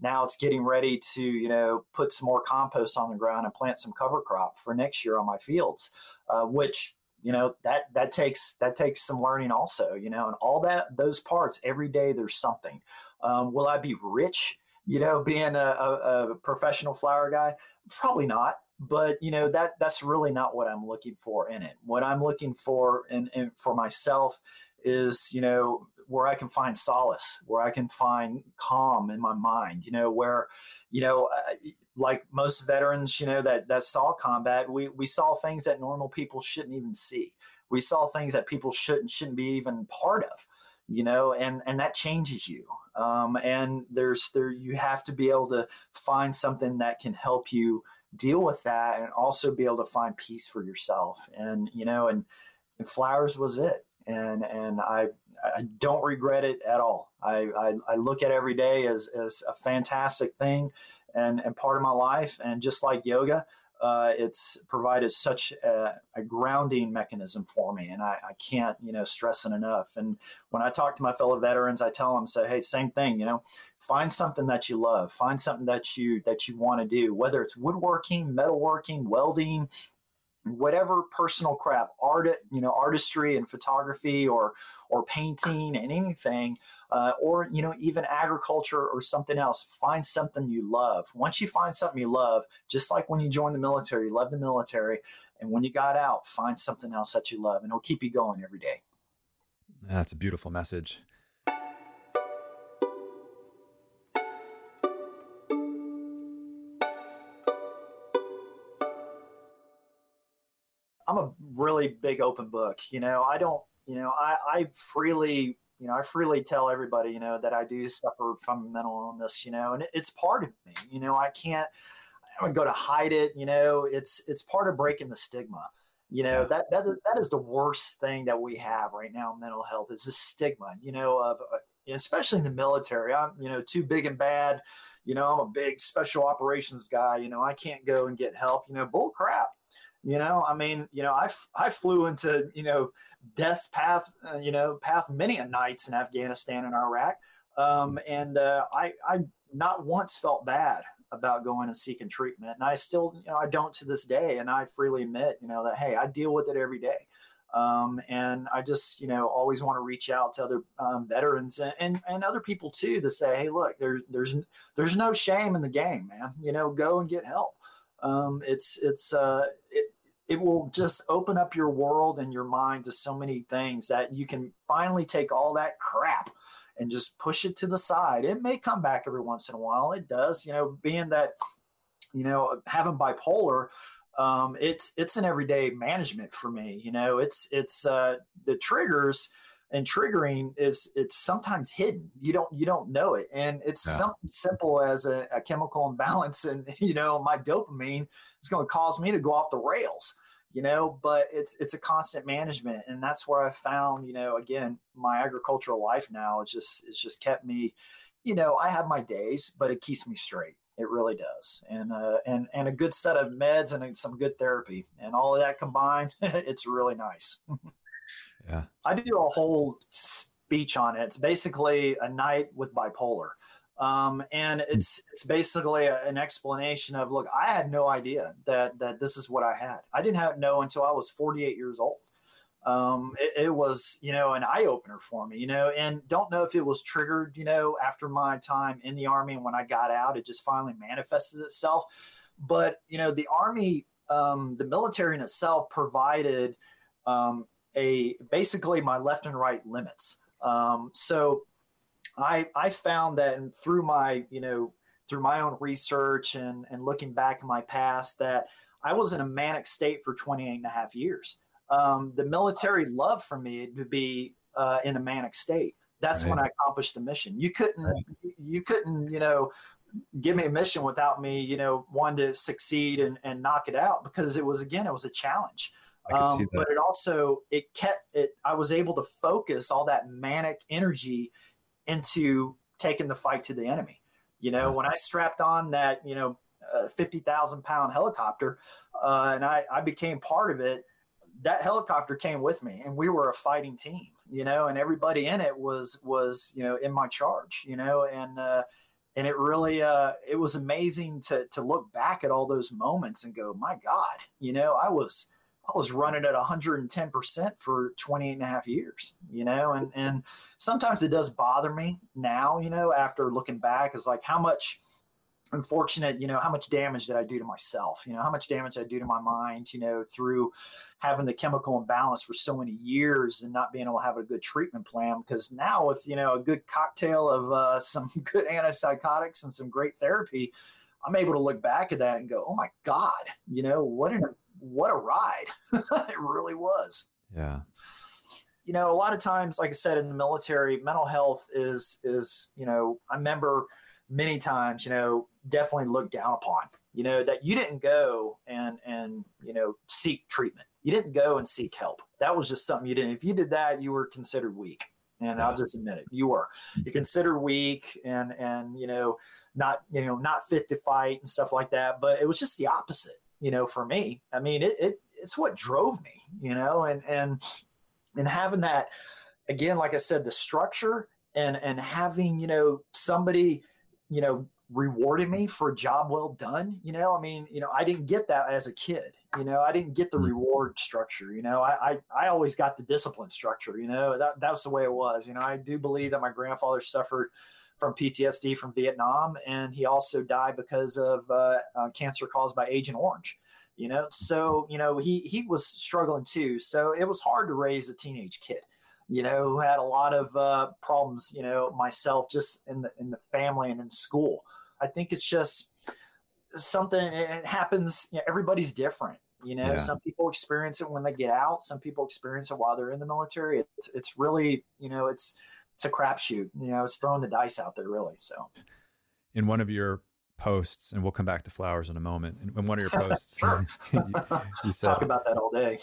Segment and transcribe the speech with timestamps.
[0.00, 3.54] Now it's getting ready to you know put some more compost on the ground and
[3.54, 5.90] plant some cover crop for next year on my fields
[6.28, 10.36] uh, which you know that that takes that takes some learning also you know and
[10.40, 12.80] all that those parts every day there's something.
[13.22, 17.54] Um, will i be rich you know being a, a, a, professional flower guy?
[17.88, 21.74] Probably not but you know that that's really not what i'm looking for in it
[21.84, 24.38] what i'm looking for in for myself
[24.84, 29.34] is you know where i can find solace where i can find calm in my
[29.34, 30.46] mind you know where
[30.90, 31.28] you know
[31.98, 36.08] like most veterans, you know, that that saw combat, we we saw things that normal
[36.08, 37.32] people shouldn't even see.
[37.70, 40.46] We saw things that people shouldn't shouldn't be even part of,
[40.86, 42.64] you know, and and that changes you.
[42.94, 47.52] Um, and there's there you have to be able to find something that can help
[47.52, 47.82] you
[48.16, 51.28] deal with that, and also be able to find peace for yourself.
[51.36, 52.24] And you know, and,
[52.78, 53.84] and flowers was it.
[54.06, 55.08] And and I
[55.44, 57.12] I don't regret it at all.
[57.22, 60.70] I, I, I look at every day as as a fantastic thing
[61.14, 62.40] and, and part of my life.
[62.44, 63.46] And just like yoga,
[63.80, 68.92] uh, it's provided such a, a, grounding mechanism for me, and I, I, can't, you
[68.92, 69.90] know, stress it enough.
[69.96, 70.16] And
[70.50, 73.26] when I talk to my fellow veterans, I tell them, say, hey, same thing, you
[73.26, 73.42] know,
[73.78, 77.40] find something that you love, find something that you that you want to do, whether
[77.40, 79.68] it's woodworking, metalworking, welding,
[80.44, 84.54] whatever personal crap, art, you know, artistry and photography, or
[84.90, 86.56] or painting and anything
[86.90, 91.06] uh, or you know even agriculture or something else find something you love.
[91.14, 94.30] Once you find something you love just like when you join the military you love
[94.30, 94.98] the military
[95.40, 98.10] and when you got out find something else that you love and it'll keep you
[98.10, 98.82] going every day.
[99.82, 101.00] That's a beautiful message.
[111.08, 112.80] I'm a really big open book.
[112.90, 117.10] You know, I don't, you know, I, I freely you know, I freely tell everybody,
[117.10, 120.42] you know, that I do suffer from mental illness, you know, and it, it's part
[120.42, 120.72] of me.
[120.90, 121.68] You know, I can't,
[122.38, 123.32] I don't go to hide it.
[123.36, 125.68] You know, it's it's part of breaking the stigma.
[126.10, 129.62] You know, that that that is the worst thing that we have right now mental
[129.62, 130.74] health is the stigma.
[130.80, 131.58] You know, of uh,
[131.94, 133.12] especially in the military.
[133.14, 134.60] I'm, you know, too big and bad.
[135.04, 137.18] You know, I'm a big special operations guy.
[137.18, 138.64] You know, I can't go and get help.
[138.68, 139.48] You know, bull crap.
[140.04, 142.90] You know, I mean, you know, I, I flew into, you know,
[143.34, 147.16] death path, uh, you know, path many a nights in Afghanistan and Iraq.
[147.56, 149.20] Um, and uh, I, I
[149.52, 152.52] not once felt bad about going and seeking treatment.
[152.54, 154.38] And I still, you know, I don't to this day.
[154.38, 157.08] And I freely admit, you know, that, hey, I deal with it every day.
[157.54, 161.58] Um, and I just, you know, always want to reach out to other um, veterans
[161.58, 164.36] and, and, and other people too to say, hey, look, there's there's
[164.76, 166.34] there's no shame in the game, man.
[166.42, 167.54] You know, go and get help
[168.02, 169.92] um, it's it's uh, it,
[170.28, 174.14] it will just open up your world and your mind to so many things that
[174.14, 176.30] you can finally take all that crap
[176.78, 178.24] and just push it to the side.
[178.24, 179.92] It may come back every once in a while.
[179.92, 181.30] It does, you know, being that,
[182.12, 183.68] you know, having bipolar,
[184.18, 186.80] um, it's it's an everyday management for me.
[186.82, 189.30] You know, it's it's uh, the triggers
[189.70, 192.10] and triggering is it's sometimes hidden.
[192.20, 193.26] You don't you don't know it.
[193.32, 193.94] And it's yeah.
[193.94, 198.06] something simple as a, a, chemical imbalance and you know my dopamine
[198.42, 200.14] is going to cause me to go off the rails
[200.52, 202.82] you know but it's it's a constant management.
[202.86, 207.00] And that's where i found you know again my agricultural life now it's just it's
[207.00, 207.74] just kept me
[208.24, 210.56] you know i have my days but it keeps me straight.
[210.78, 211.64] It really does.
[211.68, 215.34] And uh, and and a good set of meds and some good therapy and all
[215.34, 217.40] of that combined it's really nice
[218.48, 218.62] Yeah.
[218.84, 221.02] I do a whole speech on it.
[221.02, 223.30] It's basically a night with bipolar.
[223.78, 224.66] Um, and hmm.
[224.70, 229.16] it's it's basically a, an explanation of look, I had no idea that that this
[229.16, 229.78] is what I had.
[229.92, 231.98] I didn't have know until I was 48 years old.
[232.66, 236.30] Um, it, it, was you know an eye opener for me, you know, and don't
[236.30, 239.54] know if it was triggered, you know, after my time in the army and when
[239.54, 241.84] I got out, it just finally manifested itself.
[242.38, 246.56] But you know, the army, um, the military in itself provided
[247.06, 250.20] um, a basically my left and right limits.
[250.42, 251.42] Um, so
[252.16, 254.72] I I found that through my you know
[255.08, 258.46] through my own research and and looking back in my past that
[258.82, 261.38] I was in a manic state for 28 and a half years.
[261.70, 266.30] Um, the military loved for me to be uh, in a manic state That's right.
[266.30, 267.38] when I accomplished the mission.
[267.38, 268.04] You couldn't, right.
[268.38, 269.52] you couldn't, you know,
[270.20, 273.74] give me a mission without me, you know, wanting to succeed and, and knock it
[273.74, 275.72] out because it was again, it was a challenge.
[276.12, 278.30] Um, but it also it kept it.
[278.44, 281.32] I was able to focus all that manic energy
[281.86, 284.00] into taking the fight to the enemy.
[284.40, 286.38] You know, when I strapped on that, you know,
[286.74, 288.58] uh, fifty thousand pound helicopter,
[289.00, 290.84] uh, and I, I became part of it.
[291.42, 294.08] That helicopter came with me, and we were a fighting team.
[294.30, 297.64] You know, and everybody in it was was you know in my charge.
[297.66, 298.62] You know, and uh,
[299.16, 303.24] and it really uh, it was amazing to to look back at all those moments
[303.24, 305.26] and go, my God, you know, I was
[305.68, 310.22] I was running at 110% for 28 and a half years, you know, and, and
[310.56, 314.80] sometimes it does bother me now, you know, after looking back is like how much
[315.52, 318.48] unfortunate, you know, how much damage did I do to myself, you know, how much
[318.48, 320.52] damage I do to my mind, you know, through
[320.98, 324.22] having the chemical imbalance for so many years and not being able to have a
[324.22, 325.22] good treatment plan.
[325.26, 329.68] Because now with, you know, a good cocktail of uh, some good antipsychotics and some
[329.68, 330.52] great therapy,
[331.06, 333.12] I'm able to look back at that and go, oh my God,
[333.50, 334.24] you know, what an
[334.60, 335.46] what a ride.
[335.72, 337.06] it really was.
[337.34, 337.60] Yeah.
[338.64, 341.98] You know, a lot of times, like I said, in the military, mental health is
[342.04, 343.66] is, you know, I remember
[344.10, 346.64] many times, you know, definitely looked down upon.
[346.94, 350.66] You know, that you didn't go and and, you know, seek treatment.
[350.82, 352.02] You didn't go and seek help.
[352.20, 353.12] That was just something you didn't.
[353.12, 354.84] If you did that, you were considered weak.
[355.20, 356.46] And I'll just admit it, you were.
[356.84, 359.16] You considered weak and and you know,
[359.54, 362.00] not you know, not fit to fight and stuff like that.
[362.00, 364.20] But it was just the opposite you know, for me.
[364.32, 367.42] I mean, it, it it's what drove me, you know, and and
[368.16, 368.88] and having that
[369.48, 373.62] again, like I said, the structure and and having you know somebody,
[374.10, 376.80] you know, rewarding me for a job well done.
[376.82, 379.12] You know, I mean, you know, I didn't get that as a kid.
[379.36, 380.26] You know, I didn't get the mm-hmm.
[380.26, 381.32] reward structure.
[381.32, 383.78] You know, I, I, I always got the discipline structure.
[383.78, 385.26] You know, that that was the way it was.
[385.26, 387.30] You know, I do believe that my grandfather suffered
[387.78, 392.66] from PTSD from Vietnam, and he also died because of uh, uh, cancer caused by
[392.66, 393.38] Agent Orange.
[393.76, 396.58] You know, so you know he he was struggling too.
[396.58, 398.60] So it was hard to raise a teenage kid.
[399.08, 401.32] You know, who had a lot of uh, problems.
[401.34, 404.44] You know, myself just in the in the family and in school.
[404.80, 405.70] I think it's just
[406.56, 407.00] something.
[407.00, 408.08] It happens.
[408.10, 409.18] You know, everybody's different.
[409.44, 409.76] You know, yeah.
[409.76, 411.62] some people experience it when they get out.
[411.62, 413.60] Some people experience it while they're in the military.
[413.60, 415.36] It's it's really you know it's
[415.78, 416.50] it's a crapshoot.
[416.58, 418.14] You know, it's throwing the dice out there, really.
[418.16, 418.50] So,
[419.32, 420.00] in one of your
[420.36, 422.38] posts, and we'll come back to flowers in a moment.
[422.56, 423.40] In one of your posts,
[423.92, 424.02] you,
[424.64, 425.78] you, said, talk about that all day.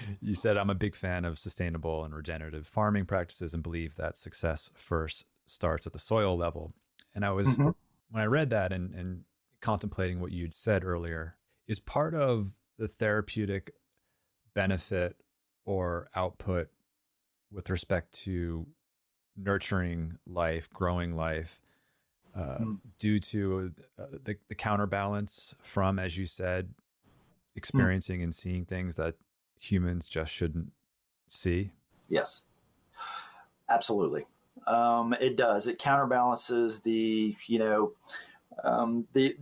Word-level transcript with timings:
you 0.22 0.32
said, 0.32 0.56
"I'm 0.56 0.70
a 0.70 0.74
big 0.74 0.96
fan 0.96 1.26
of 1.26 1.38
sustainable 1.38 2.02
and 2.02 2.14
regenerative 2.14 2.66
farming 2.66 3.04
practices, 3.04 3.52
and 3.52 3.62
believe 3.62 3.96
that 3.96 4.16
success 4.16 4.70
first 4.74 5.26
starts 5.44 5.86
at 5.86 5.92
the 5.92 5.98
soil 5.98 6.34
level." 6.34 6.72
And 7.14 7.26
I 7.26 7.32
was 7.32 7.48
mm-hmm. 7.48 7.70
when 8.10 8.22
I 8.22 8.24
read 8.24 8.48
that 8.50 8.72
and 8.72 8.94
and 8.94 9.24
contemplating 9.60 10.18
what 10.18 10.32
you'd 10.32 10.56
said 10.56 10.82
earlier, 10.82 11.36
is 11.68 11.78
part 11.78 12.14
of 12.14 12.54
the 12.78 12.88
therapeutic 12.88 13.74
benefit 14.54 15.16
or 15.66 16.08
output 16.16 16.68
with 17.52 17.70
respect 17.70 18.12
to 18.24 18.66
nurturing 19.36 20.18
life, 20.26 20.68
growing 20.70 21.14
life, 21.14 21.60
uh, 22.34 22.58
mm. 22.58 22.78
due 22.98 23.18
to 23.18 23.72
uh, 23.98 24.04
the, 24.24 24.36
the 24.48 24.54
counterbalance 24.54 25.54
from, 25.62 25.98
as 25.98 26.16
you 26.16 26.26
said, 26.26 26.66
mm. 26.66 26.72
experiencing 27.56 28.20
mm. 28.20 28.24
and 28.24 28.34
seeing 28.34 28.64
things 28.64 28.94
that 28.96 29.14
humans 29.58 30.08
just 30.08 30.32
shouldn't 30.32 30.72
see? 31.28 31.72
Yes, 32.08 32.42
absolutely. 33.68 34.26
Um, 34.66 35.14
it 35.20 35.36
does. 35.36 35.66
It 35.66 35.78
counterbalances 35.78 36.80
the, 36.80 37.36
you 37.46 37.58
know, 37.58 37.92
um, 38.64 39.06
the, 39.12 39.36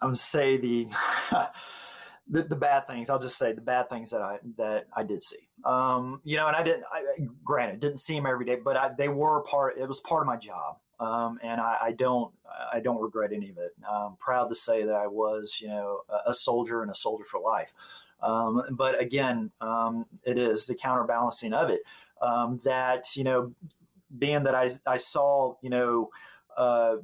I 0.00 0.06
would 0.06 0.16
say 0.16 0.56
the, 0.56 0.86
the, 2.28 2.42
the 2.42 2.56
bad 2.56 2.86
things. 2.86 3.08
I'll 3.10 3.18
just 3.20 3.38
say 3.38 3.52
the 3.52 3.60
bad 3.60 3.88
things 3.88 4.10
that 4.10 4.20
I 4.20 4.38
that 4.56 4.86
I 4.94 5.02
did 5.04 5.22
see. 5.22 5.45
Um, 5.64 6.20
you 6.24 6.36
know, 6.36 6.46
and 6.46 6.56
I 6.56 6.62
didn't. 6.62 6.84
I, 6.92 7.02
granted, 7.44 7.80
didn't 7.80 7.98
see 7.98 8.14
them 8.14 8.26
every 8.26 8.44
day, 8.44 8.56
but 8.56 8.76
I, 8.76 8.90
they 8.96 9.08
were 9.08 9.42
part. 9.42 9.78
It 9.78 9.88
was 9.88 10.00
part 10.00 10.22
of 10.22 10.26
my 10.26 10.36
job, 10.36 10.78
um, 11.00 11.38
and 11.42 11.60
I, 11.60 11.76
I, 11.82 11.92
don't. 11.92 12.32
I 12.72 12.80
don't 12.80 13.00
regret 13.00 13.32
any 13.32 13.50
of 13.50 13.58
it. 13.58 13.72
I'm 13.88 14.16
proud 14.16 14.48
to 14.48 14.54
say 14.54 14.84
that 14.84 14.94
I 14.94 15.06
was, 15.06 15.58
you 15.60 15.68
know, 15.68 16.02
a, 16.08 16.30
a 16.30 16.34
soldier 16.34 16.82
and 16.82 16.90
a 16.90 16.94
soldier 16.94 17.24
for 17.24 17.40
life. 17.40 17.72
Um, 18.22 18.62
but 18.72 19.00
again, 19.00 19.50
um, 19.60 20.06
it 20.24 20.38
is 20.38 20.66
the 20.66 20.74
counterbalancing 20.74 21.52
of 21.52 21.70
it 21.70 21.80
um, 22.20 22.60
that 22.64 23.16
you 23.16 23.24
know, 23.24 23.52
being 24.16 24.44
that 24.44 24.54
I 24.54 24.70
I 24.86 24.98
saw, 24.98 25.54
you 25.62 25.70
know. 25.70 26.10
Uh, 26.56 26.96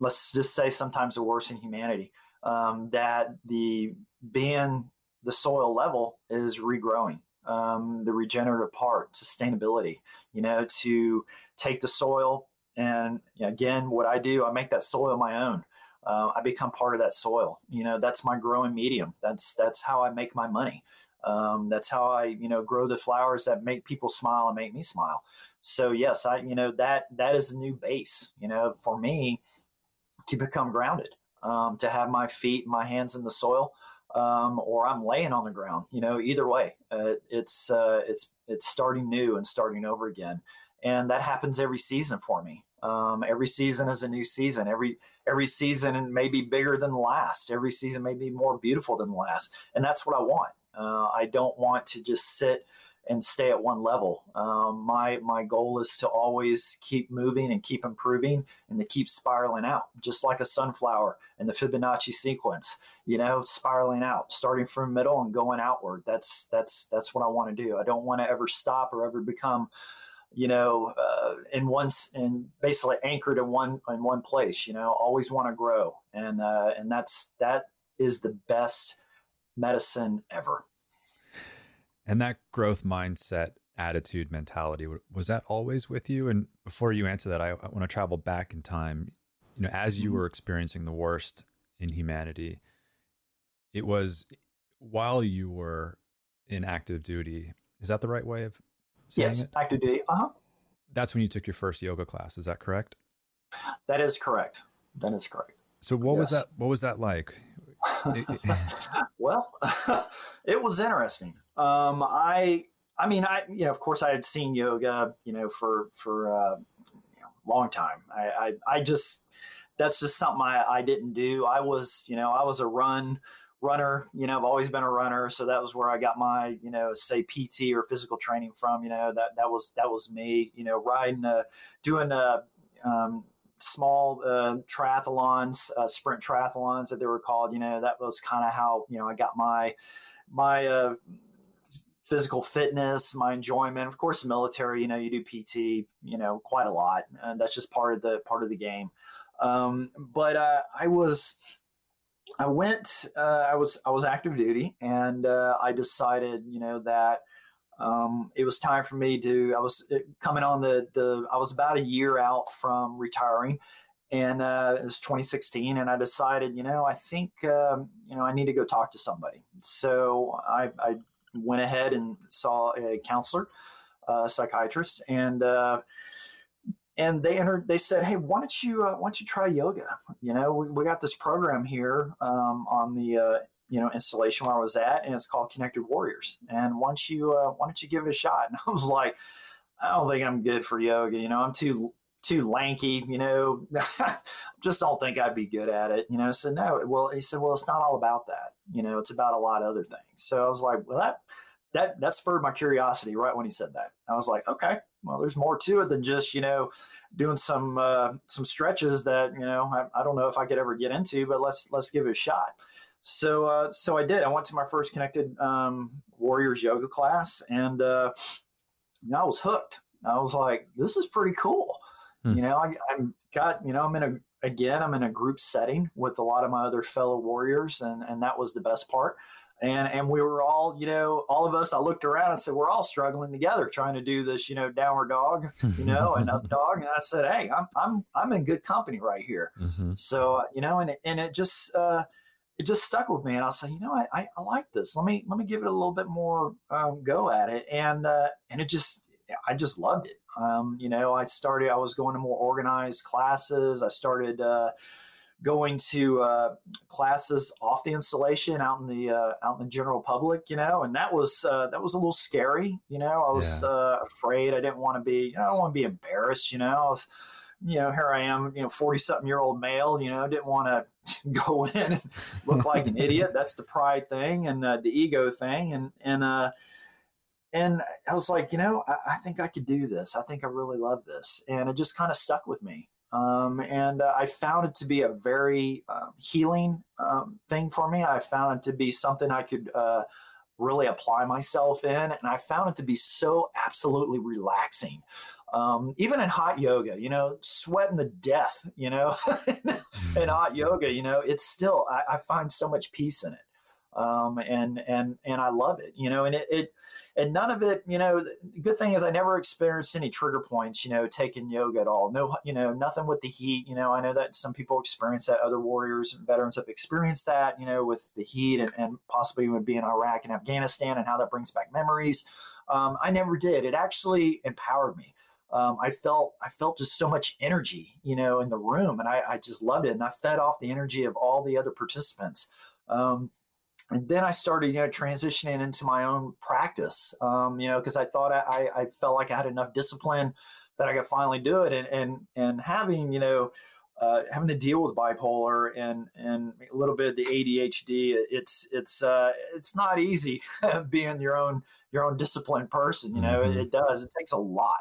let's 0.00 0.32
just 0.32 0.54
say 0.54 0.70
sometimes 0.70 1.14
the 1.14 1.22
worst 1.22 1.50
in 1.50 1.58
humanity 1.58 2.10
um, 2.42 2.88
that 2.90 3.36
the 3.44 3.94
being 4.32 4.90
the 5.22 5.32
soil 5.32 5.74
level 5.74 6.18
is 6.30 6.58
regrowing 6.58 7.20
um, 7.46 8.04
the 8.04 8.12
regenerative 8.12 8.72
part 8.72 9.12
sustainability 9.12 9.98
you 10.32 10.42
know 10.42 10.66
to 10.68 11.24
take 11.56 11.80
the 11.80 11.88
soil 11.88 12.46
and 12.76 13.20
again 13.40 13.90
what 13.90 14.06
i 14.06 14.18
do 14.18 14.44
i 14.44 14.52
make 14.52 14.70
that 14.70 14.82
soil 14.82 15.16
my 15.16 15.36
own. 15.36 15.64
Uh, 16.06 16.30
i 16.34 16.40
become 16.40 16.70
part 16.70 16.94
of 16.94 17.00
that 17.00 17.12
soil. 17.12 17.58
You 17.68 17.84
know 17.84 18.00
that's 18.00 18.24
my 18.24 18.38
growing 18.38 18.74
medium. 18.74 19.14
That's 19.22 19.52
that's 19.54 19.82
how 19.82 20.02
i 20.02 20.10
make 20.10 20.34
my 20.34 20.46
money. 20.46 20.82
Um, 21.24 21.68
that's 21.68 21.90
how 21.90 22.04
i 22.10 22.24
you 22.24 22.48
know 22.48 22.62
grow 22.62 22.86
the 22.86 22.96
flowers 22.96 23.44
that 23.44 23.62
make 23.62 23.84
people 23.84 24.08
smile 24.08 24.48
and 24.48 24.56
make 24.56 24.74
me 24.74 24.82
smile. 24.82 25.22
So 25.60 25.92
yes 25.92 26.24
i 26.24 26.38
you 26.38 26.54
know 26.54 26.72
that 26.72 27.08
that 27.16 27.34
is 27.34 27.52
a 27.52 27.58
new 27.58 27.74
base 27.74 28.30
you 28.40 28.48
know 28.48 28.74
for 28.78 28.98
me 28.98 29.40
to 30.26 30.36
become 30.36 30.70
grounded 30.70 31.14
um, 31.42 31.76
to 31.78 31.90
have 31.90 32.10
my 32.10 32.26
feet, 32.26 32.66
my 32.66 32.84
hands 32.84 33.14
in 33.14 33.24
the 33.24 33.30
soil, 33.30 33.72
um, 34.14 34.60
or 34.64 34.86
I'm 34.86 35.04
laying 35.04 35.32
on 35.32 35.44
the 35.44 35.50
ground. 35.50 35.86
You 35.90 36.00
know, 36.00 36.20
either 36.20 36.46
way, 36.46 36.74
uh, 36.90 37.14
it's 37.28 37.70
uh, 37.70 38.00
it's 38.06 38.32
it's 38.48 38.66
starting 38.66 39.08
new 39.08 39.36
and 39.36 39.46
starting 39.46 39.84
over 39.84 40.06
again, 40.06 40.42
and 40.82 41.10
that 41.10 41.22
happens 41.22 41.60
every 41.60 41.78
season 41.78 42.18
for 42.18 42.42
me. 42.42 42.64
Um, 42.82 43.24
every 43.26 43.46
season 43.46 43.88
is 43.88 44.02
a 44.02 44.08
new 44.08 44.24
season. 44.24 44.66
Every 44.66 44.98
every 45.26 45.46
season 45.46 46.12
may 46.12 46.28
be 46.28 46.42
bigger 46.42 46.76
than 46.76 46.94
last. 46.94 47.50
Every 47.50 47.70
season 47.70 48.02
may 48.02 48.14
be 48.14 48.30
more 48.30 48.58
beautiful 48.58 48.96
than 48.96 49.14
last, 49.14 49.50
and 49.74 49.84
that's 49.84 50.06
what 50.06 50.16
I 50.16 50.22
want. 50.22 50.52
Uh, 50.76 51.08
I 51.14 51.26
don't 51.26 51.58
want 51.58 51.86
to 51.86 52.02
just 52.02 52.38
sit 52.38 52.66
and 53.08 53.24
stay 53.24 53.50
at 53.50 53.62
one 53.62 53.82
level. 53.82 54.22
Um, 54.34 54.80
my 54.80 55.18
my 55.18 55.44
goal 55.44 55.80
is 55.80 55.96
to 55.98 56.08
always 56.08 56.78
keep 56.80 57.10
moving 57.10 57.50
and 57.52 57.62
keep 57.62 57.84
improving 57.84 58.46
and 58.68 58.78
to 58.78 58.84
keep 58.84 59.08
spiraling 59.08 59.64
out, 59.64 59.84
just 60.00 60.22
like 60.22 60.40
a 60.40 60.44
sunflower 60.44 61.18
in 61.38 61.46
the 61.46 61.52
Fibonacci 61.52 62.12
sequence. 62.12 62.76
You 63.06 63.18
know, 63.18 63.42
spiraling 63.42 64.02
out, 64.02 64.32
starting 64.32 64.66
from 64.66 64.94
middle 64.94 65.20
and 65.20 65.32
going 65.32 65.60
outward. 65.60 66.02
That's 66.06 66.44
that's 66.44 66.84
that's 66.86 67.14
what 67.14 67.24
I 67.24 67.28
want 67.28 67.56
to 67.56 67.62
do. 67.62 67.78
I 67.78 67.84
don't 67.84 68.04
want 68.04 68.20
to 68.20 68.28
ever 68.28 68.46
stop 68.46 68.92
or 68.92 69.06
ever 69.06 69.20
become 69.20 69.70
you 70.32 70.46
know, 70.46 70.94
uh, 70.96 71.34
in 71.52 71.66
once 71.66 72.10
and 72.14 72.46
basically 72.60 72.96
anchored 73.02 73.38
in 73.38 73.48
one 73.48 73.80
in 73.88 74.02
one 74.02 74.22
place. 74.22 74.66
You 74.66 74.74
know, 74.74 74.92
always 74.98 75.30
want 75.30 75.48
to 75.48 75.54
grow, 75.54 75.96
and 76.14 76.40
uh, 76.40 76.72
and 76.78 76.90
that's 76.90 77.32
that 77.40 77.64
is 77.98 78.20
the 78.20 78.36
best 78.46 78.96
medicine 79.56 80.22
ever. 80.30 80.64
And 82.10 82.20
that 82.20 82.38
growth 82.50 82.82
mindset, 82.82 83.50
attitude, 83.78 84.32
mentality 84.32 84.88
was 85.12 85.28
that 85.28 85.44
always 85.46 85.88
with 85.88 86.10
you? 86.10 86.28
And 86.28 86.48
before 86.64 86.90
you 86.90 87.06
answer 87.06 87.28
that, 87.28 87.40
I, 87.40 87.50
I 87.50 87.68
want 87.68 87.82
to 87.82 87.86
travel 87.86 88.16
back 88.16 88.52
in 88.52 88.62
time. 88.62 89.12
You 89.56 89.62
know, 89.62 89.68
as 89.72 89.96
you 89.96 90.08
mm-hmm. 90.08 90.18
were 90.18 90.26
experiencing 90.26 90.86
the 90.86 90.92
worst 90.92 91.44
in 91.78 91.88
humanity, 91.88 92.58
it 93.72 93.86
was 93.86 94.26
while 94.80 95.22
you 95.22 95.52
were 95.52 95.98
in 96.48 96.64
active 96.64 97.02
duty. 97.02 97.52
Is 97.80 97.86
that 97.88 98.00
the 98.00 98.08
right 98.08 98.26
way 98.26 98.42
of 98.42 98.58
yes, 99.14 99.42
it? 99.42 99.50
active 99.54 99.80
duty. 99.80 100.00
Uh 100.08 100.16
huh. 100.16 100.28
That's 100.92 101.14
when 101.14 101.22
you 101.22 101.28
took 101.28 101.46
your 101.46 101.54
first 101.54 101.80
yoga 101.80 102.04
class. 102.04 102.38
Is 102.38 102.46
that 102.46 102.58
correct? 102.58 102.96
That 103.86 104.00
is 104.00 104.18
correct. 104.18 104.62
That 104.96 105.12
is 105.12 105.28
correct. 105.28 105.52
So 105.80 105.94
what 105.94 106.14
yes. 106.14 106.18
was 106.18 106.30
that? 106.30 106.46
What 106.56 106.66
was 106.66 106.80
that 106.80 106.98
like? 106.98 107.40
well, 109.18 109.52
it 110.44 110.62
was 110.62 110.78
interesting. 110.78 111.34
Um, 111.56 112.02
I, 112.02 112.64
I 112.98 113.08
mean, 113.08 113.24
I, 113.24 113.42
you 113.48 113.64
know, 113.64 113.70
of 113.70 113.80
course, 113.80 114.02
I 114.02 114.10
had 114.10 114.24
seen 114.24 114.54
yoga, 114.54 115.14
you 115.24 115.32
know, 115.32 115.48
for 115.48 115.88
for 115.92 116.32
uh, 116.32 116.56
you 116.56 117.20
know, 117.20 117.28
long 117.48 117.70
time. 117.70 118.02
I, 118.14 118.28
I, 118.28 118.52
I 118.76 118.82
just 118.82 119.22
that's 119.78 120.00
just 120.00 120.16
something 120.18 120.42
I, 120.42 120.64
I 120.68 120.82
didn't 120.82 121.14
do. 121.14 121.46
I 121.46 121.60
was, 121.60 122.04
you 122.06 122.16
know, 122.16 122.30
I 122.30 122.44
was 122.44 122.60
a 122.60 122.66
run 122.66 123.18
runner. 123.62 124.08
You 124.14 124.26
know, 124.26 124.38
I've 124.38 124.44
always 124.44 124.70
been 124.70 124.82
a 124.82 124.90
runner, 124.90 125.28
so 125.28 125.46
that 125.46 125.62
was 125.62 125.74
where 125.74 125.90
I 125.90 125.98
got 125.98 126.18
my, 126.18 126.58
you 126.62 126.70
know, 126.70 126.92
say 126.94 127.22
PT 127.22 127.72
or 127.74 127.84
physical 127.84 128.16
training 128.16 128.52
from. 128.54 128.82
You 128.82 128.90
know, 128.90 129.12
that 129.14 129.36
that 129.36 129.50
was 129.50 129.72
that 129.76 129.90
was 129.90 130.10
me. 130.10 130.52
You 130.54 130.64
know, 130.64 130.82
riding, 130.82 131.24
uh, 131.24 131.44
doing 131.82 132.12
uh, 132.12 132.42
um, 132.84 133.24
small 133.60 134.22
uh, 134.24 134.56
triathlons, 134.68 135.70
uh, 135.76 135.86
sprint 135.86 136.22
triathlons 136.22 136.88
that 136.88 136.98
they 136.98 137.06
were 137.06 137.18
called. 137.18 137.52
You 137.52 137.58
know, 137.58 137.80
that 137.80 138.00
was 138.00 138.20
kind 138.20 138.44
of 138.44 138.52
how 138.52 138.86
you 138.88 138.98
know 138.98 139.08
I 139.08 139.14
got 139.14 139.36
my 139.36 139.74
my 140.30 140.66
uh, 140.66 140.94
physical 142.02 142.42
fitness, 142.42 143.14
my 143.14 143.32
enjoyment. 143.32 143.88
Of 143.88 143.98
course, 143.98 144.24
military. 144.24 144.82
You 144.82 144.88
know, 144.88 144.96
you 144.96 145.10
do 145.10 145.22
PT. 145.22 145.86
You 146.02 146.18
know, 146.18 146.40
quite 146.44 146.66
a 146.66 146.72
lot, 146.72 147.04
and 147.22 147.40
that's 147.40 147.54
just 147.54 147.70
part 147.70 147.94
of 147.94 148.02
the 148.02 148.20
part 148.26 148.42
of 148.42 148.48
the 148.48 148.56
game. 148.56 148.90
Um, 149.40 149.90
but 149.96 150.36
uh, 150.36 150.62
I 150.78 150.88
was 150.88 151.36
I 152.38 152.46
went. 152.46 153.06
Uh, 153.16 153.46
I 153.50 153.54
was 153.56 153.78
I 153.84 153.90
was 153.90 154.04
active 154.04 154.36
duty, 154.36 154.74
and 154.80 155.26
uh, 155.26 155.56
I 155.62 155.72
decided, 155.72 156.44
you 156.46 156.60
know, 156.60 156.78
that 156.80 157.20
um, 157.80 158.30
it 158.34 158.44
was 158.44 158.58
time 158.58 158.84
for 158.84 158.96
me 158.96 159.18
to. 159.20 159.54
I 159.56 159.60
was 159.60 159.86
uh, 159.90 159.98
coming 160.20 160.42
on 160.42 160.60
the 160.60 160.88
the. 160.92 161.26
I 161.32 161.38
was 161.38 161.52
about 161.52 161.78
a 161.78 161.82
year 161.82 162.18
out 162.18 162.52
from 162.52 162.98
retiring, 162.98 163.58
and 164.12 164.42
uh, 164.42 164.76
it 164.78 164.82
was 164.82 165.00
2016, 165.00 165.78
and 165.78 165.88
I 165.88 165.96
decided, 165.96 166.56
you 166.56 166.62
know, 166.62 166.84
I 166.84 166.94
think, 166.94 167.32
um, 167.44 167.88
you 168.06 168.16
know, 168.16 168.22
I 168.22 168.32
need 168.32 168.46
to 168.46 168.52
go 168.52 168.64
talk 168.64 168.90
to 168.92 168.98
somebody. 168.98 169.42
So 169.60 170.40
I, 170.48 170.70
I 170.78 170.96
went 171.34 171.62
ahead 171.62 171.92
and 171.92 172.16
saw 172.28 172.72
a 172.76 172.98
counselor, 172.98 173.48
a 174.08 174.28
psychiatrist, 174.28 175.02
and 175.08 175.42
uh, 175.42 175.82
and 176.96 177.22
they 177.22 177.38
entered 177.38 177.66
they 177.66 177.78
said 177.78 178.04
hey 178.04 178.16
why 178.16 178.40
don't 178.40 178.62
you 178.62 178.84
uh, 178.84 178.94
why 178.94 179.08
don't 179.08 179.20
you 179.20 179.26
try 179.26 179.46
yoga 179.46 179.86
you 180.20 180.34
know 180.34 180.52
we, 180.52 180.68
we 180.68 180.84
got 180.84 181.00
this 181.00 181.14
program 181.14 181.64
here 181.64 182.12
um, 182.20 182.66
on 182.68 182.94
the 182.94 183.16
uh, 183.16 183.38
you 183.70 183.80
know 183.80 183.90
installation 183.94 184.46
where 184.46 184.56
i 184.56 184.60
was 184.60 184.76
at 184.76 185.06
and 185.06 185.14
it's 185.14 185.26
called 185.26 185.50
connected 185.50 185.82
warriors. 185.82 186.38
And 186.48 186.78
once 186.78 187.08
you 187.08 187.32
uh, 187.32 187.50
why 187.52 187.68
don't 187.68 187.82
you 187.82 187.88
give 187.88 188.06
it 188.06 188.10
a 188.10 188.12
shot? 188.12 188.46
And 188.50 188.58
i 188.66 188.70
was 188.70 188.84
like 188.84 189.16
i 189.82 189.88
don't 189.88 190.10
think 190.10 190.24
i'm 190.24 190.42
good 190.42 190.64
for 190.64 190.78
yoga 190.78 191.16
you 191.16 191.28
know 191.28 191.40
i'm 191.40 191.52
too 191.52 191.92
too 192.22 192.50
lanky 192.50 193.02
you 193.08 193.16
know 193.16 193.66
just 194.62 194.80
don't 194.80 195.00
think 195.00 195.18
i'd 195.18 195.34
be 195.34 195.46
good 195.46 195.70
at 195.70 195.90
it 195.90 196.06
you 196.10 196.18
know. 196.18 196.32
So 196.32 196.50
no 196.50 196.82
well 196.86 197.08
he 197.08 197.22
said 197.22 197.40
well 197.40 197.54
it's 197.54 197.66
not 197.66 197.80
all 197.80 197.96
about 197.96 198.26
that 198.26 198.52
you 198.72 198.82
know 198.82 198.98
it's 198.98 199.10
about 199.10 199.34
a 199.34 199.38
lot 199.38 199.62
of 199.62 199.70
other 199.70 199.84
things. 199.84 200.02
So 200.16 200.44
i 200.44 200.50
was 200.50 200.60
like 200.60 200.86
well 200.86 200.98
that 200.98 201.20
that 201.72 202.00
that 202.00 202.14
spurred 202.14 202.42
my 202.42 202.50
curiosity 202.50 203.16
right 203.16 203.34
when 203.34 203.46
he 203.46 203.50
said 203.50 203.72
that. 203.74 203.92
I 204.08 204.16
was 204.16 204.26
like 204.26 204.46
okay 204.46 204.78
well, 205.02 205.18
there's 205.18 205.36
more 205.36 205.56
to 205.58 205.80
it 205.80 205.88
than 205.88 206.02
just 206.02 206.34
you 206.34 206.40
know 206.40 206.70
doing 207.14 207.36
some 207.36 207.78
uh, 207.78 208.12
some 208.26 208.44
stretches 208.44 209.04
that 209.04 209.32
you 209.34 209.40
know 209.40 209.70
I, 209.72 210.00
I, 210.00 210.04
don't 210.04 210.16
know 210.16 210.28
if 210.28 210.38
I 210.38 210.46
could 210.46 210.58
ever 210.58 210.74
get 210.74 210.92
into, 210.92 211.26
but 211.26 211.40
let's 211.40 211.68
let's 211.70 211.90
give 211.90 212.06
it 212.06 212.10
a 212.10 212.14
shot. 212.14 212.54
So 213.02 213.46
uh, 213.46 213.70
so 213.70 213.96
I 213.96 214.04
did. 214.04 214.22
I 214.22 214.28
went 214.28 214.46
to 214.46 214.54
my 214.54 214.64
first 214.70 214.92
connected 214.92 215.38
um, 215.38 215.90
Warriors 216.18 216.62
yoga 216.62 216.86
class, 216.86 217.42
and 217.48 217.80
uh, 217.80 218.12
I 219.14 219.24
was 219.24 219.40
hooked. 219.40 219.80
I 220.04 220.18
was 220.18 220.34
like, 220.34 220.68
this 220.76 220.96
is 220.96 221.06
pretty 221.06 221.34
cool. 221.36 221.76
Hmm. 222.24 222.34
You 222.34 222.42
know, 222.42 222.56
I, 222.56 222.74
I'm 222.90 223.14
got 223.34 223.64
you 223.66 223.72
know 223.72 223.84
I'm 223.84 223.96
in 223.96 224.02
a 224.02 224.46
again 224.46 224.82
I'm 224.82 224.94
in 224.94 225.02
a 225.02 225.10
group 225.10 225.40
setting 225.40 225.90
with 225.94 226.18
a 226.18 226.22
lot 226.22 226.44
of 226.44 226.50
my 226.50 226.64
other 226.64 226.82
fellow 226.82 227.18
warriors, 227.18 227.80
and 227.80 228.02
and 228.02 228.22
that 228.22 228.38
was 228.38 228.52
the 228.52 228.60
best 228.60 228.88
part 228.90 229.16
and 229.62 229.88
and 229.88 230.08
we 230.08 230.20
were 230.20 230.42
all 230.42 230.76
you 230.78 230.86
know 230.86 231.24
all 231.28 231.46
of 231.46 231.54
us 231.54 231.72
i 231.72 231.78
looked 231.78 232.04
around 232.04 232.30
and 232.30 232.40
said 232.40 232.54
we're 232.54 232.70
all 232.70 232.82
struggling 232.82 233.30
together 233.30 233.66
trying 233.66 233.94
to 233.94 234.00
do 234.00 234.22
this 234.24 234.48
you 234.48 234.54
know 234.54 234.70
downward 234.70 235.08
dog 235.08 235.48
you 235.78 235.84
know 235.84 236.14
and 236.14 236.30
up 236.30 236.48
dog 236.48 236.76
and 236.76 236.86
i 236.86 237.00
said 237.00 237.30
hey 237.30 237.50
i'm 237.50 237.66
i'm 237.76 238.04
i'm 238.14 238.32
in 238.32 238.44
good 238.44 238.62
company 238.62 239.00
right 239.00 239.24
here 239.24 239.52
mm-hmm. 239.60 239.92
so 239.94 240.36
uh, 240.36 240.44
you 240.54 240.60
know 240.60 240.80
and 240.80 240.96
and 241.04 241.20
it 241.20 241.34
just 241.34 241.74
uh 241.74 242.02
it 242.60 242.66
just 242.66 242.84
stuck 242.84 243.08
with 243.08 243.24
me 243.24 243.34
and 243.34 243.44
i 243.44 243.48
said 243.48 243.70
you 243.70 243.80
know 243.80 243.90
I, 243.92 244.06
I, 244.12 244.26
I 244.36 244.42
like 244.42 244.66
this 244.74 244.94
let 244.94 245.06
me 245.06 245.24
let 245.26 245.38
me 245.38 245.46
give 245.46 245.62
it 245.62 245.66
a 245.66 245.72
little 245.72 245.94
bit 245.94 246.08
more 246.08 246.54
um, 246.70 247.02
go 247.02 247.30
at 247.30 247.48
it 247.48 247.64
and 247.72 248.06
uh 248.06 248.28
and 248.50 248.60
it 248.60 248.68
just 248.68 249.04
i 249.48 249.54
just 249.54 249.78
loved 249.78 250.06
it 250.06 250.20
um 250.38 250.76
you 250.78 250.90
know 250.90 251.14
i 251.14 251.24
started 251.24 251.70
i 251.70 251.76
was 251.76 251.94
going 251.94 252.14
to 252.14 252.20
more 252.20 252.36
organized 252.36 253.02
classes 253.04 253.82
i 253.82 253.88
started 253.88 254.42
uh 254.42 254.70
going 255.42 255.78
to 255.78 256.20
uh, 256.20 256.54
classes 256.88 257.50
off 257.62 257.82
the 257.82 257.92
installation 257.92 258.60
out 258.60 258.78
in 258.78 258.86
the 258.86 259.08
uh, 259.08 259.32
out 259.42 259.58
in 259.58 259.64
the 259.64 259.70
general 259.70 260.02
public, 260.02 260.50
you 260.50 260.56
know, 260.56 260.82
and 260.82 260.94
that 260.94 261.14
was 261.14 261.46
uh, 261.48 261.66
that 261.68 261.82
was 261.82 261.94
a 261.94 261.96
little 261.96 262.12
scary, 262.12 262.78
you 262.90 262.98
know. 262.98 263.24
I 263.26 263.32
was 263.32 263.62
yeah. 263.62 263.68
Uh, 263.70 263.98
afraid. 264.06 264.52
I 264.52 264.60
didn't 264.60 264.76
want 264.76 264.98
to 264.98 265.00
be. 265.00 265.28
You 265.28 265.36
know, 265.36 265.42
I 265.42 265.46
don't 265.46 265.58
want 265.58 265.70
to 265.74 265.80
be 265.80 265.84
embarrassed, 265.84 266.52
you 266.52 266.58
know. 266.58 266.66
I 266.66 266.90
was, 266.90 267.08
you 267.64 267.76
know, 267.76 267.92
here 267.92 268.10
I 268.12 268.20
am, 268.20 268.52
you 268.54 268.62
know, 268.62 268.68
forty 268.68 268.98
something 268.98 269.26
year 269.26 269.38
old 269.38 269.60
male, 269.60 270.00
you 270.00 270.10
know, 270.10 270.26
didn't 270.26 270.46
want 270.46 270.68
to 270.68 271.30
go 271.46 271.66
in 271.66 271.92
and 271.92 272.02
look 272.46 272.64
like 272.64 272.86
an 272.86 272.96
idiot. 272.96 273.30
That's 273.34 273.54
the 273.54 273.62
pride 273.62 274.08
thing 274.08 274.48
and 274.48 274.64
uh, 274.64 274.78
the 274.78 274.90
ego 274.90 275.30
thing, 275.30 275.72
and 275.72 275.92
and 276.00 276.24
uh, 276.24 276.52
and 277.52 277.82
I 278.08 278.14
was 278.14 278.28
like, 278.28 278.52
you 278.52 278.58
know, 278.58 278.84
I, 278.86 278.96
I, 279.12 279.16
think 279.16 279.40
I 279.40 279.48
could 279.48 279.66
do 279.66 279.86
this. 279.88 280.14
I 280.14 280.22
think 280.22 280.44
I 280.44 280.48
really 280.48 280.78
love 280.78 281.04
this, 281.04 281.42
and 281.48 281.68
it 281.68 281.76
just 281.76 281.96
kind 281.96 282.10
of 282.10 282.16
stuck 282.16 282.46
with 282.46 282.62
me. 282.62 282.88
Um, 283.12 283.60
and 283.60 284.02
uh, 284.02 284.12
I 284.16 284.26
found 284.26 284.68
it 284.68 284.74
to 284.76 284.86
be 284.86 285.02
a 285.02 285.08
very 285.08 285.82
um, 285.88 286.12
healing 286.18 286.84
um, 286.98 287.40
thing 287.48 287.70
for 287.70 287.90
me. 287.90 288.04
I 288.04 288.20
found 288.20 288.58
it 288.58 288.62
to 288.64 288.72
be 288.72 288.90
something 288.90 289.30
I 289.30 289.42
could 289.42 289.70
uh, 289.74 290.02
really 290.58 290.86
apply 290.86 291.24
myself 291.24 291.82
in, 291.84 291.90
and 291.90 292.24
I 292.24 292.36
found 292.36 292.70
it 292.70 292.76
to 292.76 292.82
be 292.82 292.94
so 292.94 293.50
absolutely 293.66 294.20
relaxing. 294.20 295.02
Um, 295.52 295.94
even 295.96 296.20
in 296.20 296.28
hot 296.28 296.60
yoga, 296.60 297.00
you 297.00 297.08
know, 297.08 297.38
sweating 297.40 297.96
the 297.96 298.04
death, 298.04 298.64
you 298.76 298.88
know, 298.88 299.16
in 299.46 299.54
mm-hmm. 299.54 300.28
hot 300.28 300.54
yoga, 300.54 300.90
you 300.90 301.02
know, 301.02 301.20
it's 301.20 301.48
still 301.48 301.86
I, 301.90 302.14
I 302.14 302.16
find 302.18 302.52
so 302.52 302.68
much 302.68 302.92
peace 302.92 303.24
in 303.24 303.32
it 303.32 303.40
um, 303.94 304.38
and 304.38 304.80
and 304.86 305.18
and 305.24 305.40
I 305.40 305.50
love 305.50 305.80
it, 305.80 305.94
you 305.96 306.10
know. 306.10 306.24
And 306.24 306.34
it, 306.34 306.46
it 306.50 306.72
and 307.16 307.32
none 307.32 307.50
of 307.50 307.62
it, 307.62 307.82
you 307.86 307.98
know. 307.98 308.20
The 308.20 308.60
good 308.60 308.76
thing 308.76 308.92
is 308.92 309.02
I 309.02 309.10
never 309.10 309.36
experienced 309.36 309.96
any 309.96 310.10
trigger 310.10 310.40
points, 310.40 310.84
you 310.84 310.90
know, 310.90 311.06
taking 311.08 311.50
yoga 311.50 311.80
at 311.80 311.88
all. 311.88 312.12
No, 312.12 312.36
you 312.44 312.52
know, 312.52 312.72
nothing 312.72 313.06
with 313.06 313.20
the 313.20 313.28
heat. 313.28 313.66
You 313.66 313.74
know, 313.74 313.92
I 313.92 314.00
know 314.00 314.14
that 314.14 314.36
some 314.36 314.52
people 314.52 314.78
experience 314.78 315.26
that. 315.26 315.40
Other 315.40 315.60
warriors 315.60 316.14
and 316.14 316.26
veterans 316.26 316.56
have 316.56 316.68
experienced 316.68 317.26
that, 317.26 317.58
you 317.58 317.66
know, 317.66 317.84
with 317.84 318.10
the 318.14 318.22
heat 318.22 318.60
and, 318.60 318.70
and 318.78 318.98
possibly 319.08 319.48
would 319.48 319.64
be 319.64 319.76
in 319.76 319.84
Iraq 319.84 320.20
and 320.24 320.32
Afghanistan 320.32 320.96
and 320.96 321.06
how 321.06 321.18
that 321.18 321.30
brings 321.30 321.50
back 321.50 321.72
memories. 321.72 322.24
Um, 322.68 322.96
I 323.02 323.10
never 323.10 323.36
did. 323.36 323.64
It 323.64 323.74
actually 323.74 324.40
empowered 324.44 324.96
me. 324.96 325.14
Um, 325.52 325.78
I 325.82 325.90
felt 325.90 326.34
I 326.42 326.48
felt 326.48 326.78
just 326.78 326.96
so 326.96 327.08
much 327.08 327.36
energy, 327.40 327.96
you 328.02 328.14
know, 328.14 328.40
in 328.40 328.48
the 328.48 328.58
room, 328.58 329.00
and 329.00 329.08
I, 329.08 329.22
I, 329.28 329.38
just 329.38 329.62
loved 329.62 329.86
it. 329.86 329.90
And 329.90 330.02
I 330.02 330.10
fed 330.22 330.38
off 330.38 330.60
the 330.60 330.70
energy 330.70 331.04
of 331.04 331.16
all 331.16 331.42
the 331.42 331.58
other 331.58 331.72
participants. 331.72 332.46
Um, 332.88 333.30
and 333.90 334.08
then 334.08 334.22
I 334.22 334.30
started, 334.30 334.68
you 334.68 334.74
know, 334.74 334.88
transitioning 334.88 335.60
into 335.60 335.84
my 335.84 336.04
own 336.04 336.34
practice, 336.40 337.14
um, 337.20 337.58
you 337.58 337.68
know, 337.68 337.80
because 337.80 337.96
I 337.96 338.04
thought 338.04 338.32
I, 338.32 338.68
I 338.76 338.86
felt 339.00 339.16
like 339.16 339.32
I 339.32 339.36
had 339.36 339.46
enough 339.46 339.74
discipline 339.74 340.34
that 340.78 340.88
I 340.88 340.94
could 340.94 341.06
finally 341.06 341.40
do 341.40 341.62
it, 341.64 341.72
and 341.72 341.88
and 341.88 342.26
and 342.36 342.60
having, 342.60 343.12
you 343.12 343.18
know, 343.18 343.52
uh, 344.00 344.22
having 344.32 344.48
to 344.48 344.54
deal 344.54 344.82
with 344.82 344.94
bipolar 344.94 345.70
and 345.76 346.08
and 346.16 346.52
a 346.72 346.76
little 346.76 346.96
bit 346.96 347.10
of 347.10 347.16
the 347.16 347.24
ADHD, 347.24 348.14
it's 348.30 348.68
it's 348.72 349.02
uh, 349.02 349.32
it's 349.56 349.74
not 349.74 349.98
easy 349.98 350.40
being 350.88 351.20
your 351.20 351.36
own 351.36 351.62
your 351.92 352.04
own 352.04 352.16
disciplined 352.16 352.70
person. 352.70 353.14
You 353.14 353.22
know, 353.22 353.40
mm-hmm. 353.40 353.58
it, 353.58 353.62
it, 353.62 353.72
does. 353.72 354.02
It 354.02 354.10
takes 354.16 354.32
a 354.32 354.38
lot. 354.38 354.80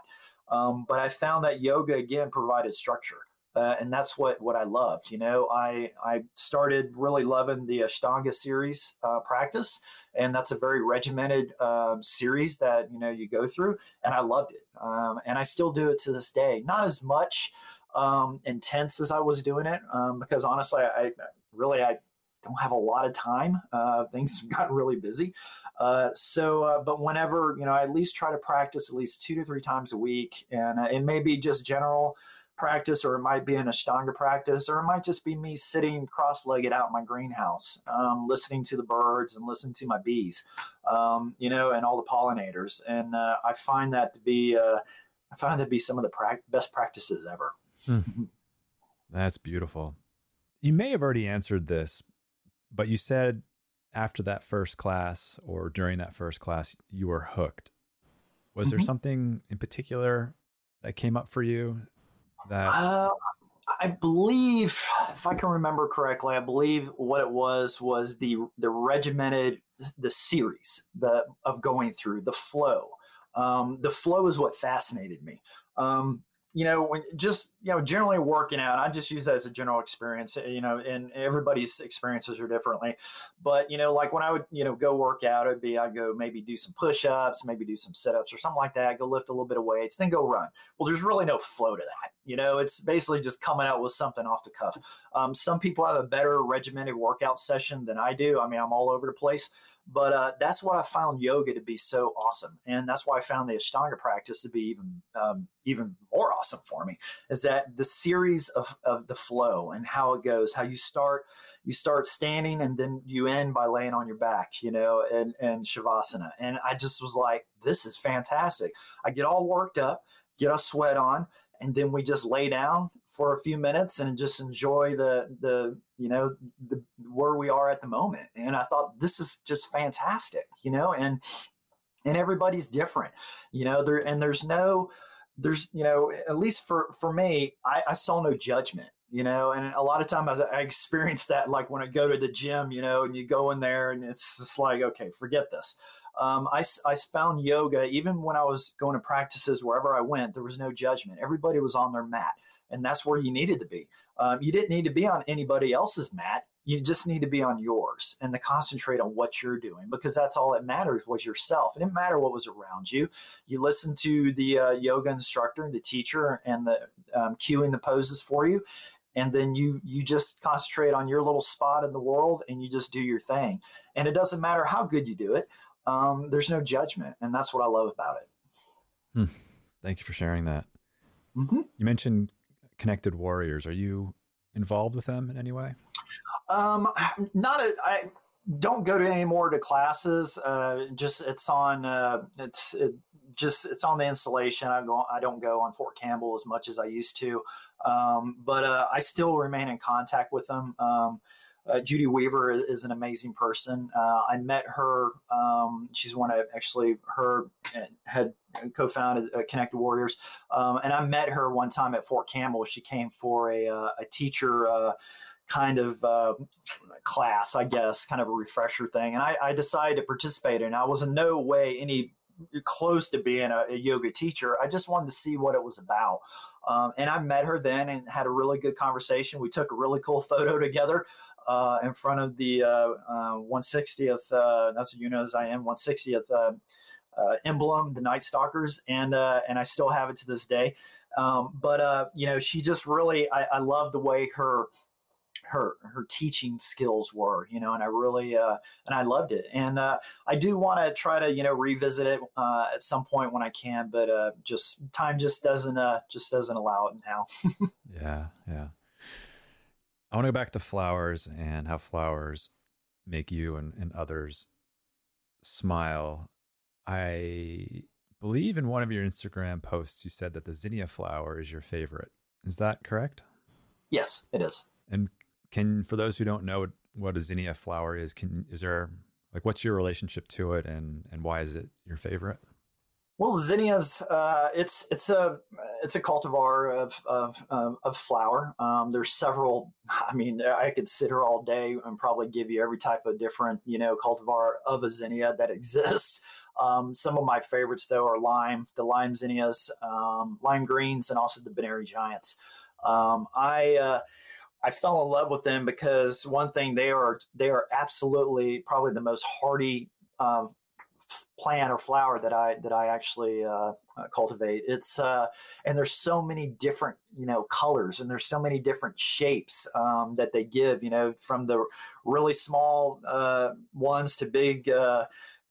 Um, 0.52 0.86
but 0.88 1.00
I 1.00 1.10
found 1.10 1.44
that 1.44 1.62
yoga 1.62 1.96
again 1.96 2.30
provided 2.32 2.74
structure 2.74 3.20
uh, 3.56 3.76
and 3.80 3.92
that's 3.92 4.18
what 4.18 4.40
what 4.42 4.56
I 4.56 4.64
loved. 4.64 5.12
You 5.12 5.18
know, 5.18 5.50
I 5.52 5.92
I 6.04 6.24
started 6.36 6.92
really 6.96 7.24
loving 7.24 7.66
the 7.66 7.80
Ashtanga 7.80 8.34
series 8.34 8.96
uh, 9.04 9.20
practice, 9.20 9.82
and 10.14 10.34
that's 10.34 10.52
a 10.52 10.58
very 10.58 10.84
regimented 10.84 11.60
um, 11.60 12.04
series 12.04 12.58
that 12.58 12.92
you 12.92 13.00
know 13.00 13.10
you 13.10 13.28
go 13.28 13.48
through, 13.48 13.78
and 14.04 14.14
I 14.14 14.22
loved 14.22 14.52
it, 14.52 14.68
um, 14.82 15.20
and 15.26 15.38
I 15.38 15.44
still 15.44 15.72
do 15.72 15.90
it 15.90 16.00
to 16.00 16.12
this 16.12 16.32
day. 16.32 16.62
Not 16.66 16.86
as 16.86 17.02
much 17.02 17.52
um, 17.96 18.40
intense 18.46 19.00
as 19.00 19.12
I 19.12 19.20
was 19.20 19.42
doing 19.42 19.66
it, 19.66 19.82
um, 19.94 20.20
because 20.20 20.46
honestly, 20.46 20.84
I 20.84 21.12
really 21.52 21.82
I 21.82 21.98
don't 22.44 22.60
have 22.62 22.72
a 22.72 22.76
lot 22.76 23.06
of 23.06 23.14
time. 23.14 23.62
Uh, 23.72 24.06
things 24.06 24.40
have 24.42 24.50
gotten 24.50 24.76
really 24.76 24.96
busy. 24.96 25.34
Uh, 25.80 26.10
so, 26.14 26.64
uh, 26.64 26.82
but 26.82 27.02
whenever, 27.02 27.56
you 27.58 27.66
know, 27.66 27.72
I 27.72 27.84
at 27.84 27.92
least 27.92 28.16
try 28.16 28.32
to 28.32 28.38
practice 28.38 28.90
at 28.90 28.96
least 28.96 29.24
two 29.24 29.36
to 29.36 29.46
three 29.46 29.62
times 29.62 29.94
a 29.94 29.98
week. 29.98 30.46
And 30.52 30.80
uh, 30.80 30.88
it 30.92 31.00
may 31.00 31.22
be 31.22 31.38
just 31.38 31.66
general 31.66 32.18
practice, 32.58 33.06
or 33.06 33.16
it 33.16 33.22
might 33.22 33.46
be 33.46 33.56
an 33.56 33.68
Ashtanga 33.68 34.14
practice, 34.14 34.68
or 34.68 34.80
it 34.80 34.84
might 34.84 35.04
just 35.04 35.24
be 35.24 35.34
me 35.34 35.56
sitting 35.56 36.06
cross 36.06 36.46
legged 36.46 36.74
out 36.74 36.88
in 36.88 36.94
my 36.94 37.04
greenhouse, 37.04 37.82
um, 37.88 38.28
listening 38.28 38.66
to 38.66 38.76
the 38.76 38.84
birds 38.84 39.36
and 39.36 39.48
listening 39.48 39.74
to 39.76 39.88
my 39.88 39.98
bees, 39.98 40.46
um, 40.92 41.34
you 41.40 41.50
know, 41.50 41.72
and 41.72 41.86
all 41.86 41.96
the 41.96 42.04
pollinators. 42.04 42.82
And 42.88 43.16
uh, 43.16 43.36
I 43.46 43.54
find 43.54 43.94
that 43.94 44.14
to 44.14 44.20
be, 44.20 44.58
uh, 44.58 44.80
I 45.32 45.36
find 45.38 45.58
that 45.60 45.64
to 45.64 45.70
be 45.70 45.80
some 45.80 45.98
of 45.98 46.04
the 46.04 46.10
pra- 46.10 46.40
best 46.50 46.74
practices 46.74 47.26
ever. 47.26 47.54
Hmm. 47.86 48.24
That's 49.10 49.38
beautiful. 49.38 49.96
You 50.62 50.74
may 50.74 50.92
have 50.92 51.02
already 51.02 51.28
answered 51.28 51.68
this, 51.68 52.04
but 52.74 52.88
you 52.88 52.98
said 52.98 53.42
after 53.94 54.24
that 54.24 54.44
first 54.44 54.78
class 54.78 55.40
or 55.46 55.70
during 55.70 55.98
that 56.00 56.16
first 56.16 56.40
class, 56.40 56.76
you 56.90 57.08
were 57.08 57.28
hooked. 57.32 57.72
Was 58.56 58.68
mm-hmm. 58.68 58.78
there 58.78 58.86
something 58.86 59.42
in 59.50 59.58
particular 59.58 60.34
that 60.84 60.96
came 60.96 61.18
up 61.18 61.30
for 61.30 61.42
you? 61.42 61.82
That 62.50 62.68
uh, 62.68 63.10
I 63.80 63.88
believe, 63.88 64.82
if 65.10 65.28
I 65.28 65.36
can 65.36 65.50
remember 65.50 65.88
correctly, 65.88 66.36
I 66.36 66.40
believe 66.40 66.88
what 66.98 67.22
it 67.22 67.30
was 67.30 67.80
was 67.82 68.18
the 68.18 68.38
the 68.58 68.70
regimented 68.70 69.62
the 69.98 70.10
series 70.10 70.84
the 70.98 71.26
of 71.44 71.62
going 71.62 71.94
through 71.94 72.22
the 72.22 72.34
flow. 72.34 72.90
Um, 73.36 73.80
the 73.82 73.92
flow 73.92 74.28
is 74.28 74.40
what 74.40 74.56
fascinated 74.56 75.24
me. 75.24 75.42
Um, 75.78 76.24
you 76.54 76.66
know, 76.66 76.84
when 76.84 77.04
just, 77.16 77.54
you 77.62 77.74
know, 77.74 77.82
generally 77.82 78.20
working 78.20 78.60
out, 78.60 78.80
I 78.80 78.90
just 78.90 79.12
use 79.12 79.26
that 79.26 79.36
as 79.36 79.46
a 79.46 79.50
general 79.50 79.82
experience, 79.82 80.38
eh, 80.38 80.46
you 80.46 80.62
know, 80.62 80.78
and 80.78 81.12
everybody's 81.12 81.82
experiences 81.82 82.40
are 82.40 82.48
differently. 82.48 82.96
But, 83.42 83.70
you 83.70 83.78
know, 83.78 83.94
like 83.94 84.14
when 84.14 84.24
I 84.24 84.32
would, 84.32 84.46
you 84.50 84.64
know, 84.64 84.76
go 84.76 84.96
work 84.96 85.26
out, 85.26 85.46
it'd 85.46 85.62
be, 85.62 85.78
I'd 85.78 85.94
go 85.94 86.14
maybe 86.16 86.42
do 86.42 86.56
some 86.56 86.74
push 86.78 87.04
ups, 87.04 87.44
maybe 87.46 87.66
do 87.66 87.76
some 87.76 87.94
sit 87.94 88.16
ups 88.16 88.32
or 88.32 88.38
something 88.38 88.58
like 88.58 88.74
that, 88.76 88.98
go 88.98 89.06
lift 89.06 89.28
a 89.28 89.34
little 89.34 89.46
bit 89.46 89.58
of 89.58 89.66
weights, 89.66 89.98
then 89.98 90.10
go 90.10 90.26
run. 90.26 90.48
Well, 90.78 90.88
there's 90.88 91.04
really 91.04 91.26
no 91.26 91.38
flow 91.38 91.76
to 91.76 91.84
that. 91.84 92.12
You 92.24 92.38
know, 92.38 92.60
it's 92.60 92.80
basically 92.80 93.20
just 93.20 93.42
coming 93.42 93.68
out 93.68 93.82
with 93.82 93.92
something 93.92 94.26
off 94.26 94.44
the 94.44 94.52
cuff. 94.52 94.78
Um, 95.14 95.36
some 95.36 95.60
people 95.60 95.86
have 95.86 95.98
a 95.98 96.04
better 96.04 96.44
regimented 96.44 96.96
workout 96.96 97.40
session 97.40 97.84
than 97.86 97.98
I 97.98 98.14
do. 98.14 98.40
I 98.40 98.48
mean, 98.48 98.60
I'm 98.60 98.72
all 98.72 98.90
over 98.90 99.08
the 99.08 99.14
place. 99.14 99.50
But 99.92 100.14
uh, 100.14 100.32
that's 100.40 100.62
why 100.62 100.78
I 100.78 100.84
found 100.84 101.20
yoga 101.20 101.54
to 101.54 101.62
be 101.62 101.76
so 101.76 102.14
awesome, 102.16 102.60
and 102.68 102.88
that's 102.88 103.08
why 103.08 103.18
I 103.18 103.22
found 103.22 103.50
the 103.50 103.56
Ashtanga 103.56 103.98
practice 103.98 104.44
to 104.44 104.50
be 104.50 104.62
even 104.62 105.02
um, 105.20 105.48
even 105.66 105.96
more 106.14 106.32
awesome 106.32 106.60
for 106.64 106.86
me. 106.86 107.00
Is 107.32 107.42
that 107.42 107.49
the 107.76 107.86
series 107.86 108.50
of, 108.50 108.76
of 108.84 109.08
the 109.08 109.16
flow 109.16 109.72
and 109.72 109.88
how 109.88 110.14
it 110.14 110.24
goes, 110.24 110.54
how 110.54 110.64
you 110.64 110.78
start 110.78 111.24
you 111.66 111.74
start 111.74 112.06
standing 112.08 112.62
and 112.62 112.78
then 112.78 113.02
you 113.06 113.28
end 113.28 113.54
by 113.54 113.66
laying 113.66 113.94
on 113.94 114.08
your 114.08 114.16
back, 114.16 114.64
you 114.64 114.72
know, 114.72 115.04
and, 115.12 115.36
and 115.42 115.66
Shavasana. 115.66 116.32
And 116.40 116.58
I 116.64 116.74
just 116.74 117.02
was 117.02 117.14
like, 117.14 117.46
this 117.64 117.86
is 117.86 117.98
fantastic. 117.98 118.72
I 119.06 119.12
get 119.12 119.26
all 119.26 119.48
worked 119.48 119.78
up, 119.78 120.04
get 120.40 120.54
a 120.54 120.58
sweat 120.58 120.96
on, 120.96 121.28
and 121.62 121.76
then 121.76 121.92
we 121.92 122.02
just 122.02 122.26
lay 122.26 122.50
down 122.50 122.90
for 123.08 123.36
a 123.36 123.42
few 123.42 123.58
minutes 123.58 124.00
and 124.00 124.18
just 124.18 124.40
enjoy 124.40 124.96
the 124.96 125.36
the 125.42 125.78
you 125.98 126.08
know 126.08 126.36
the, 126.70 126.82
where 127.12 127.36
we 127.36 127.50
are 127.50 127.70
at 127.70 127.82
the 127.82 127.88
moment 127.88 128.28
and 128.36 128.56
i 128.56 128.64
thought 128.66 128.98
this 129.00 129.20
is 129.20 129.38
just 129.46 129.72
fantastic 129.72 130.46
you 130.64 130.72
know 130.72 130.94
and 130.94 131.22
and 132.06 132.16
everybody's 132.16 132.70
different 132.70 133.14
you 133.52 133.66
know 133.66 133.84
there 133.84 133.98
and 133.98 134.22
there's 134.22 134.46
no 134.46 134.90
there's 135.42 135.70
you 135.74 135.84
know 135.84 136.12
at 136.28 136.38
least 136.38 136.68
for 136.68 136.94
for 137.00 137.14
me 137.14 137.54
i, 137.66 137.82
I 137.88 137.94
saw 137.94 138.22
no 138.22 138.34
judgment 138.34 138.90
you 139.12 139.24
know 139.24 139.52
and 139.52 139.74
a 139.74 139.82
lot 139.82 140.02
of 140.02 140.08
times 140.08 140.40
I, 140.40 140.58
I 140.58 140.62
experienced 140.62 141.28
that 141.30 141.50
like 141.50 141.70
when 141.70 141.82
i 141.82 141.88
go 141.88 142.08
to 142.08 142.18
the 142.18 142.32
gym 142.32 142.72
you 142.72 142.82
know 142.82 143.04
and 143.04 143.16
you 143.16 143.26
go 143.26 143.52
in 143.52 143.60
there 143.60 143.92
and 143.92 144.04
it's 144.04 144.38
just 144.38 144.60
like 144.60 144.82
okay 144.82 145.12
forget 145.18 145.52
this 145.52 145.78
um, 146.20 146.50
I, 146.52 146.64
I 146.86 146.96
found 146.96 147.46
yoga 147.46 147.86
even 147.86 148.22
when 148.22 148.36
i 148.36 148.44
was 148.44 148.76
going 148.80 148.96
to 148.96 149.00
practices 149.00 149.64
wherever 149.64 149.96
i 149.96 150.02
went 150.02 150.34
there 150.34 150.44
was 150.44 150.60
no 150.60 150.72
judgment 150.72 151.20
everybody 151.22 151.60
was 151.60 151.76
on 151.76 151.94
their 151.94 152.06
mat 152.06 152.34
and 152.72 152.84
that's 152.84 153.06
where 153.06 153.20
you 153.20 153.32
needed 153.32 153.60
to 153.60 153.66
be. 153.66 153.88
Um, 154.18 154.40
you 154.42 154.52
didn't 154.52 154.70
need 154.70 154.86
to 154.86 154.92
be 154.92 155.08
on 155.08 155.24
anybody 155.28 155.74
else's 155.74 156.14
mat. 156.14 156.46
You 156.66 156.80
just 156.80 157.08
need 157.08 157.22
to 157.22 157.28
be 157.28 157.42
on 157.42 157.60
yours 157.60 158.16
and 158.22 158.32
to 158.34 158.40
concentrate 158.40 159.00
on 159.00 159.16
what 159.16 159.42
you're 159.42 159.58
doing 159.58 159.88
because 159.90 160.14
that's 160.14 160.38
all 160.38 160.52
that 160.54 160.66
matters 160.66 161.04
was 161.08 161.26
yourself. 161.26 161.74
It 161.76 161.80
didn't 161.80 161.94
matter 161.94 162.20
what 162.20 162.34
was 162.34 162.48
around 162.48 162.92
you. 162.92 163.10
You 163.48 163.62
listen 163.62 163.96
to 164.02 164.32
the 164.34 164.60
uh, 164.60 164.72
yoga 164.72 165.10
instructor, 165.10 165.64
and 165.64 165.74
the 165.74 165.80
teacher, 165.80 166.42
and 166.46 166.68
the 166.68 166.80
um, 167.16 167.36
cueing 167.38 167.72
the 167.72 167.80
poses 167.80 168.22
for 168.22 168.48
you, 168.48 168.64
and 169.16 169.34
then 169.34 169.56
you 169.56 169.82
you 169.84 170.04
just 170.04 170.42
concentrate 170.42 170.94
on 170.94 171.08
your 171.08 171.22
little 171.22 171.42
spot 171.42 171.84
in 171.84 171.94
the 171.94 172.00
world 172.00 172.44
and 172.48 172.62
you 172.62 172.70
just 172.70 172.92
do 172.92 173.02
your 173.02 173.20
thing. 173.20 173.62
And 173.96 174.08
it 174.08 174.14
doesn't 174.14 174.42
matter 174.42 174.66
how 174.66 174.84
good 174.84 175.08
you 175.08 175.16
do 175.16 175.36
it. 175.36 175.50
Um, 175.86 176.30
there's 176.30 176.50
no 176.50 176.62
judgment, 176.62 177.16
and 177.22 177.34
that's 177.34 177.54
what 177.54 177.64
I 177.64 177.68
love 177.68 177.92
about 177.92 178.18
it. 178.18 178.30
Hmm. 179.14 179.34
Thank 179.82 180.00
you 180.00 180.06
for 180.06 180.14
sharing 180.14 180.46
that. 180.46 180.66
Mm-hmm. 181.36 181.62
You 181.78 181.86
mentioned 181.86 182.32
Connected 182.78 183.16
Warriors. 183.16 183.66
Are 183.66 183.72
you 183.72 184.14
involved 184.56 184.96
with 184.96 185.06
them 185.06 185.30
in 185.30 185.38
any 185.38 185.52
way? 185.52 185.74
Um, 186.50 186.90
not 187.34 187.62
a, 187.62 187.72
I 187.84 188.04
don't 188.58 188.84
go 188.84 188.98
to 188.98 189.06
any 189.06 189.26
more 189.26 189.50
to 189.50 189.60
classes. 189.60 190.38
Uh, 190.38 190.88
just 190.96 191.22
it's 191.22 191.50
on. 191.50 191.86
Uh, 191.86 192.24
it's 192.40 192.74
it 192.74 192.94
just 193.36 193.66
it's 193.66 193.84
on 193.84 193.98
the 193.98 194.08
installation. 194.08 194.68
I 194.68 194.82
go. 194.82 195.06
I 195.12 195.20
don't 195.20 195.42
go 195.42 195.62
on 195.62 195.72
Fort 195.74 195.96
Campbell 195.98 196.36
as 196.36 196.46
much 196.46 196.68
as 196.68 196.80
I 196.80 196.86
used 196.86 197.18
to, 197.20 197.42
um, 197.86 198.38
but 198.44 198.64
uh, 198.64 198.88
I 198.92 199.00
still 199.00 199.38
remain 199.38 199.70
in 199.70 199.78
contact 199.78 200.34
with 200.34 200.48
them. 200.48 200.76
Um, 200.80 201.22
uh, 201.68 201.80
Judy 201.80 202.08
Weaver 202.08 202.52
is, 202.52 202.64
is, 202.64 202.84
an 202.84 202.92
amazing 202.92 203.34
person. 203.34 203.90
Uh, 203.96 204.22
I 204.28 204.38
met 204.38 204.64
her. 204.68 205.10
Um, 205.30 205.88
she's 205.92 206.16
one 206.16 206.32
of 206.32 206.46
actually 206.56 206.98
her 207.16 207.46
uh, 207.76 207.82
had 208.06 208.34
co-founded 208.76 209.30
uh, 209.34 209.42
Connected 209.50 209.78
Warriors, 209.78 210.18
um, 210.52 210.80
and 210.84 210.94
I 210.94 211.06
met 211.06 211.30
her 211.30 211.52
one 211.52 211.70
time 211.70 211.96
at 211.96 212.06
Fort 212.06 212.30
Campbell. 212.30 212.66
She 212.66 212.82
came 212.82 213.10
for 213.10 213.52
a, 213.52 213.68
uh, 213.68 213.90
a 214.00 214.06
teacher 214.12 214.68
uh, 214.68 214.94
kind 215.48 215.80
of 215.80 216.04
class, 217.04 217.56
I 217.56 217.64
guess, 217.64 218.06
kind 218.06 218.22
of 218.22 218.28
a 218.28 218.32
refresher 218.32 218.88
thing, 218.88 219.14
and 219.14 219.24
I, 219.24 219.38
I, 219.42 219.54
decided 219.54 219.96
to 219.96 220.04
participate. 220.04 220.62
And 220.62 220.76
I 220.76 220.86
was 220.86 221.02
in 221.02 221.14
no 221.14 221.40
way 221.40 221.78
any 221.80 222.14
close 222.64 223.10
to 223.10 223.22
being 223.22 223.52
a, 223.52 223.66
a 223.70 223.76
yoga 223.76 224.12
teacher. 224.12 224.58
I 224.62 224.68
just 224.68 224.88
wanted 224.88 225.08
to 225.08 225.12
see 225.12 225.38
what 225.38 225.56
it 225.56 225.64
was 225.64 225.78
about. 225.78 226.20
Um, 226.68 226.92
and 226.98 227.10
I 227.10 227.20
met 227.20 227.46
her 227.46 227.60
then 227.60 227.90
and 227.90 228.08
had 228.10 228.26
a 228.26 228.30
really 228.30 228.60
good 228.60 228.76
conversation. 228.76 229.40
We 229.40 229.50
took 229.50 229.72
a 229.72 229.76
really 229.76 230.00
cool 230.02 230.22
photo 230.22 230.60
together 230.60 231.06
uh, 231.48 231.80
in 231.84 231.94
front 231.94 232.20
of 232.20 232.38
the 232.38 232.64
uh, 232.64 232.90
160th, 233.12 234.32
uh, 234.32 234.72
that's 234.74 234.96
you 234.96 235.10
know 235.10 235.24
as 235.24 235.34
I 235.34 235.48
am 235.48 235.64
160th 235.66 236.30
uh, 237.20 237.30
uh, 237.30 237.36
emblem, 237.46 237.94
the 237.94 238.02
Night 238.02 238.24
Stalkers, 238.24 238.82
and 238.88 239.14
and 239.14 239.60
I 239.60 239.64
still 239.64 239.90
have 239.90 240.10
it 240.10 240.18
to 240.18 240.26
this 240.26 240.46
day. 240.46 240.76
Um, 241.18 241.58
but 241.60 242.12
you 242.16 242.26
know, 242.28 242.40
she 242.40 242.62
just 242.62 242.86
really 242.86 243.30
I, 243.32 243.46
I 243.54 243.60
love 243.60 243.92
the 243.92 244.00
way 244.00 244.30
her 244.36 244.66
her 245.46 245.78
her 245.82 246.06
teaching 246.08 246.60
skills 246.60 247.12
were 247.12 247.48
you 247.50 247.60
know 247.60 247.74
and 247.74 247.82
i 247.82 247.86
really 247.88 248.38
uh, 248.38 248.58
and 248.86 248.94
i 248.94 249.02
loved 249.02 249.32
it 249.32 249.46
and 249.52 249.80
uh, 249.80 249.98
i 250.28 250.36
do 250.36 250.58
want 250.60 250.80
to 250.80 250.94
try 250.94 251.20
to 251.20 251.34
you 251.34 251.42
know 251.42 251.54
revisit 251.54 252.06
it 252.06 252.20
uh, 252.38 252.66
at 252.72 252.84
some 252.84 253.04
point 253.04 253.34
when 253.34 253.42
i 253.42 253.50
can 253.50 253.90
but 253.90 254.10
uh, 254.12 254.30
just 254.44 254.80
time 254.94 255.18
just 255.18 255.42
doesn't 255.42 255.78
uh, 255.78 256.02
just 256.12 256.30
doesn't 256.30 256.56
allow 256.56 256.88
it 256.88 257.02
now 257.08 257.26
yeah 257.92 258.26
yeah 258.48 258.68
I 260.12 260.16
want 260.16 260.26
to 260.26 260.32
go 260.32 260.40
back 260.40 260.52
to 260.52 260.60
flowers 260.60 261.28
and 261.38 261.68
how 261.68 261.78
flowers 261.78 262.50
make 263.06 263.32
you 263.32 263.58
and, 263.58 263.74
and 263.80 263.92
others 263.94 264.48
smile. 265.44 266.30
I 266.88 267.84
believe 268.20 268.58
in 268.58 268.68
one 268.68 268.84
of 268.84 268.92
your 268.92 269.06
Instagram 269.06 269.62
posts, 269.62 270.04
you 270.04 270.10
said 270.10 270.34
that 270.34 270.46
the 270.46 270.54
zinnia 270.54 270.88
flower 270.88 271.40
is 271.40 271.52
your 271.52 271.62
favorite. 271.62 272.12
Is 272.46 272.58
that 272.58 272.84
correct? 272.84 273.24
Yes, 273.90 274.24
it 274.32 274.42
is. 274.42 274.66
And 274.90 275.10
can, 275.52 275.84
for 275.84 275.96
those 275.96 276.18
who 276.18 276.26
don't 276.26 276.44
know 276.44 276.68
what 276.94 277.18
a 277.18 277.22
zinnia 277.22 277.54
flower 277.54 277.98
is, 277.98 278.14
can, 278.14 278.46
is 278.52 278.62
there, 278.62 278.90
like, 279.34 279.46
what's 279.46 279.64
your 279.64 279.76
relationship 279.76 280.28
to 280.30 280.54
it 280.54 280.66
and, 280.66 281.06
and 281.12 281.24
why 281.24 281.42
is 281.42 281.56
it 281.56 281.68
your 281.86 281.98
favorite? 281.98 282.40
Well, 283.20 283.36
zinnias, 283.38 284.02
uh, 284.04 284.48
it's 284.56 284.88
it's 284.92 285.10
a 285.10 285.40
it's 285.84 285.96
a 285.96 286.00
cultivar 286.02 286.74
of 286.74 287.02
of, 287.06 287.44
of 287.84 287.98
flower. 287.98 288.56
Um, 288.60 288.92
there's 288.92 289.12
several. 289.12 289.74
I 289.90 290.14
mean, 290.14 290.42
I 290.42 290.72
could 290.72 290.88
sit 290.88 291.10
here 291.10 291.22
all 291.24 291.44
day 291.44 291.76
and 291.86 291.98
probably 291.98 292.30
give 292.30 292.50
you 292.50 292.64
every 292.64 292.78
type 292.78 293.06
of 293.06 293.20
different 293.20 293.60
you 293.66 293.78
know 293.78 293.98
cultivar 293.98 294.54
of 294.66 294.86
a 294.86 294.90
zinnia 294.90 295.36
that 295.38 295.52
exists. 295.58 296.22
Um, 296.62 296.96
some 296.96 297.18
of 297.18 297.26
my 297.26 297.42
favorites 297.42 297.88
though 297.88 298.08
are 298.08 298.18
lime, 298.18 298.68
the 298.78 298.84
lime 298.86 299.18
zinnias, 299.18 299.70
um, 299.82 300.40
lime 300.42 300.64
greens, 300.64 301.10
and 301.10 301.20
also 301.20 301.42
the 301.42 301.50
Benary 301.50 301.86
giants. 301.86 302.38
Um, 302.86 303.28
I 303.36 303.76
uh, 303.76 304.00
I 304.64 304.72
fell 304.72 305.02
in 305.04 305.10
love 305.10 305.30
with 305.30 305.44
them 305.44 305.66
because 305.66 306.26
one 306.26 306.54
thing 306.54 306.76
they 306.76 306.92
are 306.92 307.20
they 307.36 307.50
are 307.50 307.66
absolutely 307.72 308.60
probably 308.66 308.94
the 308.94 309.02
most 309.02 309.26
hardy 309.42 309.90
uh, 310.20 310.48
plant 311.40 311.72
or 311.72 311.78
flower 311.78 312.20
that 312.20 312.34
I 312.34 312.56
that 312.64 312.74
I 312.74 312.88
actually 312.88 313.44
uh, 313.46 313.74
uh, 313.98 314.08
cultivate. 314.14 314.64
It's 314.68 315.00
uh, 315.00 315.28
and 315.66 315.78
there's 315.78 315.92
so 315.92 316.22
many 316.22 316.48
different 316.48 316.98
you 317.18 317.26
know 317.26 317.44
colors 317.44 318.00
and 318.00 318.10
there's 318.10 318.26
so 318.26 318.40
many 318.40 318.60
different 318.60 319.00
shapes 319.00 319.68
um, 319.74 320.16
that 320.16 320.34
they 320.34 320.44
give. 320.44 320.84
You 320.84 320.90
know, 320.90 321.16
from 321.20 321.48
the 321.48 321.66
really 322.06 322.34
small 322.34 323.00
uh, 323.08 323.52
ones 323.74 324.16
to 324.18 324.26
big 324.26 324.70
uh, 324.70 325.06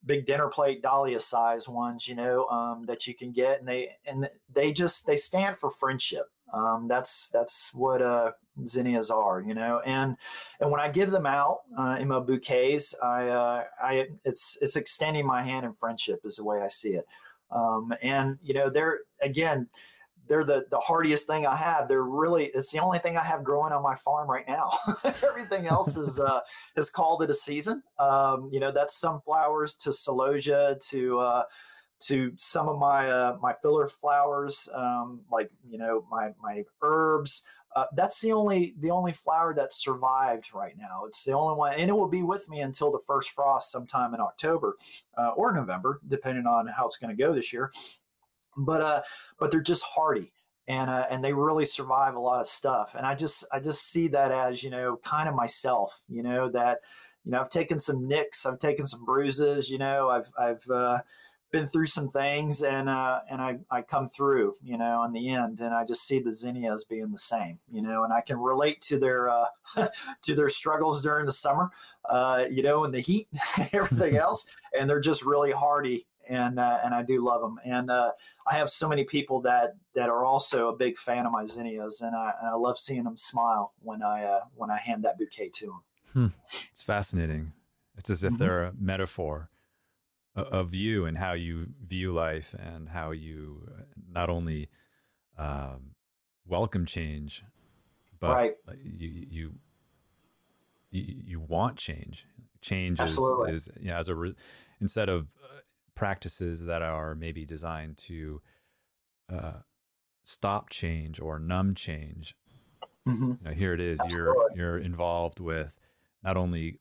big 0.05 0.27
dinner 0.27 0.49
plate 0.49 0.83
dahlia 0.83 1.21
size 1.21 1.69
ones. 1.69 2.07
You 2.07 2.15
know 2.17 2.47
um, 2.49 2.85
that 2.87 3.07
you 3.07 3.15
can 3.15 3.33
get, 3.33 3.61
and 3.61 3.69
they 3.69 3.97
and 4.07 4.29
they 4.53 4.73
just 4.73 5.07
they 5.07 5.17
stand 5.17 5.57
for 5.57 5.71
friendship. 5.71 6.27
Um, 6.53 6.89
that's 6.89 7.29
that's 7.31 7.73
what 7.75 8.03
uh, 8.03 8.33
zinnias 8.67 9.11
are, 9.11 9.41
you 9.41 9.55
know. 9.55 9.81
And 9.85 10.17
and 10.61 10.71
when 10.71 10.81
I 10.81 10.89
give 10.89 11.11
them 11.11 11.27
out 11.27 11.61
uh, 11.79 11.97
in 12.01 12.09
my 12.09 12.21
bouquets, 12.21 12.95
I 13.03 13.29
uh, 13.29 13.65
I 13.83 14.07
it's 14.25 14.59
it's 14.61 14.77
extending 14.77 15.27
my 15.27 15.43
hand 15.43 15.67
in 15.67 15.73
friendship 15.73 16.21
is 16.25 16.37
the 16.37 16.45
way 16.45 16.61
I 16.61 16.69
see 16.69 16.91
it. 16.91 17.07
Um, 17.51 17.93
and 18.03 18.39
you 18.43 18.55
know, 18.55 18.69
they're 18.71 19.01
again, 19.23 19.69
they're 20.29 20.45
the 20.45 20.67
the 20.71 20.79
hardiest 20.79 21.27
thing 21.27 21.47
I 21.47 21.57
have. 21.57 21.89
They're 21.89 22.03
really 22.03 22.47
it's 22.47 22.71
the 22.71 22.81
only 22.81 22.99
thing 22.99 23.17
I 23.17 23.25
have 23.25 23.43
growing 23.45 23.73
on 23.73 23.83
my 23.83 23.95
farm 23.95 24.29
right 24.31 24.47
now. 24.47 24.71
Everything 25.23 25.67
else 25.67 25.97
is 25.97 26.21
uh, 26.21 26.41
has 26.77 26.91
called 26.91 27.23
it 27.23 27.31
a 27.31 27.35
season. 27.35 27.83
Um, 27.99 28.51
you 28.53 28.61
know, 28.61 28.73
that's 28.73 28.99
sunflowers 28.99 29.75
to 29.77 29.91
celosia 29.91 30.79
to 30.91 31.19
uh, 31.19 31.43
to 32.01 32.33
some 32.37 32.69
of 32.69 32.79
my 32.79 33.11
uh, 33.11 33.37
my 33.41 33.55
filler 33.61 33.87
flowers, 33.87 34.69
um, 34.75 35.21
like 35.31 35.51
you 35.69 35.79
know 35.79 36.05
my 36.11 36.31
my 36.43 36.65
herbs. 36.83 37.45
Uh, 37.77 37.85
that's 37.95 38.21
the 38.21 38.33
only 38.33 38.75
the 38.79 38.91
only 38.91 39.13
flower 39.13 39.55
that 39.55 39.75
survived 39.75 40.55
right 40.55 40.75
now. 40.79 41.05
It's 41.07 41.25
the 41.25 41.33
only 41.33 41.57
one, 41.57 41.75
and 41.75 41.89
it 41.89 41.93
will 41.93 42.09
be 42.09 42.23
with 42.23 42.49
me 42.49 42.61
until 42.61 42.91
the 42.91 43.01
first 43.07 43.31
frost 43.31 43.71
sometime 43.71 44.15
in 44.15 44.21
October 44.21 44.77
uh, 45.17 45.31
or 45.31 45.53
November, 45.53 46.01
depending 46.09 46.47
on 46.47 46.67
how 46.67 46.87
it's 46.87 46.97
going 46.97 47.15
to 47.15 47.23
go 47.23 47.35
this 47.35 47.53
year. 47.53 47.71
But 48.57 48.81
uh, 48.81 49.03
but 49.39 49.51
they're 49.51 49.61
just 49.61 49.85
hardy, 49.85 50.33
and 50.67 50.89
uh, 50.89 51.07
and 51.11 51.23
they 51.23 51.33
really 51.33 51.67
survive 51.67 52.15
a 52.15 52.21
lot 52.21 52.41
of 52.41 52.49
stuff. 52.49 52.95
And 52.97 53.07
I 53.07 53.15
just 53.15 53.45
I 53.53 53.61
just 53.61 53.91
see 53.91 54.09
that 54.09 54.33
as 54.33 54.65
you 54.65 54.71
know 54.71 54.99
kind 55.05 55.29
of 55.29 55.35
myself. 55.35 56.01
You 56.09 56.23
know 56.23 56.49
that 56.51 56.81
you 57.25 57.33
know 57.33 57.41
I've 57.41 57.51
taken 57.51 57.79
some 57.79 58.09
nicks, 58.09 58.47
I've 58.47 58.59
taken 58.59 58.87
some 58.87 59.05
bruises. 59.05 59.69
You 59.71 59.79
know 59.79 60.09
I've 60.09 60.33
I've 60.39 60.69
uh, 60.71 61.01
been 61.51 61.67
through 61.67 61.87
some 61.87 62.09
things 62.09 62.63
and 62.63 62.89
uh, 62.89 63.21
and 63.31 63.41
I, 63.41 63.59
I 63.71 63.83
come 63.83 64.09
through, 64.09 64.55
you 64.63 64.77
know, 64.77 65.05
in 65.05 65.13
the 65.13 65.31
end, 65.31 65.61
and 65.61 65.75
I 65.75 65.85
just 65.85 66.07
see 66.07 66.19
the 66.19 66.35
zinnias 66.35 66.85
being 66.85 67.11
the 67.11 67.19
same, 67.19 67.59
you 67.71 67.81
know, 67.81 68.05
and 68.05 68.13
I 68.13 68.21
can 68.21 68.39
relate 68.39 68.83
to 68.83 68.99
their 68.99 69.29
uh, 69.29 69.47
to 70.23 70.35
their 70.35 70.49
struggles 70.49 71.03
during 71.03 71.27
the 71.27 71.33
summer, 71.33 71.71
uh, 72.09 72.45
you 72.51 72.63
know, 72.63 72.85
and 72.85 72.93
the 72.93 73.01
heat, 73.01 73.29
everything 73.73 74.17
else, 74.19 74.45
and 74.79 74.89
they're 74.89 75.01
just 75.01 75.25
really 75.25 75.53
hardy, 75.53 76.07
and 76.29 76.59
uh, 76.59 76.79
and 76.85 76.95
I 76.95 77.03
do 77.03 77.25
love 77.25 77.41
them, 77.41 77.59
and 77.65 77.91
uh, 77.91 78.13
I 78.47 78.57
have 78.57 78.71
so 78.71 78.89
many 78.89 79.05
people 79.05 79.41
that 79.43 79.77
that 79.95 80.11
are 80.11 80.25
also 80.25 80.69
a 80.69 80.77
big 80.77 80.99
fan 80.99 81.25
of 81.25 81.33
my 81.33 81.47
zinnias, 81.47 82.03
and 82.03 82.15
I, 82.15 82.33
and 82.41 82.51
I 82.51 82.55
love 82.55 82.79
seeing 82.79 83.05
them 83.05 83.17
smile 83.17 83.73
when 83.81 84.03
I 84.03 84.25
uh, 84.25 84.41
when 84.55 84.71
I 84.71 84.77
hand 84.77 85.05
that 85.05 85.19
bouquet 85.19 85.51
to 85.55 85.67
them. 85.67 85.83
Hmm. 86.13 86.27
It's 86.73 86.83
fascinating. 86.83 87.53
It's 87.97 88.11
as 88.11 88.23
if 88.23 88.33
mm-hmm. 88.33 88.43
they're 88.43 88.65
a 88.65 88.73
metaphor 88.79 89.51
of 90.43 90.75
you 90.75 91.07
and 91.07 91.17
how 91.17 91.33
you 91.33 91.67
view 91.87 92.13
life 92.13 92.55
and 92.59 92.89
how 92.89 93.11
you 93.11 93.69
uh, 93.69 93.83
not 94.11 94.31
only 94.31 94.69
um, 95.39 95.95
welcome 96.47 96.87
change, 96.87 97.45
but 98.21 98.35
right. 98.35 98.55
you, 98.83 99.27
you 99.31 99.53
you 100.91 101.41
want 101.41 101.77
change. 101.77 102.27
Change 102.61 102.99
is, 102.99 103.19
is 103.49 103.69
you 103.79 103.89
know, 103.89 103.97
as 103.97 104.09
a 104.09 104.15
re- 104.15 104.35
instead 104.81 105.09
of 105.09 105.29
uh, 105.45 105.61
practices 105.95 106.65
that 106.65 106.83
are 106.83 107.15
maybe 107.15 107.45
designed 107.45 107.97
to 107.99 108.41
uh, 109.33 109.53
stop 110.25 110.71
change 110.71 111.21
or 111.21 111.39
numb 111.39 111.75
change. 111.75 112.35
Mm-hmm. 113.07 113.25
You 113.25 113.39
know, 113.43 113.51
here 113.53 113.75
it 113.75 113.81
is. 113.81 114.01
Absolutely. 114.01 114.35
You're 114.57 114.57
you're 114.57 114.79
involved 114.79 115.41
with 115.41 115.79
not 116.23 116.37
only 116.37 116.81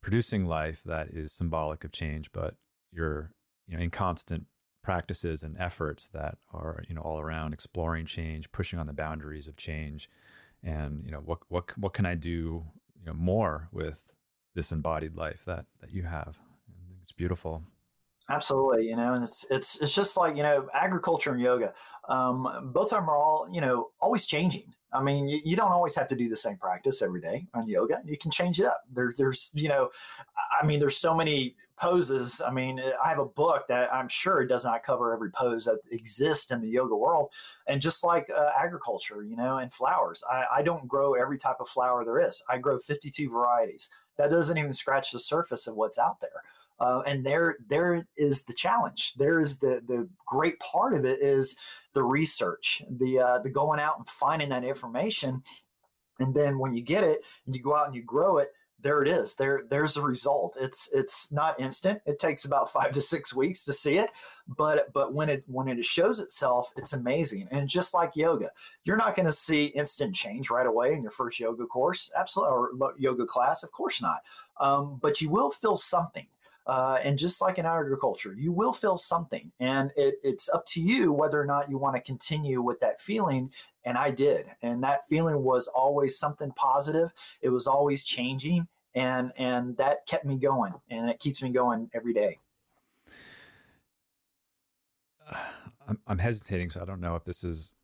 producing 0.00 0.46
life 0.46 0.82
that 0.84 1.08
is 1.08 1.32
symbolic 1.32 1.82
of 1.82 1.90
change, 1.90 2.30
but 2.32 2.54
you're 2.96 3.30
you 3.68 3.76
know 3.76 3.82
in 3.82 3.90
constant 3.90 4.46
practices 4.82 5.42
and 5.42 5.56
efforts 5.58 6.08
that 6.08 6.38
are 6.52 6.82
you 6.88 6.94
know 6.94 7.02
all 7.02 7.20
around 7.20 7.52
exploring 7.52 8.06
change, 8.06 8.50
pushing 8.52 8.78
on 8.78 8.86
the 8.86 8.92
boundaries 8.92 9.48
of 9.48 9.56
change, 9.56 10.08
and 10.62 11.04
you 11.04 11.12
know 11.12 11.20
what 11.20 11.38
what 11.48 11.76
what 11.78 11.92
can 11.92 12.06
I 12.06 12.14
do 12.14 12.64
you 12.98 13.06
know 13.06 13.14
more 13.14 13.68
with 13.72 14.02
this 14.54 14.72
embodied 14.72 15.16
life 15.16 15.42
that 15.46 15.66
that 15.80 15.92
you 15.92 16.02
have? 16.02 16.38
It's 17.02 17.12
beautiful. 17.12 17.62
Absolutely, 18.28 18.88
you 18.88 18.96
know, 18.96 19.14
and 19.14 19.22
it's 19.22 19.46
it's 19.50 19.80
it's 19.80 19.94
just 19.94 20.16
like 20.16 20.36
you 20.36 20.42
know 20.42 20.68
agriculture 20.74 21.32
and 21.32 21.40
yoga. 21.40 21.74
Um, 22.08 22.70
both 22.72 22.86
of 22.86 22.98
them 23.00 23.08
are 23.08 23.16
all 23.16 23.48
you 23.52 23.60
know 23.60 23.90
always 24.00 24.26
changing. 24.26 24.74
I 24.92 25.02
mean, 25.02 25.28
you, 25.28 25.40
you, 25.44 25.56
don't 25.56 25.72
always 25.72 25.94
have 25.96 26.08
to 26.08 26.16
do 26.16 26.28
the 26.28 26.36
same 26.36 26.56
practice 26.56 27.02
every 27.02 27.20
day 27.20 27.46
on 27.54 27.68
yoga. 27.68 28.00
You 28.04 28.16
can 28.16 28.30
change 28.30 28.60
it 28.60 28.66
up. 28.66 28.82
There, 28.90 29.12
there's, 29.16 29.50
you 29.52 29.68
know, 29.68 29.90
I 30.60 30.64
mean, 30.64 30.80
there's 30.80 30.96
so 30.96 31.14
many 31.14 31.56
poses. 31.76 32.40
I 32.40 32.50
mean, 32.50 32.80
I 32.80 33.08
have 33.08 33.18
a 33.18 33.26
book 33.26 33.66
that 33.68 33.92
I'm 33.92 34.08
sure 34.08 34.46
does 34.46 34.64
not 34.64 34.82
cover 34.82 35.12
every 35.12 35.30
pose 35.30 35.66
that 35.66 35.80
exists 35.90 36.50
in 36.50 36.62
the 36.62 36.68
yoga 36.68 36.96
world. 36.96 37.30
And 37.66 37.80
just 37.80 38.04
like 38.04 38.30
uh, 38.34 38.50
agriculture, 38.58 39.22
you 39.22 39.36
know, 39.36 39.58
and 39.58 39.72
flowers, 39.72 40.22
I, 40.30 40.44
I 40.56 40.62
don't 40.62 40.88
grow 40.88 41.14
every 41.14 41.36
type 41.36 41.56
of 41.60 41.68
flower 41.68 42.04
there 42.04 42.20
is. 42.20 42.42
I 42.48 42.58
grow 42.58 42.78
52 42.78 43.28
varieties. 43.28 43.90
That 44.16 44.30
doesn't 44.30 44.56
even 44.56 44.72
scratch 44.72 45.12
the 45.12 45.20
surface 45.20 45.66
of 45.66 45.76
what's 45.76 45.98
out 45.98 46.20
there. 46.20 46.42
Uh, 46.78 47.02
and 47.06 47.24
there, 47.24 47.56
there 47.68 48.06
is 48.16 48.44
the 48.44 48.52
challenge. 48.52 49.14
There 49.14 49.40
is 49.40 49.58
the 49.58 49.82
the 49.86 50.08
great 50.26 50.58
part 50.60 50.94
of 50.94 51.04
it 51.04 51.20
is 51.20 51.56
the 51.94 52.04
research, 52.04 52.82
the 52.90 53.18
uh, 53.18 53.38
the 53.38 53.50
going 53.50 53.80
out 53.80 53.98
and 53.98 54.08
finding 54.08 54.50
that 54.50 54.64
information, 54.64 55.42
and 56.18 56.34
then 56.34 56.58
when 56.58 56.74
you 56.74 56.82
get 56.82 57.04
it 57.04 57.20
and 57.46 57.54
you 57.54 57.62
go 57.62 57.74
out 57.74 57.86
and 57.86 57.94
you 57.94 58.02
grow 58.02 58.38
it, 58.38 58.50
there 58.80 59.02
it 59.02 59.08
is. 59.08 59.34
There 59.34 59.62
there's 59.68 59.94
the 59.94 60.02
result. 60.02 60.56
It's 60.60 60.88
it's 60.92 61.32
not 61.32 61.58
instant. 61.58 62.02
It 62.04 62.18
takes 62.18 62.44
about 62.44 62.70
five 62.70 62.92
to 62.92 63.00
six 63.00 63.34
weeks 63.34 63.64
to 63.64 63.72
see 63.72 63.96
it, 63.96 64.10
but 64.46 64.92
but 64.92 65.14
when 65.14 65.28
it 65.28 65.44
when 65.46 65.68
it 65.68 65.84
shows 65.84 66.20
itself, 66.20 66.70
it's 66.76 66.92
amazing. 66.92 67.48
And 67.50 67.68
just 67.68 67.94
like 67.94 68.12
yoga, 68.14 68.50
you're 68.84 68.96
not 68.96 69.16
going 69.16 69.26
to 69.26 69.32
see 69.32 69.66
instant 69.66 70.14
change 70.14 70.50
right 70.50 70.66
away 70.66 70.92
in 70.92 71.02
your 71.02 71.10
first 71.10 71.40
yoga 71.40 71.64
course, 71.64 72.10
absolutely, 72.16 72.54
or 72.54 72.94
yoga 72.98 73.24
class, 73.24 73.62
of 73.62 73.72
course 73.72 74.02
not. 74.02 74.18
Um, 74.60 74.98
but 75.00 75.20
you 75.20 75.30
will 75.30 75.50
feel 75.50 75.76
something 75.76 76.26
uh, 76.66 76.98
and 77.02 77.16
just 77.16 77.40
like 77.40 77.58
in 77.58 77.66
agriculture, 77.66 78.34
you 78.36 78.50
will 78.50 78.72
feel 78.72 78.98
something, 78.98 79.52
and 79.60 79.92
it, 79.96 80.16
it's 80.24 80.48
up 80.48 80.66
to 80.66 80.80
you 80.80 81.12
whether 81.12 81.40
or 81.40 81.46
not 81.46 81.70
you 81.70 81.78
want 81.78 81.94
to 81.94 82.02
continue 82.02 82.60
with 82.60 82.80
that 82.80 83.00
feeling. 83.00 83.52
And 83.84 83.96
I 83.96 84.10
did, 84.10 84.46
and 84.62 84.82
that 84.82 85.08
feeling 85.08 85.44
was 85.44 85.68
always 85.68 86.18
something 86.18 86.50
positive. 86.52 87.12
It 87.40 87.50
was 87.50 87.68
always 87.68 88.02
changing, 88.02 88.66
and 88.94 89.32
and 89.36 89.76
that 89.76 90.06
kept 90.06 90.24
me 90.24 90.38
going, 90.38 90.74
and 90.90 91.08
it 91.08 91.20
keeps 91.20 91.40
me 91.40 91.50
going 91.50 91.88
every 91.94 92.12
day. 92.12 92.40
I'm, 95.88 96.00
I'm 96.08 96.18
hesitating, 96.18 96.70
so 96.70 96.82
I 96.82 96.84
don't 96.84 97.00
know 97.00 97.14
if 97.14 97.24
this 97.24 97.44
is 97.44 97.74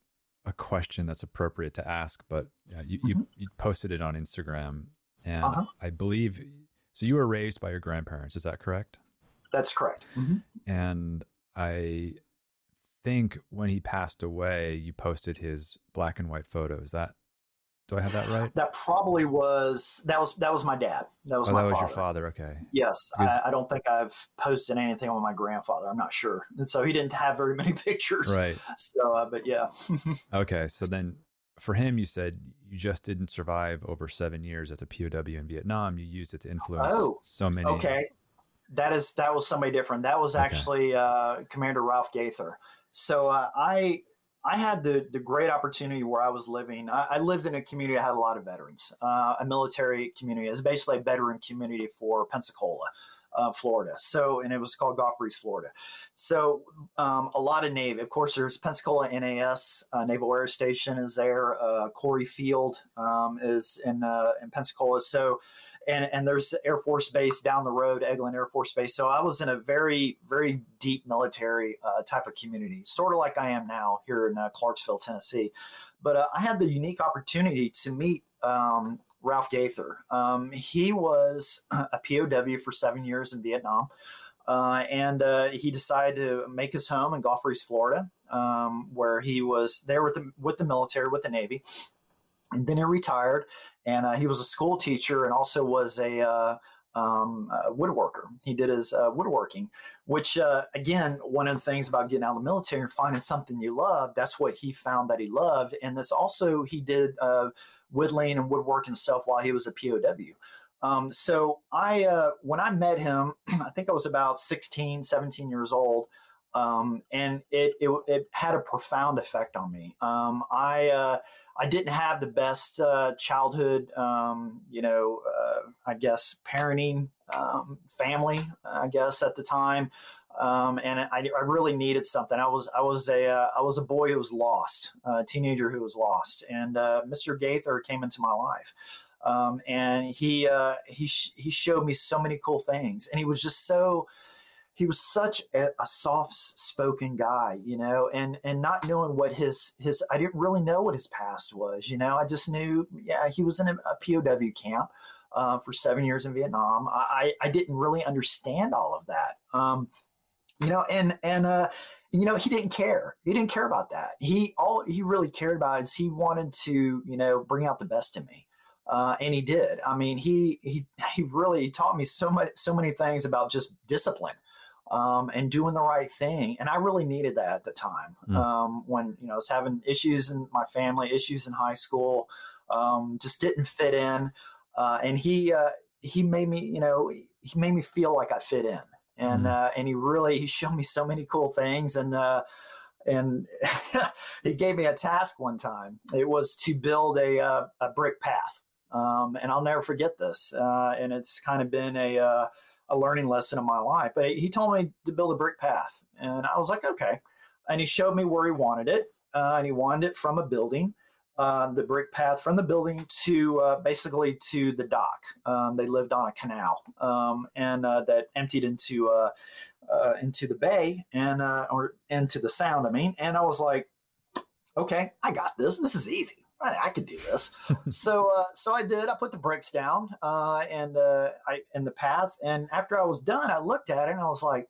a 0.44 0.52
question 0.52 1.06
that's 1.06 1.22
appropriate 1.22 1.74
to 1.74 1.88
ask, 1.88 2.24
but 2.28 2.48
yeah, 2.68 2.82
you, 2.84 2.98
mm-hmm. 2.98 3.08
you, 3.08 3.26
you 3.36 3.48
posted 3.58 3.92
it 3.92 4.02
on 4.02 4.14
Instagram, 4.14 4.86
and 5.24 5.44
uh-huh. 5.44 5.66
I 5.80 5.90
believe 5.90 6.44
so 6.94 7.06
you 7.06 7.14
were 7.14 7.26
raised 7.26 7.60
by 7.60 7.70
your 7.70 7.80
grandparents, 7.80 8.36
is 8.36 8.42
that 8.42 8.58
correct? 8.58 8.98
That's 9.52 9.72
correct. 9.72 10.04
Mm-hmm. 10.16 10.70
And 10.70 11.24
I 11.56 12.14
think 13.04 13.38
when 13.50 13.68
he 13.68 13.80
passed 13.80 14.22
away, 14.22 14.74
you 14.74 14.92
posted 14.92 15.38
his 15.38 15.78
black 15.92 16.18
and 16.18 16.28
white 16.28 16.46
photo. 16.46 16.80
Is 16.80 16.92
that 16.92 17.14
do 17.88 17.98
I 17.98 18.00
have 18.00 18.12
that 18.12 18.28
right? 18.28 18.54
That 18.54 18.72
probably 18.72 19.24
was 19.26 20.02
that 20.06 20.18
was 20.18 20.34
that 20.36 20.52
was 20.52 20.64
my 20.64 20.76
dad. 20.76 21.06
That 21.26 21.38
was 21.38 21.50
oh, 21.50 21.52
my 21.52 21.62
that 21.62 21.68
was 21.68 21.72
father. 21.74 21.86
your 21.86 21.94
father. 21.94 22.26
Okay. 22.28 22.54
Yes, 22.72 23.10
I, 23.18 23.42
I, 23.46 23.50
don't 23.50 23.68
think 23.68 23.86
I've 23.88 24.16
posted 24.38 24.78
anything 24.78 25.10
on 25.10 25.22
my 25.22 25.34
grandfather. 25.34 25.88
I'm 25.88 25.96
not 25.96 26.12
sure, 26.12 26.46
and 26.56 26.68
so 26.68 26.82
he 26.82 26.92
didn't 26.92 27.12
have 27.12 27.36
very 27.36 27.54
many 27.54 27.72
pictures. 27.84 28.34
Right. 28.34 28.56
So, 28.78 29.14
uh, 29.14 29.26
but 29.26 29.46
yeah. 29.46 29.66
okay, 30.32 30.68
so 30.68 30.86
then 30.86 31.16
for 31.58 31.74
him, 31.74 31.98
you 31.98 32.06
said 32.06 32.38
you 32.70 32.78
just 32.78 33.04
didn't 33.04 33.30
survive 33.30 33.84
over 33.86 34.08
seven 34.08 34.42
years 34.42 34.72
as 34.72 34.82
a 34.82 34.86
POW 34.86 35.22
in 35.26 35.46
Vietnam. 35.46 35.98
You 35.98 36.06
used 36.06 36.34
it 36.34 36.40
to 36.42 36.50
influence 36.50 36.88
oh, 36.90 37.20
so 37.22 37.50
many. 37.50 37.66
Okay, 37.66 38.06
that 38.74 38.92
is 38.92 39.12
that 39.14 39.34
was 39.34 39.46
somebody 39.46 39.72
different. 39.72 40.02
That 40.02 40.18
was 40.18 40.34
okay. 40.34 40.44
actually 40.44 40.94
uh, 40.94 41.44
Commander 41.48 41.82
Ralph 41.82 42.12
Gaither. 42.12 42.58
So 42.90 43.28
uh, 43.28 43.50
I 43.54 44.02
I 44.44 44.56
had 44.56 44.82
the 44.82 45.06
the 45.12 45.18
great 45.18 45.50
opportunity 45.50 46.02
where 46.02 46.22
I 46.22 46.30
was 46.30 46.48
living. 46.48 46.88
I, 46.88 47.06
I 47.10 47.18
lived 47.18 47.46
in 47.46 47.54
a 47.54 47.62
community 47.62 47.96
that 47.96 48.04
had 48.04 48.12
a 48.12 48.18
lot 48.18 48.36
of 48.36 48.44
veterans. 48.44 48.92
Uh, 49.00 49.34
a 49.40 49.44
military 49.44 50.12
community. 50.18 50.48
It's 50.48 50.60
basically 50.60 50.98
a 50.98 51.02
veteran 51.02 51.38
community 51.46 51.88
for 51.98 52.26
Pensacola. 52.26 52.86
Uh, 53.34 53.52
Florida. 53.52 53.92
So, 53.96 54.40
and 54.40 54.52
it 54.52 54.58
was 54.58 54.74
called 54.74 54.96
Gulf 54.98 55.14
Breeze, 55.18 55.36
Florida. 55.36 55.70
So, 56.14 56.62
um, 56.98 57.30
a 57.34 57.40
lot 57.40 57.64
of 57.64 57.72
Navy. 57.72 58.00
Of 58.00 58.10
course, 58.10 58.34
there's 58.34 58.58
Pensacola 58.58 59.08
NAS, 59.08 59.84
uh, 59.92 60.04
Naval 60.04 60.34
Air 60.34 60.46
Station 60.46 60.98
is 60.98 61.14
there. 61.14 61.60
Uh, 61.62 61.88
Corry 61.90 62.28
Field 62.28 62.76
um, 62.96 63.38
is 63.42 63.80
in 63.84 64.02
uh, 64.02 64.32
in 64.42 64.50
Pensacola. 64.50 65.00
So, 65.00 65.40
and 65.88 66.04
and 66.12 66.26
there's 66.26 66.54
Air 66.64 66.78
Force 66.78 67.08
Base 67.08 67.40
down 67.40 67.64
the 67.64 67.70
road, 67.70 68.02
Eglin 68.02 68.34
Air 68.34 68.46
Force 68.46 68.72
Base. 68.72 68.94
So 68.94 69.08
I 69.08 69.22
was 69.22 69.40
in 69.40 69.48
a 69.48 69.56
very 69.56 70.18
very 70.28 70.62
deep 70.78 71.06
military 71.06 71.78
uh, 71.82 72.02
type 72.02 72.26
of 72.26 72.34
community, 72.34 72.82
sort 72.84 73.12
of 73.12 73.18
like 73.18 73.38
I 73.38 73.50
am 73.50 73.66
now 73.66 74.00
here 74.06 74.28
in 74.28 74.38
uh, 74.38 74.50
Clarksville, 74.50 74.98
Tennessee. 74.98 75.52
But 76.02 76.28
I 76.34 76.40
had 76.40 76.58
the 76.58 76.66
unique 76.66 77.00
opportunity 77.00 77.70
to 77.82 77.92
meet 77.92 78.24
um, 78.42 78.98
Ralph 79.22 79.50
Gaither. 79.50 79.98
Um, 80.10 80.50
he 80.52 80.92
was 80.92 81.62
a 81.70 81.98
POW 81.98 82.58
for 82.64 82.72
seven 82.72 83.04
years 83.04 83.32
in 83.32 83.42
Vietnam. 83.42 83.88
Uh, 84.46 84.84
and 84.90 85.22
uh, 85.22 85.48
he 85.50 85.70
decided 85.70 86.16
to 86.16 86.48
make 86.48 86.72
his 86.72 86.88
home 86.88 87.14
in 87.14 87.20
Gulf 87.20 87.42
Breeze, 87.42 87.62
Florida, 87.62 88.10
um, 88.30 88.90
where 88.92 89.20
he 89.20 89.40
was 89.40 89.82
there 89.86 90.02
with 90.02 90.14
the 90.14 90.32
with 90.40 90.58
the 90.58 90.64
military, 90.64 91.08
with 91.08 91.22
the 91.22 91.28
Navy, 91.28 91.62
and 92.50 92.66
then 92.66 92.76
he 92.76 92.84
retired. 92.84 93.44
And 93.86 94.04
uh, 94.06 94.12
he 94.12 94.26
was 94.26 94.40
a 94.40 94.44
school 94.44 94.76
teacher 94.76 95.24
and 95.24 95.32
also 95.32 95.64
was 95.64 95.98
a, 95.98 96.20
uh, 96.20 96.56
um, 96.94 97.48
woodworker. 97.68 98.24
He 98.44 98.54
did 98.54 98.68
his 98.68 98.92
uh, 98.92 99.10
woodworking, 99.12 99.70
which 100.04 100.38
uh, 100.38 100.64
again, 100.74 101.18
one 101.22 101.48
of 101.48 101.54
the 101.54 101.60
things 101.60 101.88
about 101.88 102.10
getting 102.10 102.24
out 102.24 102.36
of 102.36 102.42
the 102.42 102.44
military 102.44 102.82
and 102.82 102.92
finding 102.92 103.22
something 103.22 103.60
you 103.60 103.74
love, 103.74 104.12
that's 104.14 104.38
what 104.38 104.54
he 104.54 104.72
found 104.72 105.10
that 105.10 105.20
he 105.20 105.28
loved. 105.28 105.74
And 105.82 105.96
this 105.96 106.12
also 106.12 106.62
he 106.64 106.80
did 106.80 107.14
whittling 107.92 108.38
and 108.38 108.50
woodworking 108.50 108.94
stuff 108.94 109.22
while 109.26 109.42
he 109.42 109.52
was 109.52 109.66
a 109.66 109.72
POW. 109.72 110.34
Um, 110.82 111.12
so 111.12 111.60
I, 111.70 112.04
uh, 112.04 112.32
when 112.42 112.58
I 112.58 112.70
met 112.70 112.98
him, 112.98 113.34
I 113.48 113.70
think 113.70 113.88
I 113.88 113.92
was 113.92 114.06
about 114.06 114.40
16, 114.40 115.04
17 115.04 115.48
years 115.48 115.72
old. 115.72 116.08
Um, 116.54 117.02
and 117.10 117.42
it, 117.50 117.74
it, 117.80 117.90
it, 118.06 118.28
had 118.32 118.54
a 118.54 118.60
profound 118.60 119.18
effect 119.18 119.56
on 119.56 119.72
me. 119.72 119.96
Um, 120.02 120.44
I, 120.52 120.90
uh, 120.90 121.18
I 121.58 121.66
didn't 121.66 121.92
have 121.92 122.20
the 122.20 122.26
best 122.26 122.78
uh, 122.78 123.12
childhood, 123.18 123.90
um, 123.96 124.60
you 124.70 124.82
know, 124.82 125.22
uh, 125.26 125.60
I 125.86 125.94
guess 125.94 126.36
parenting 126.46 127.08
um, 127.32 127.78
family, 127.88 128.40
I 128.64 128.88
guess 128.88 129.22
at 129.22 129.34
the 129.34 129.42
time. 129.42 129.90
Um, 130.38 130.80
and 130.82 131.00
I, 131.00 131.08
I, 131.12 131.42
really 131.44 131.76
needed 131.76 132.06
something. 132.06 132.38
I 132.38 132.48
was 132.48 132.68
I 132.76 132.80
was 132.80 133.08
a 133.08 133.26
uh, 133.26 133.48
I 133.56 133.60
was 133.60 133.76
a 133.76 133.82
boy 133.82 134.08
who 134.08 134.18
was 134.18 134.32
lost, 134.32 134.92
a 135.04 135.22
teenager 135.22 135.70
who 135.70 135.82
was 135.82 135.94
lost, 135.94 136.44
and 136.48 136.76
uh, 136.76 137.02
Mr. 137.06 137.38
Gaither 137.38 137.80
came 137.80 138.02
into 138.02 138.20
my 138.20 138.32
life, 138.32 138.72
um, 139.24 139.60
and 139.68 140.14
he 140.14 140.48
uh, 140.48 140.76
he 140.86 141.06
sh- 141.06 141.32
he 141.36 141.50
showed 141.50 141.84
me 141.84 141.92
so 141.92 142.18
many 142.18 142.40
cool 142.42 142.60
things, 142.60 143.08
and 143.08 143.18
he 143.18 143.26
was 143.26 143.42
just 143.42 143.66
so 143.66 144.06
he 144.74 144.86
was 144.86 145.00
such 145.00 145.42
a, 145.54 145.66
a 145.78 145.86
soft 145.86 146.32
spoken 146.32 147.16
guy, 147.16 147.58
you 147.64 147.76
know, 147.76 148.10
and 148.14 148.38
and 148.42 148.62
not 148.62 148.88
knowing 148.88 149.16
what 149.16 149.34
his 149.34 149.72
his 149.78 150.02
I 150.10 150.16
didn't 150.16 150.34
really 150.34 150.62
know 150.62 150.82
what 150.82 150.94
his 150.94 151.08
past 151.08 151.54
was, 151.54 151.90
you 151.90 151.98
know. 151.98 152.16
I 152.16 152.26
just 152.26 152.48
knew, 152.48 152.88
yeah, 153.02 153.28
he 153.28 153.42
was 153.42 153.60
in 153.60 153.68
a, 153.68 153.74
a 153.74 153.96
POW 154.04 154.50
camp. 154.60 154.90
Uh, 155.34 155.58
for 155.58 155.72
seven 155.72 156.04
years 156.04 156.26
in 156.26 156.34
Vietnam, 156.34 156.86
I, 156.90 157.32
I 157.40 157.48
didn't 157.48 157.74
really 157.74 158.04
understand 158.04 158.74
all 158.74 158.94
of 158.94 159.06
that. 159.06 159.38
Um, 159.54 159.88
you 160.62 160.68
know, 160.68 160.84
and 160.90 161.18
and 161.22 161.46
uh, 161.46 161.68
you 162.12 162.26
know, 162.26 162.36
he 162.36 162.50
didn't 162.50 162.70
care. 162.70 163.16
He 163.24 163.32
didn't 163.32 163.50
care 163.50 163.66
about 163.66 163.90
that. 163.90 164.12
He 164.18 164.54
all 164.58 164.84
he 164.86 165.02
really 165.02 165.30
cared 165.30 165.56
about 165.56 165.82
is 165.82 165.94
he 165.94 166.08
wanted 166.08 166.52
to, 166.64 167.02
you 167.06 167.16
know, 167.16 167.44
bring 167.44 167.66
out 167.66 167.78
the 167.78 167.84
best 167.84 168.16
in 168.16 168.26
me. 168.26 168.46
Uh, 168.86 169.16
and 169.20 169.32
he 169.32 169.40
did. 169.40 169.80
I 169.86 169.96
mean, 169.96 170.18
he 170.18 170.58
he 170.62 170.86
he 171.14 171.22
really 171.22 171.70
taught 171.70 171.96
me 171.96 172.04
so 172.04 172.30
much, 172.30 172.50
so 172.56 172.74
many 172.74 172.90
things 172.90 173.24
about 173.24 173.50
just 173.50 173.72
discipline 173.86 174.34
um, 174.90 175.30
and 175.32 175.50
doing 175.50 175.74
the 175.74 175.80
right 175.80 176.10
thing. 176.10 176.56
And 176.60 176.68
I 176.68 176.76
really 176.76 177.04
needed 177.04 177.36
that 177.36 177.54
at 177.54 177.64
the 177.64 177.72
time 177.72 178.16
mm. 178.28 178.36
um, 178.36 178.84
when 178.86 179.16
you 179.20 179.28
know 179.28 179.34
I 179.34 179.36
was 179.36 179.48
having 179.48 179.82
issues 179.86 180.30
in 180.30 180.48
my 180.52 180.64
family, 180.64 181.12
issues 181.12 181.46
in 181.46 181.54
high 181.54 181.74
school, 181.74 182.28
um, 182.68 183.18
just 183.20 183.40
didn't 183.40 183.66
fit 183.66 183.94
in. 183.94 184.32
Uh, 184.76 184.98
and 185.02 185.18
he 185.18 185.52
uh, 185.52 185.70
he 186.00 186.22
made 186.22 186.48
me, 186.48 186.60
you 186.60 186.80
know, 186.80 187.10
he 187.40 187.58
made 187.58 187.72
me 187.72 187.82
feel 187.82 188.14
like 188.14 188.32
I 188.32 188.38
fit 188.38 188.66
in 188.66 188.80
and 189.22 189.44
mm. 189.44 189.50
uh, 189.50 189.70
and 189.76 189.88
he 189.88 189.94
really 189.94 190.38
he 190.38 190.46
showed 190.46 190.74
me 190.74 190.82
so 190.82 191.06
many 191.06 191.24
cool 191.24 191.50
things 191.50 191.96
and 191.96 192.14
uh, 192.14 192.42
and 193.06 193.46
he 194.42 194.54
gave 194.54 194.76
me 194.76 194.86
a 194.86 194.94
task 194.94 195.38
one 195.38 195.58
time. 195.58 196.00
It 196.14 196.28
was 196.28 196.56
to 196.56 196.74
build 196.74 197.18
a 197.18 197.40
uh, 197.40 197.66
a 197.80 197.90
brick 197.90 198.20
path, 198.20 198.60
um, 198.90 199.36
and 199.40 199.50
I'll 199.50 199.62
never 199.62 199.82
forget 199.82 200.18
this. 200.18 200.52
Uh, 200.52 200.94
and 200.98 201.12
it's 201.12 201.40
kind 201.40 201.62
of 201.62 201.70
been 201.70 201.96
a 201.96 202.18
uh, 202.18 202.46
a 202.88 202.98
learning 202.98 203.28
lesson 203.28 203.58
in 203.58 203.66
my 203.66 203.78
life. 203.78 204.12
But 204.14 204.36
he 204.36 204.48
told 204.48 204.74
me 204.74 204.90
to 205.06 205.12
build 205.12 205.32
a 205.32 205.36
brick 205.36 205.58
path, 205.58 206.00
and 206.20 206.46
I 206.46 206.58
was 206.58 206.68
like, 206.68 206.84
okay. 206.84 207.20
And 207.68 207.80
he 207.80 207.86
showed 207.86 208.16
me 208.16 208.24
where 208.24 208.44
he 208.44 208.50
wanted 208.50 208.88
it, 208.88 209.06
uh, 209.34 209.54
and 209.56 209.66
he 209.66 209.72
wanted 209.72 210.08
it 210.08 210.16
from 210.16 210.38
a 210.38 210.46
building 210.46 210.94
uh, 211.38 211.72
the 211.72 211.82
brick 211.82 212.12
path 212.12 212.42
from 212.42 212.56
the 212.56 212.62
building 212.62 213.06
to 213.24 213.60
uh, 213.60 213.80
basically 213.80 214.38
to 214.50 214.72
the 214.72 214.84
dock. 214.84 215.20
Um, 215.46 215.76
they 215.76 215.86
lived 215.86 216.12
on 216.12 216.28
a 216.28 216.32
canal 216.32 216.82
um, 217.00 217.46
and 217.56 217.86
uh, 217.86 218.02
that 218.06 218.26
emptied 218.36 218.64
into 218.64 219.08
uh, 219.08 219.30
uh, 219.92 220.14
into 220.20 220.46
the 220.46 220.54
bay 220.54 221.04
and 221.12 221.40
uh, 221.40 221.66
or 221.70 221.94
into 222.10 222.38
the 222.38 222.50
sound. 222.50 222.86
I 222.86 222.90
mean, 222.90 223.14
and 223.18 223.36
I 223.36 223.42
was 223.42 223.60
like, 223.60 223.88
okay, 224.76 225.12
I 225.22 225.32
got 225.32 225.52
this. 225.56 225.78
This 225.78 225.94
is 225.94 226.08
easy. 226.08 226.36
I, 226.60 226.76
I 226.84 226.88
could 226.90 227.06
do 227.06 227.18
this. 227.30 227.50
so 227.88 228.30
so 228.54 228.74
I 228.74 228.82
did. 228.82 229.08
I 229.08 229.14
put 229.14 229.32
the 229.32 229.38
bricks 229.38 229.70
down 229.70 230.10
and 230.22 230.98
I 230.98 231.60
in 231.74 231.84
the 231.84 231.92
path. 231.92 232.36
And 232.44 232.68
after 232.72 233.00
I 233.00 233.04
was 233.04 233.20
done, 233.20 233.50
I 233.50 233.58
looked 233.58 233.90
at 233.90 234.08
it 234.08 234.12
and 234.12 234.20
I 234.20 234.28
was 234.28 234.42
like, 234.42 234.68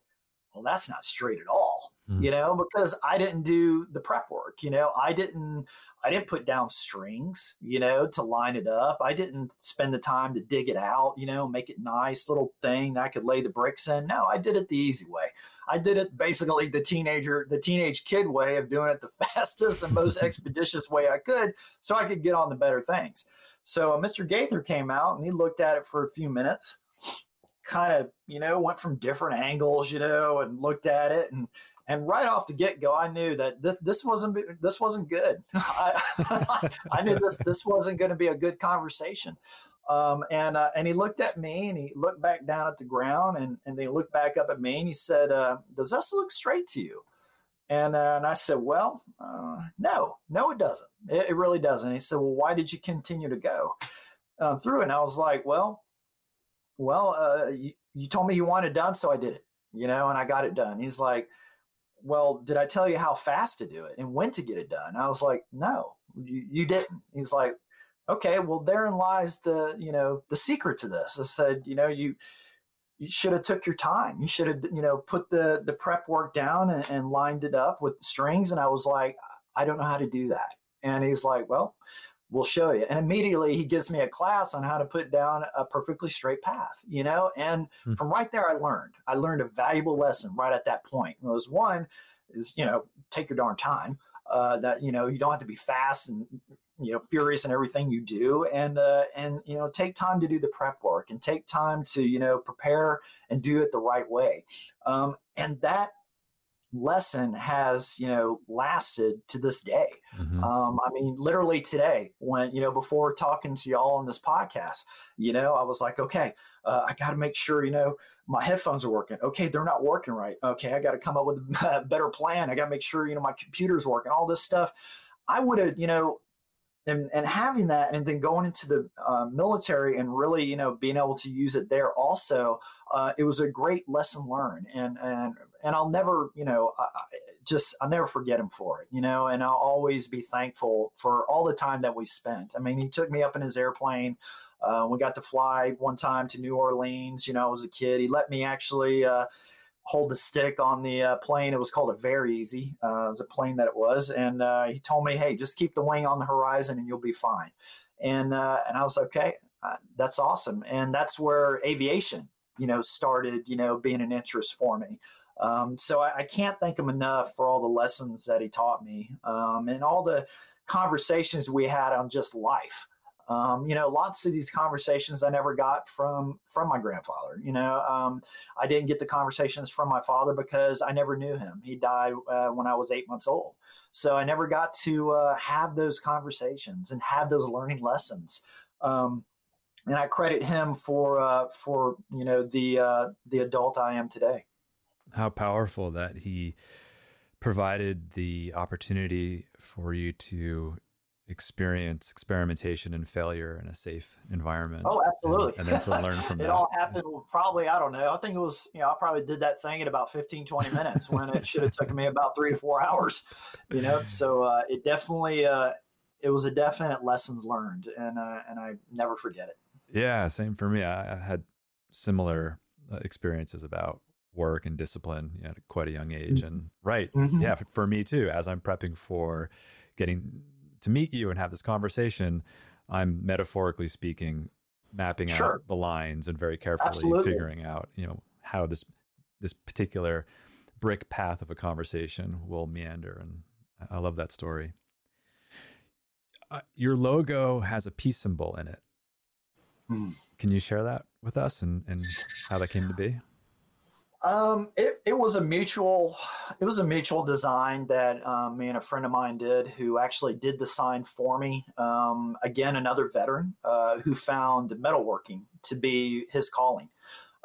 well, 0.54 0.62
that's 0.62 0.88
not 0.88 1.04
straight 1.04 1.40
at 1.40 1.48
all. 1.48 1.92
Mm. 2.10 2.24
You 2.24 2.30
know, 2.30 2.54
because 2.54 2.96
I 3.04 3.16
didn't 3.16 3.42
do 3.42 3.86
the 3.92 4.00
prep 4.00 4.30
work. 4.30 4.62
You 4.62 4.70
know, 4.70 4.92
I 5.00 5.12
didn't 5.12 5.66
I 6.04 6.10
didn't 6.10 6.26
put 6.26 6.44
down 6.44 6.68
strings, 6.68 7.54
you 7.60 7.78
know, 7.78 8.08
to 8.08 8.22
line 8.22 8.56
it 8.56 8.66
up. 8.66 8.98
I 9.00 9.12
didn't 9.12 9.52
spend 9.58 9.94
the 9.94 9.98
time 9.98 10.34
to 10.34 10.40
dig 10.40 10.68
it 10.68 10.76
out, 10.76 11.14
you 11.16 11.26
know, 11.26 11.46
make 11.46 11.70
it 11.70 11.76
nice 11.80 12.28
little 12.28 12.52
thing 12.60 12.94
that 12.94 13.04
I 13.04 13.08
could 13.08 13.24
lay 13.24 13.40
the 13.40 13.48
bricks 13.48 13.86
in. 13.86 14.08
No, 14.08 14.24
I 14.24 14.38
did 14.38 14.56
it 14.56 14.68
the 14.68 14.76
easy 14.76 15.06
way. 15.08 15.26
I 15.68 15.78
did 15.78 15.96
it 15.96 16.16
basically 16.16 16.66
the 16.68 16.80
teenager, 16.80 17.46
the 17.48 17.58
teenage 17.58 18.04
kid 18.04 18.26
way 18.26 18.56
of 18.56 18.68
doing 18.68 18.90
it 18.90 19.00
the 19.00 19.08
fastest 19.24 19.84
and 19.84 19.94
most 19.94 20.16
expeditious 20.22 20.90
way 20.90 21.08
I 21.08 21.18
could 21.18 21.52
so 21.80 21.94
I 21.94 22.04
could 22.04 22.22
get 22.22 22.34
on 22.34 22.48
the 22.48 22.56
better 22.56 22.80
things. 22.80 23.24
So 23.62 23.92
uh, 23.92 23.98
Mr. 23.98 24.26
Gaither 24.26 24.60
came 24.60 24.90
out 24.90 25.16
and 25.16 25.24
he 25.24 25.30
looked 25.30 25.60
at 25.60 25.76
it 25.76 25.86
for 25.86 26.04
a 26.04 26.10
few 26.10 26.28
minutes, 26.28 26.78
kind 27.64 27.92
of, 27.92 28.10
you 28.26 28.40
know, 28.40 28.60
went 28.60 28.80
from 28.80 28.96
different 28.96 29.40
angles, 29.40 29.92
you 29.92 29.98
know, 29.98 30.40
and 30.40 30.60
looked 30.60 30.86
at 30.86 31.12
it 31.12 31.32
and 31.32 31.48
and 31.88 32.06
right 32.06 32.28
off 32.28 32.46
the 32.46 32.52
get 32.52 32.80
go, 32.80 32.94
I 32.94 33.08
knew 33.08 33.36
that 33.36 33.60
this, 33.60 33.76
this 33.82 34.04
wasn't 34.04 34.38
this 34.60 34.80
wasn't 34.80 35.08
good. 35.08 35.42
I, 35.54 36.70
I 36.92 37.02
knew 37.02 37.18
this 37.18 37.38
this 37.38 37.66
wasn't 37.66 37.98
going 37.98 38.10
to 38.10 38.16
be 38.16 38.28
a 38.28 38.34
good 38.34 38.58
conversation. 38.58 39.36
Um, 39.88 40.24
and 40.30 40.56
uh, 40.56 40.70
and 40.76 40.86
he 40.86 40.92
looked 40.92 41.20
at 41.20 41.36
me 41.36 41.68
and 41.68 41.76
he 41.76 41.92
looked 41.96 42.22
back 42.22 42.46
down 42.46 42.68
at 42.68 42.78
the 42.78 42.84
ground 42.84 43.36
and 43.36 43.58
and 43.66 43.76
then 43.76 43.86
he 43.86 43.88
looked 43.88 44.12
back 44.12 44.36
up 44.36 44.48
at 44.50 44.60
me 44.60 44.78
and 44.78 44.88
he 44.88 44.94
said, 44.94 45.32
uh, 45.32 45.58
"Does 45.76 45.90
this 45.90 46.12
look 46.12 46.30
straight 46.30 46.68
to 46.68 46.80
you?" 46.80 47.02
And 47.68 47.96
uh, 47.96 48.14
and 48.16 48.26
I 48.26 48.34
said, 48.34 48.58
"Well, 48.58 49.02
uh, 49.18 49.62
no, 49.78 50.18
no, 50.30 50.50
it 50.52 50.58
doesn't. 50.58 50.88
It, 51.08 51.30
it, 51.30 51.36
really 51.36 51.58
doesn't." 51.58 51.92
he 51.92 51.98
said, 51.98 52.16
"Well, 52.16 52.34
why 52.34 52.54
did 52.54 52.72
you 52.72 52.78
continue 52.78 53.28
to 53.28 53.36
go 53.36 53.74
um, 54.38 54.60
through? 54.60 54.82
And 54.82 54.92
I 54.92 55.00
was 55.00 55.18
like, 55.18 55.44
"Well, 55.44 55.82
well, 56.82 57.16
uh, 57.18 57.50
you, 57.50 57.72
you 57.94 58.08
told 58.08 58.26
me 58.26 58.34
you 58.34 58.44
wanted 58.44 58.72
done, 58.74 58.94
so 58.94 59.12
I 59.12 59.16
did 59.16 59.34
it." 59.34 59.44
You 59.72 59.86
know, 59.86 60.10
and 60.10 60.18
I 60.18 60.26
got 60.26 60.44
it 60.44 60.54
done. 60.54 60.80
He's 60.80 60.98
like, 60.98 61.28
well, 62.02 62.38
did 62.44 62.56
I 62.56 62.66
tell 62.66 62.88
you 62.88 62.98
how 62.98 63.14
fast 63.14 63.58
to 63.58 63.66
do 63.66 63.84
it 63.84 63.94
and 63.98 64.12
when 64.12 64.30
to 64.32 64.42
get 64.42 64.58
it 64.58 64.68
done? 64.68 64.96
I 64.96 65.06
was 65.08 65.22
like, 65.22 65.44
no, 65.52 65.94
you, 66.14 66.44
you 66.50 66.66
didn't. 66.66 67.00
He's 67.14 67.32
like, 67.32 67.54
okay, 68.08 68.38
well, 68.40 68.60
therein 68.60 68.96
lies 68.96 69.38
the, 69.40 69.76
you 69.78 69.92
know, 69.92 70.22
the 70.28 70.36
secret 70.36 70.78
to 70.80 70.88
this. 70.88 71.18
I 71.20 71.24
said, 71.24 71.62
you 71.64 71.74
know, 71.74 71.86
you, 71.86 72.16
you 72.98 73.08
should 73.08 73.32
have 73.32 73.42
took 73.42 73.66
your 73.66 73.76
time. 73.76 74.20
You 74.20 74.28
should 74.28 74.48
have, 74.48 74.64
you 74.72 74.82
know, 74.82 74.98
put 74.98 75.30
the, 75.30 75.62
the 75.64 75.72
prep 75.72 76.08
work 76.08 76.34
down 76.34 76.70
and, 76.70 76.88
and 76.90 77.10
lined 77.10 77.44
it 77.44 77.54
up 77.54 77.80
with 77.80 77.94
strings. 78.00 78.50
And 78.50 78.60
I 78.60 78.66
was 78.66 78.84
like, 78.84 79.16
I 79.54 79.64
don't 79.64 79.78
know 79.78 79.84
how 79.84 79.98
to 79.98 80.08
do 80.08 80.28
that. 80.28 80.50
And 80.82 81.04
he's 81.04 81.24
like, 81.24 81.48
well, 81.48 81.76
we'll 82.32 82.44
show 82.44 82.72
you. 82.72 82.86
And 82.88 82.98
immediately 82.98 83.56
he 83.56 83.64
gives 83.64 83.90
me 83.90 84.00
a 84.00 84.08
class 84.08 84.54
on 84.54 84.62
how 84.62 84.78
to 84.78 84.86
put 84.86 85.12
down 85.12 85.44
a 85.54 85.66
perfectly 85.66 86.08
straight 86.08 86.40
path, 86.40 86.82
you 86.88 87.04
know? 87.04 87.30
And 87.36 87.66
mm-hmm. 87.66 87.94
from 87.94 88.08
right 88.08 88.32
there, 88.32 88.48
I 88.48 88.54
learned. 88.54 88.94
I 89.06 89.14
learned 89.14 89.42
a 89.42 89.48
valuable 89.48 89.98
lesson 89.98 90.34
right 90.34 90.52
at 90.52 90.64
that 90.64 90.84
point. 90.84 91.18
It 91.22 91.26
was 91.26 91.48
one 91.48 91.86
is, 92.30 92.54
you 92.56 92.64
know, 92.64 92.86
take 93.10 93.28
your 93.28 93.36
darn 93.36 93.56
time. 93.56 93.98
Uh, 94.30 94.56
that, 94.56 94.82
you 94.82 94.92
know, 94.92 95.08
you 95.08 95.18
don't 95.18 95.32
have 95.32 95.40
to 95.40 95.46
be 95.46 95.56
fast 95.56 96.08
and, 96.08 96.26
you 96.80 96.92
know, 96.92 97.02
furious 97.10 97.44
in 97.44 97.50
everything 97.50 97.90
you 97.90 98.00
do. 98.00 98.46
And, 98.46 98.78
uh, 98.78 99.04
and, 99.14 99.40
you 99.44 99.58
know, 99.58 99.68
take 99.68 99.94
time 99.94 100.20
to 100.20 100.28
do 100.28 100.38
the 100.38 100.48
prep 100.48 100.82
work 100.82 101.10
and 101.10 101.20
take 101.20 101.46
time 101.46 101.84
to, 101.92 102.02
you 102.02 102.18
know, 102.18 102.38
prepare 102.38 103.00
and 103.28 103.42
do 103.42 103.60
it 103.60 103.72
the 103.72 103.78
right 103.78 104.10
way. 104.10 104.44
Um, 104.86 105.16
and 105.36 105.60
that 105.60 105.90
lesson 106.72 107.34
has 107.34 107.98
you 107.98 108.06
know 108.06 108.40
lasted 108.48 109.16
to 109.28 109.38
this 109.38 109.60
day 109.60 109.86
mm-hmm. 110.18 110.42
um, 110.42 110.78
i 110.86 110.90
mean 110.92 111.14
literally 111.18 111.60
today 111.60 112.12
when 112.18 112.54
you 112.54 112.60
know 112.60 112.72
before 112.72 113.14
talking 113.14 113.54
to 113.54 113.68
y'all 113.68 113.98
on 113.98 114.06
this 114.06 114.18
podcast 114.18 114.84
you 115.18 115.32
know 115.32 115.54
i 115.54 115.62
was 115.62 115.80
like 115.80 115.98
okay 115.98 116.32
uh, 116.64 116.84
i 116.88 116.94
got 116.94 117.10
to 117.10 117.16
make 117.16 117.36
sure 117.36 117.64
you 117.64 117.70
know 117.70 117.94
my 118.28 118.42
headphones 118.42 118.84
are 118.84 118.90
working. 118.90 119.18
Okay, 119.22 119.48
they're 119.48 119.64
not 119.64 119.82
working 119.82 120.14
right. 120.14 120.36
Okay, 120.42 120.72
I 120.72 120.80
got 120.80 120.92
to 120.92 120.98
come 120.98 121.16
up 121.16 121.26
with 121.26 121.38
a 121.62 121.84
better 121.88 122.08
plan. 122.08 122.50
I 122.50 122.54
got 122.54 122.64
to 122.64 122.70
make 122.70 122.82
sure 122.82 123.06
you 123.06 123.14
know 123.14 123.20
my 123.20 123.32
computer's 123.32 123.86
working. 123.86 124.12
All 124.12 124.26
this 124.26 124.42
stuff. 124.42 124.72
I 125.28 125.40
would 125.40 125.58
have, 125.58 125.78
you 125.78 125.86
know, 125.86 126.20
and 126.86 127.10
and 127.12 127.26
having 127.26 127.68
that, 127.68 127.94
and 127.94 128.04
then 128.04 128.20
going 128.20 128.46
into 128.46 128.68
the 128.68 128.90
uh, 129.04 129.26
military 129.26 129.98
and 129.98 130.16
really, 130.16 130.44
you 130.44 130.56
know, 130.56 130.74
being 130.74 130.96
able 130.96 131.14
to 131.16 131.30
use 131.30 131.56
it 131.56 131.68
there 131.68 131.92
also. 131.92 132.60
Uh, 132.92 133.12
it 133.16 133.24
was 133.24 133.40
a 133.40 133.48
great 133.48 133.88
lesson 133.88 134.28
learned, 134.28 134.66
and 134.74 134.98
and 135.02 135.34
and 135.62 135.74
I'll 135.74 135.88
never, 135.88 136.30
you 136.34 136.44
know, 136.44 136.72
I, 136.78 136.84
just 137.44 137.74
I'll 137.80 137.88
never 137.88 138.06
forget 138.06 138.40
him 138.40 138.50
for 138.50 138.82
it, 138.82 138.88
you 138.90 139.00
know, 139.00 139.26
and 139.26 139.42
I'll 139.42 139.52
always 139.52 140.08
be 140.08 140.20
thankful 140.20 140.92
for 140.96 141.24
all 141.26 141.44
the 141.44 141.54
time 141.54 141.82
that 141.82 141.94
we 141.94 142.04
spent. 142.04 142.52
I 142.56 142.60
mean, 142.60 142.78
he 142.78 142.88
took 142.88 143.10
me 143.10 143.22
up 143.22 143.36
in 143.36 143.42
his 143.42 143.56
airplane. 143.56 144.16
Uh, 144.62 144.86
we 144.88 144.98
got 144.98 145.14
to 145.16 145.20
fly 145.20 145.74
one 145.78 145.96
time 145.96 146.28
to 146.28 146.40
New 146.40 146.56
Orleans. 146.56 147.26
You 147.26 147.34
know, 147.34 147.46
I 147.46 147.50
was 147.50 147.64
a 147.64 147.68
kid. 147.68 148.00
He 148.00 148.08
let 148.08 148.30
me 148.30 148.44
actually 148.44 149.04
uh, 149.04 149.26
hold 149.84 150.10
the 150.10 150.16
stick 150.16 150.60
on 150.60 150.82
the 150.82 151.02
uh, 151.02 151.16
plane. 151.16 151.52
It 151.52 151.58
was 151.58 151.70
called 151.70 151.94
a 151.94 151.98
VariEze. 151.98 152.74
Uh, 152.82 153.06
it 153.06 153.10
was 153.10 153.20
a 153.20 153.24
plane 153.24 153.56
that 153.56 153.68
it 153.68 153.76
was, 153.76 154.10
and 154.10 154.42
uh, 154.42 154.64
he 154.64 154.80
told 154.80 155.04
me, 155.04 155.16
"Hey, 155.16 155.36
just 155.36 155.56
keep 155.56 155.74
the 155.74 155.84
wing 155.84 156.06
on 156.06 156.18
the 156.18 156.26
horizon, 156.26 156.78
and 156.78 156.86
you'll 156.86 156.98
be 156.98 157.12
fine." 157.12 157.50
And 158.02 158.34
uh, 158.34 158.58
and 158.68 158.76
I 158.76 158.82
was 158.82 158.98
okay. 158.98 159.34
that's 159.96 160.18
awesome, 160.18 160.64
and 160.68 160.94
that's 160.94 161.18
where 161.18 161.60
aviation, 161.64 162.28
you 162.58 162.66
know, 162.66 162.82
started. 162.82 163.42
You 163.46 163.56
know, 163.56 163.78
being 163.78 164.00
an 164.00 164.12
interest 164.12 164.54
for 164.54 164.78
me. 164.78 164.98
Um, 165.40 165.76
so 165.76 166.00
I, 166.00 166.18
I, 166.18 166.22
can't 166.24 166.58
thank 166.60 166.78
him 166.78 166.88
enough 166.88 167.34
for 167.34 167.48
all 167.48 167.60
the 167.60 167.66
lessons 167.66 168.26
that 168.26 168.40
he 168.40 168.48
taught 168.48 168.84
me 168.84 169.10
um, 169.24 169.68
and 169.68 169.82
all 169.82 170.02
the 170.04 170.26
conversations 170.66 171.50
we 171.50 171.66
had 171.66 171.92
on 171.92 172.08
just 172.08 172.34
life. 172.34 172.86
Um, 173.28 173.66
you 173.66 173.74
know, 173.74 173.88
lots 173.88 174.26
of 174.26 174.32
these 174.32 174.50
conversations 174.50 175.22
I 175.22 175.30
never 175.30 175.54
got 175.54 175.88
from 175.88 176.40
from 176.44 176.68
my 176.68 176.78
grandfather. 176.78 177.40
You 177.42 177.52
know, 177.52 177.80
um, 177.80 178.22
I 178.60 178.66
didn't 178.66 178.86
get 178.86 178.98
the 178.98 179.06
conversations 179.06 179.70
from 179.70 179.88
my 179.88 180.00
father 180.00 180.34
because 180.34 180.82
I 180.82 180.92
never 180.92 181.16
knew 181.16 181.36
him. 181.36 181.62
He 181.64 181.76
died 181.76 182.14
uh, 182.28 182.48
when 182.48 182.66
I 182.66 182.74
was 182.74 182.90
eight 182.90 183.08
months 183.08 183.28
old, 183.28 183.54
so 183.90 184.16
I 184.16 184.24
never 184.24 184.46
got 184.46 184.74
to 184.82 185.12
uh, 185.12 185.36
have 185.36 185.76
those 185.76 186.00
conversations 186.00 186.90
and 186.90 187.00
have 187.02 187.30
those 187.30 187.48
learning 187.48 187.80
lessons. 187.80 188.42
Um, 188.80 189.24
and 189.86 189.96
I 189.96 190.06
credit 190.06 190.42
him 190.42 190.74
for 190.74 191.18
uh, 191.18 191.46
for 191.52 191.96
you 192.12 192.24
know 192.24 192.42
the 192.42 192.78
uh, 192.78 193.08
the 193.26 193.40
adult 193.40 193.78
I 193.78 193.94
am 193.94 194.08
today. 194.08 194.44
How 195.12 195.28
powerful 195.28 195.90
that 195.92 196.16
he 196.16 196.54
provided 197.40 198.12
the 198.12 198.52
opportunity 198.54 199.46
for 199.58 199.92
you 199.92 200.12
to 200.12 200.76
experience 201.28 202.10
experimentation 202.10 202.94
and 202.94 203.08
failure 203.08 203.60
in 203.62 203.68
a 203.68 203.74
safe 203.74 204.18
environment. 204.30 204.82
Oh, 204.84 205.02
absolutely. 205.06 205.54
And, 205.58 205.60
and 205.60 205.68
then 205.68 205.80
to 205.82 206.02
learn 206.02 206.16
from 206.16 206.40
it 206.40 206.44
that. 206.44 206.50
all 206.50 206.68
happened 206.72 207.04
probably, 207.30 207.68
I 207.68 207.78
don't 207.78 207.92
know. 207.92 208.12
I 208.12 208.16
think 208.18 208.34
it 208.34 208.40
was, 208.40 208.68
you 208.74 208.80
know, 208.80 208.90
I 208.90 208.94
probably 208.98 209.24
did 209.24 209.40
that 209.40 209.62
thing 209.62 209.80
in 209.80 209.88
about 209.88 210.12
15, 210.12 210.44
20 210.44 210.70
minutes 210.70 211.08
when 211.10 211.28
it 211.30 211.46
should 211.46 211.62
have 211.62 211.72
taken 211.72 211.94
me 211.94 212.06
about 212.06 212.34
three 212.36 212.50
to 212.50 212.56
four 212.56 212.82
hours, 212.82 213.22
you 213.70 213.80
know? 213.80 214.02
So 214.04 214.42
uh, 214.42 214.62
it 214.68 214.84
definitely, 214.84 215.46
uh, 215.46 215.72
it 216.20 216.30
was 216.30 216.44
a 216.44 216.50
definite 216.50 217.04
lessons 217.04 217.44
learned 217.44 217.88
and, 217.96 218.18
uh, 218.18 218.38
and 218.48 218.58
I 218.58 218.74
never 218.92 219.16
forget 219.16 219.48
it. 219.48 219.56
Yeah. 219.92 220.28
Same 220.28 220.54
for 220.56 220.68
me. 220.68 220.82
I, 220.82 221.14
I 221.14 221.18
had 221.18 221.42
similar 221.92 222.58
uh, 222.92 222.98
experiences 223.02 223.62
about 223.62 224.00
work 224.34 224.66
and 224.66 224.76
discipline 224.76 225.30
you 225.36 225.44
know, 225.44 225.50
at 225.50 225.56
quite 225.68 225.88
a 225.88 225.92
young 225.92 226.12
age. 226.12 226.38
Mm-hmm. 226.38 226.46
And 226.46 226.70
right. 226.82 227.12
Mm-hmm. 227.12 227.42
Yeah. 227.42 227.56
For 227.70 227.86
me 227.86 228.02
too, 228.02 228.28
as 228.30 228.48
I'm 228.48 228.60
prepping 228.60 228.96
for 228.96 229.50
getting 229.96 230.42
to 230.82 230.90
meet 230.90 231.12
you 231.14 231.30
and 231.30 231.38
have 231.38 231.50
this 231.50 231.62
conversation, 231.62 232.42
I'm 232.88 233.24
metaphorically 233.24 233.88
speaking, 233.88 234.48
mapping 234.92 235.28
sure. 235.28 235.54
out 235.54 235.66
the 235.66 235.76
lines 235.76 236.28
and 236.28 236.38
very 236.38 236.56
carefully 236.56 236.88
Absolutely. 236.88 237.32
figuring 237.32 237.64
out, 237.64 237.88
you 237.94 238.06
know, 238.06 238.20
how 238.40 238.66
this 238.66 238.84
this 239.40 239.52
particular 239.52 240.24
brick 240.80 241.08
path 241.08 241.42
of 241.42 241.50
a 241.50 241.54
conversation 241.54 242.38
will 242.46 242.66
meander. 242.66 243.18
And 243.20 243.42
I 243.90 243.98
love 243.98 244.16
that 244.16 244.30
story. 244.30 244.72
Uh, 246.50 246.60
your 246.74 246.96
logo 246.96 247.60
has 247.60 247.86
a 247.86 247.90
peace 247.90 248.18
symbol 248.18 248.54
in 248.56 248.68
it. 248.68 248.78
Mm. 249.90 250.12
Can 250.38 250.50
you 250.50 250.60
share 250.60 250.82
that 250.84 251.02
with 251.22 251.36
us 251.36 251.62
and, 251.62 251.82
and 251.88 252.04
how 252.48 252.58
that 252.58 252.68
came 252.68 252.88
to 252.88 252.94
be? 252.94 253.16
Um, 254.24 254.70
it, 254.76 255.02
it 255.04 255.18
was 255.18 255.34
a 255.34 255.40
mutual, 255.40 256.16
it 256.60 256.64
was 256.64 256.78
a 256.78 256.84
mutual 256.84 257.24
design 257.24 257.86
that 257.88 258.24
um, 258.24 258.56
me 258.56 258.68
and 258.68 258.78
a 258.78 258.80
friend 258.80 259.04
of 259.04 259.10
mine 259.10 259.36
did, 259.36 259.66
who 259.66 259.98
actually 259.98 260.34
did 260.34 260.60
the 260.60 260.66
sign 260.66 261.02
for 261.02 261.38
me. 261.38 261.64
Um, 261.76 262.36
again, 262.42 262.76
another 262.76 263.10
veteran 263.12 263.54
uh, 263.64 263.98
who 263.98 264.14
found 264.14 264.70
metalworking 264.70 265.42
to 265.64 265.74
be 265.74 266.26
his 266.30 266.48
calling. 266.48 266.88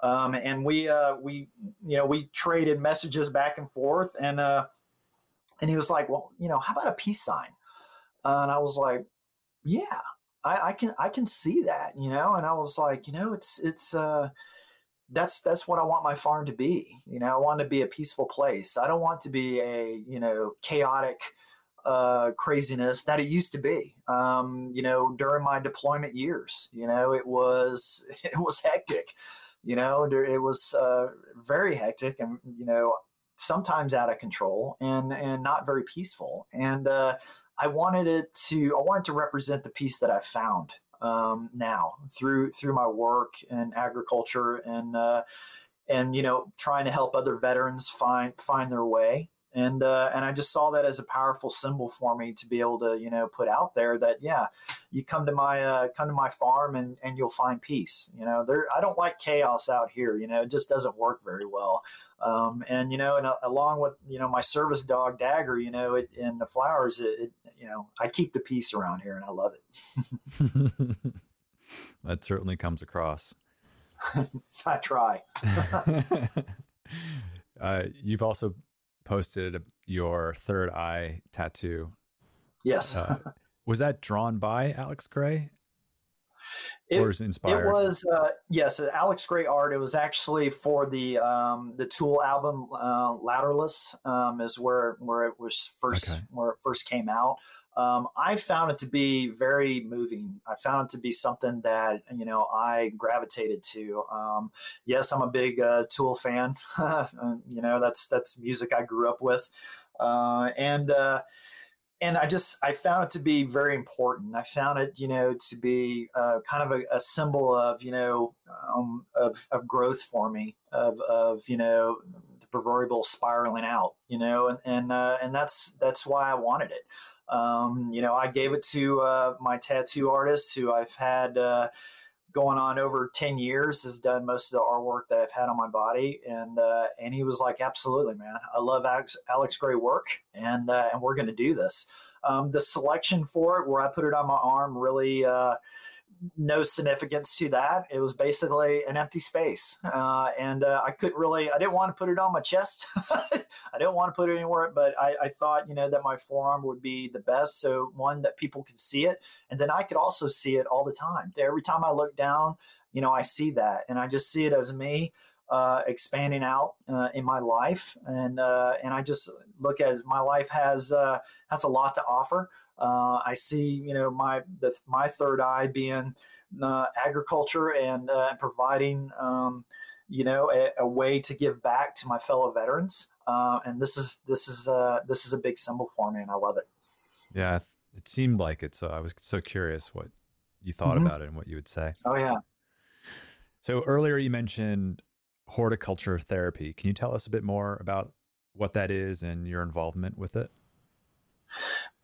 Um, 0.04 0.36
and 0.36 0.64
we, 0.64 0.88
uh, 0.88 1.16
we, 1.16 1.48
you 1.84 1.98
know, 1.98 2.06
we 2.06 2.26
traded 2.28 2.80
messages 2.80 3.32
back 3.32 3.58
and 3.58 3.72
forth, 3.72 4.14
and 4.22 4.40
uh, 4.40 4.68
and 5.60 5.72
he 5.72 5.76
was 5.76 5.90
like, 5.90 6.08
"Well, 6.08 6.32
you 6.38 6.48
know, 6.48 6.60
how 6.60 6.74
about 6.74 6.88
a 6.88 6.92
peace 6.92 7.24
sign?" 7.26 7.50
Uh, 8.24 8.42
and 8.44 8.52
I 8.52 8.60
was 8.60 8.78
like, 8.78 9.06
"Yeah, 9.64 10.02
I, 10.44 10.68
I 10.68 10.74
can, 10.74 10.94
I 11.00 11.10
can 11.10 11.26
see 11.26 11.64
that," 11.64 11.94
you 12.00 12.12
know. 12.12 12.36
And 12.36 12.46
I 12.46 12.54
was 12.54 12.78
like, 12.78 13.08
"You 13.08 13.14
know, 13.14 13.34
it's, 13.34 13.58
it's." 13.58 13.96
Uh, 13.96 14.30
that's 15.12 15.40
that's 15.40 15.68
what 15.68 15.80
I 15.80 15.84
want 15.84 16.04
my 16.04 16.16
farm 16.16 16.46
to 16.48 16.52
be. 16.52 16.98
You 17.06 17.20
know, 17.20 17.28
I 17.28 17.38
want 17.38 17.60
to 17.60 17.66
be 17.66 17.82
a 17.82 17.88
peaceful 17.88 18.26
place. 18.26 18.78
I 18.78 18.88
don't 18.88 19.02
want 19.02 19.22
to 19.22 19.30
be 19.30 19.60
a 19.60 20.04
you 20.08 20.20
know 20.20 20.54
chaotic 20.62 21.20
uh, 21.86 22.32
craziness 22.38 23.06
that 23.06 23.20
it 23.20 23.30
used 23.30 23.54
to 23.54 23.58
be. 23.58 23.96
Um, 24.08 24.72
you 24.74 24.82
know, 24.82 25.16
during 25.18 25.44
my 25.44 25.60
deployment 25.60 26.16
years, 26.16 26.70
you 26.74 26.88
know, 26.88 27.14
it 27.14 27.26
was 27.26 28.04
it 28.24 28.38
was 28.38 28.62
hectic. 28.62 29.14
You 29.64 29.76
know, 29.76 30.04
it 30.06 30.42
was 30.42 30.74
uh, 30.74 31.08
very 31.46 31.76
hectic, 31.76 32.20
and 32.20 32.40
you 32.58 32.66
know, 32.66 32.96
sometimes 33.38 33.94
out 33.94 34.12
of 34.12 34.18
control 34.18 34.78
and 34.82 35.14
and 35.14 35.44
not 35.44 35.66
very 35.66 35.84
peaceful. 35.84 36.48
And 36.54 36.88
uh, 36.88 37.16
I 37.58 37.68
wanted 37.68 38.08
it 38.08 38.34
to 38.48 38.76
I 38.78 38.82
wanted 38.82 39.06
to 39.06 39.14
represent 39.14 39.64
the 39.64 39.70
peace 39.70 40.00
that 40.00 40.12
I 40.12 40.20
found 40.20 40.72
um, 41.02 41.50
now 41.54 41.96
through 42.12 42.52
through 42.52 42.74
my 42.74 42.88
work 42.88 43.36
in 43.50 43.72
agriculture 43.76 44.58
and 44.58 44.96
uh, 44.96 45.24
and 45.90 46.16
you 46.16 46.22
know 46.22 46.52
trying 46.58 46.86
to 46.86 46.92
help 46.92 47.16
other 47.16 47.36
veterans 47.36 47.90
find 47.90 48.34
find 48.38 48.72
their 48.72 48.86
way. 48.86 49.30
And 49.54 49.82
uh, 49.82 50.12
and 50.14 50.24
I 50.24 50.34
just 50.34 50.52
saw 50.52 50.70
that 50.72 50.86
as 50.86 51.00
a 51.00 51.04
powerful 51.04 51.50
symbol 51.50 51.90
for 51.90 52.16
me 52.16 52.34
to 52.34 52.46
be 52.46 52.60
able 52.60 52.80
to 52.80 52.98
you 53.00 53.10
know 53.10 53.28
put 53.28 53.48
out 53.48 53.74
there 53.76 53.98
that 53.98 54.18
yeah 54.22 54.48
you 54.92 55.04
come 55.04 55.26
to 55.26 55.32
my 55.32 55.62
uh, 55.62 55.88
come 55.96 56.08
to 56.08 56.14
my 56.14 56.30
farm 56.30 56.76
and 56.76 56.98
and 57.02 57.18
you'll 57.18 57.30
find 57.30 57.62
peace. 57.62 58.10
You 58.18 58.26
know 58.26 58.46
there 58.46 58.68
I 58.76 58.82
don't 58.82 58.98
like 58.98 59.20
chaos 59.20 59.70
out 59.70 59.92
here. 59.92 60.18
You 60.18 60.28
know 60.28 60.42
it 60.42 60.52
just 60.52 60.70
doesn't 60.70 60.98
work 60.98 61.22
very 61.24 61.46
well 61.46 61.84
um, 62.20 62.64
and 62.68 62.92
you 62.92 62.98
know 62.98 63.18
and 63.18 63.28
uh, 63.28 63.36
along 63.44 63.80
with 63.80 63.94
you 64.08 64.20
know 64.20 64.28
my 64.28 64.42
service 64.42 64.84
dog 64.84 65.20
Dagger 65.20 65.58
you 65.58 65.72
know 65.72 65.96
it, 65.96 66.10
in 66.16 66.38
the 66.38 66.46
flowers 66.46 67.00
it, 67.00 67.20
it 67.20 67.32
you 67.60 67.68
know 67.68 67.88
I 68.00 68.08
keep 68.08 68.34
the 68.34 68.40
peace 68.40 68.74
around 68.74 69.02
here 69.02 69.16
and 69.16 69.26
I 69.26 69.32
love 69.32 69.54
it 69.54 70.84
that 72.04 72.24
certainly 72.24 72.58
comes 72.58 72.82
across 72.82 73.34
I 74.66 74.78
try 74.78 75.24
uh, 77.62 77.84
you've 78.02 78.24
also 78.24 78.56
posted 79.08 79.64
your 79.86 80.34
third 80.34 80.70
eye 80.70 81.22
tattoo. 81.32 81.94
Yes. 82.64 82.96
uh, 82.96 83.18
was 83.66 83.80
that 83.80 84.02
drawn 84.02 84.38
by 84.38 84.74
Alex 84.74 85.08
Grey? 85.08 85.50
It, 86.90 87.02
or 87.02 87.08
was 87.08 87.22
inspired? 87.22 87.68
It 87.68 87.72
was 87.72 88.06
uh, 88.06 88.30
yes, 88.50 88.80
Alex 88.80 89.26
Grey 89.26 89.46
art. 89.46 89.74
It 89.74 89.80
was 89.80 89.96
actually 89.96 90.50
for 90.50 90.86
the 90.86 91.20
um, 91.20 91.74
the 91.78 91.86
Tool 91.86 92.22
album 92.24 92.68
uh, 92.74 93.14
Lateralus 93.16 93.96
um, 94.06 94.42
is 94.42 94.58
where 94.58 94.98
where 95.00 95.28
it 95.28 95.40
was 95.40 95.72
first 95.80 96.10
okay. 96.10 96.22
where 96.32 96.52
it 96.52 96.58
first 96.64 96.88
came 96.88 97.10
out. 97.10 97.38
Um, 97.78 98.08
I 98.18 98.38
found 98.38 98.72
it 98.72 98.80
to 98.80 98.88
be 98.88 99.28
very 99.28 99.86
moving. 99.88 100.42
I 100.48 100.56
found 100.56 100.86
it 100.86 100.92
to 100.96 100.98
be 100.98 101.12
something 101.12 101.62
that 101.62 102.02
you 102.12 102.26
know 102.26 102.48
I 102.52 102.92
gravitated 102.98 103.62
to. 103.74 104.04
Um, 104.12 104.52
yes, 104.86 105.12
I'm 105.12 105.22
a 105.22 105.28
big 105.28 105.60
uh, 105.60 105.86
Tool 105.90 106.16
fan. 106.16 106.56
you 107.48 107.62
know 107.62 107.80
that's 107.80 108.08
that's 108.08 108.40
music 108.40 108.74
I 108.74 108.82
grew 108.82 109.08
up 109.08 109.22
with, 109.22 109.48
uh, 110.00 110.50
and 110.58 110.90
uh, 110.90 111.22
and 112.02 112.18
I 112.18 112.28
just 112.28 112.58
I 112.64 112.74
found 112.74 113.06
it 113.06 113.12
to 113.12 113.20
be 113.20 113.44
very 113.44 113.76
important. 113.76 114.36
I 114.36 114.44
found 114.44 114.80
it 114.80 115.00
you 115.00 115.08
know 115.08 115.36
to 115.50 115.56
be 115.56 116.10
uh, 116.16 116.40
kind 116.50 116.64
of 116.64 116.80
a, 116.80 116.96
a, 116.96 117.00
symbol 117.00 117.56
of 117.56 117.82
you 117.82 117.92
know 117.92 118.36
um, 118.76 119.06
of, 119.16 119.48
of 119.52 119.68
growth 119.68 120.02
for 120.02 120.30
me 120.30 120.56
of 120.72 121.00
of 121.02 121.48
you 121.48 121.58
know 121.58 121.98
the 122.40 122.48
proverbial 122.48 123.04
spiraling 123.04 123.64
out. 123.64 123.96
You 124.08 124.20
know, 124.20 124.48
and 124.48 124.60
and 124.66 124.92
uh, 124.92 125.18
and 125.22 125.34
that's 125.34 125.74
that's 125.80 126.06
why 126.06 126.30
I 126.30 126.36
wanted 126.36 126.72
it. 126.72 126.84
Um, 127.30 127.90
you 127.92 128.02
know, 128.02 128.14
I 128.14 128.28
gave 128.28 128.54
it 128.54 128.64
to 128.72 129.02
uh, 129.02 129.34
my 129.42 129.58
tattoo 129.58 130.10
artist 130.10 130.56
who 130.56 130.72
I've 130.72 130.96
had 130.96 131.38
uh, 131.38 131.70
going 132.38 132.60
on 132.60 132.78
over 132.78 133.10
10 133.16 133.40
years, 133.40 133.82
has 133.82 133.98
done 133.98 134.24
most 134.24 134.54
of 134.54 134.60
the 134.60 134.64
artwork 134.64 135.08
that 135.10 135.18
I've 135.18 135.32
had 135.32 135.50
on 135.50 135.58
my 135.58 135.66
body. 135.68 136.22
And, 136.30 136.60
uh, 136.60 136.86
and 137.02 137.12
he 137.12 137.24
was 137.24 137.40
like, 137.40 137.62
absolutely, 137.62 138.14
man. 138.14 138.36
I 138.56 138.60
love 138.60 138.86
Alex, 138.86 139.18
Alex 139.28 139.58
Grey 139.58 139.74
work 139.74 140.06
and, 140.36 140.70
uh, 140.70 140.90
and 140.94 141.02
we're 141.02 141.16
going 141.16 141.26
to 141.26 141.34
do 141.34 141.56
this. 141.56 141.88
Um, 142.24 142.52
the 142.52 142.62
selection 142.62 143.26
for 143.26 143.60
it, 143.60 143.68
where 143.68 143.82
I 143.82 143.88
put 143.88 144.06
it 144.06 144.14
on 144.14 144.28
my 144.28 144.36
arm, 144.36 144.78
really, 144.78 145.26
uh, 145.26 145.56
no 146.36 146.64
significance 146.64 147.38
to 147.38 147.50
that. 147.50 147.86
It 147.92 148.00
was 148.00 148.14
basically 148.14 148.84
an 148.86 148.98
empty 148.98 149.20
space, 149.20 149.78
uh, 149.84 150.30
and 150.40 150.64
uh, 150.64 150.82
I 150.86 150.92
couldn't 150.92 151.18
really. 151.18 151.52
I 151.52 151.58
didn't 151.58 151.74
want 151.74 151.90
to 151.90 151.94
put 151.94 152.10
it 152.10 152.20
on 152.20 152.34
my 152.34 152.40
chest. 152.40 152.88
I 152.96 153.78
didn't 153.78 153.94
want 153.94 154.14
to 154.14 154.16
put 154.16 154.30
it 154.30 154.36
anywhere, 154.36 154.72
but 154.74 154.96
I, 155.00 155.16
I, 155.24 155.30
thought 155.30 155.68
you 155.68 155.76
know 155.76 155.90
that 155.90 156.04
my 156.04 156.18
forearm 156.18 156.64
would 156.64 156.82
be 156.82 157.10
the 157.10 157.20
best. 157.20 157.60
So 157.60 157.92
one 157.96 158.22
that 158.24 158.38
people 158.38 158.64
could 158.64 158.80
see 158.80 159.06
it, 159.06 159.22
and 159.50 159.60
then 159.60 159.70
I 159.70 159.84
could 159.84 159.98
also 159.98 160.28
see 160.28 160.58
it 160.58 160.66
all 160.66 160.84
the 160.84 160.92
time. 160.92 161.34
Every 161.38 161.62
time 161.62 161.84
I 161.84 161.92
look 161.92 162.16
down, 162.16 162.56
you 162.94 163.02
know, 163.02 163.12
I 163.12 163.22
see 163.22 163.52
that, 163.52 163.82
and 163.88 164.00
I 164.00 164.08
just 164.08 164.32
see 164.32 164.46
it 164.46 164.54
as 164.54 164.74
me. 164.74 165.14
Uh, 165.50 165.82
expanding 165.88 166.44
out 166.44 166.74
uh, 166.90 167.08
in 167.14 167.24
my 167.24 167.40
life, 167.40 167.98
and 168.06 168.38
uh, 168.38 168.74
and 168.84 168.94
I 168.94 169.02
just 169.02 169.32
look 169.62 169.80
at 169.80 170.04
my 170.04 170.20
life 170.20 170.50
has 170.50 170.92
uh, 170.92 171.20
has 171.50 171.64
a 171.64 171.70
lot 171.70 171.96
to 171.96 172.04
offer. 172.04 172.50
Uh, 172.78 173.20
I 173.26 173.34
see, 173.34 173.64
you 173.64 173.94
know, 173.94 174.12
my 174.12 174.42
the, 174.60 174.74
my 174.88 175.08
third 175.08 175.42
eye 175.42 175.68
being 175.68 176.16
uh, 176.62 176.86
agriculture 177.04 177.70
and 177.70 178.10
uh, 178.10 178.36
providing, 178.36 179.12
um, 179.20 179.66
you 180.08 180.24
know, 180.24 180.52
a, 180.52 180.72
a, 180.80 180.88
way 180.88 181.20
to 181.20 181.34
give 181.34 181.62
back 181.62 181.96
to 181.96 182.08
my 182.08 182.18
fellow 182.18 182.52
veterans. 182.52 183.10
Uh, 183.26 183.60
and 183.66 183.82
this 183.82 183.98
is 183.98 184.20
this 184.28 184.48
is 184.48 184.68
uh, 184.68 185.00
this 185.08 185.26
is 185.26 185.34
a 185.34 185.38
big 185.38 185.58
symbol 185.58 185.90
for 185.96 186.12
me, 186.12 186.22
and 186.22 186.32
I 186.32 186.36
love 186.36 186.58
it. 186.58 186.68
Yeah, 187.34 187.60
it 187.96 188.08
seemed 188.08 188.40
like 188.40 188.64
it. 188.64 188.76
So 188.76 188.88
I 188.88 189.00
was 189.00 189.14
so 189.20 189.42
curious 189.42 189.94
what 189.94 190.08
you 190.62 190.74
thought 190.74 190.96
mm-hmm. 190.96 191.06
about 191.06 191.22
it 191.22 191.28
and 191.28 191.36
what 191.36 191.48
you 191.48 191.56
would 191.56 191.68
say. 191.68 191.94
Oh 192.06 192.16
yeah. 192.16 192.36
So 193.62 193.84
earlier 193.86 194.18
you 194.18 194.30
mentioned 194.30 195.02
horticulture 195.48 196.20
therapy. 196.20 196.74
Can 196.74 196.88
you 196.88 196.94
tell 196.94 197.14
us 197.14 197.28
a 197.28 197.30
bit 197.30 197.44
more 197.44 197.78
about 197.82 198.14
what 198.54 198.74
that 198.74 198.92
is 198.92 199.24
and 199.24 199.48
your 199.48 199.62
involvement 199.62 200.18
with 200.18 200.36
it? 200.36 200.52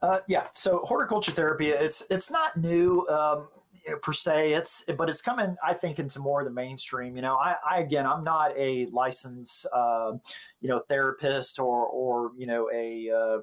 Uh, 0.01 0.19
yeah. 0.27 0.47
So 0.53 0.79
horticulture 0.79 1.31
therapy, 1.31 1.69
it's 1.69 2.05
it's 2.09 2.29
not 2.31 2.57
new. 2.57 3.05
Um, 3.07 3.47
you 3.85 3.91
know, 3.91 3.97
per 3.97 4.13
se 4.13 4.53
it's 4.53 4.83
but 4.97 5.09
it's 5.09 5.21
coming 5.21 5.57
i 5.61 5.73
think 5.73 5.99
into 5.99 6.19
more 6.19 6.39
of 6.39 6.45
the 6.45 6.53
mainstream 6.53 7.15
you 7.15 7.21
know 7.21 7.35
i, 7.35 7.55
I 7.69 7.79
again 7.79 8.05
i'm 8.05 8.23
not 8.23 8.57
a 8.57 8.87
licensed 8.93 9.65
uh, 9.73 10.13
you 10.61 10.69
know 10.69 10.79
therapist 10.87 11.59
or 11.59 11.87
or 11.87 12.31
you 12.37 12.47
know 12.47 12.69
a 12.73 13.11
uh, 13.11 13.39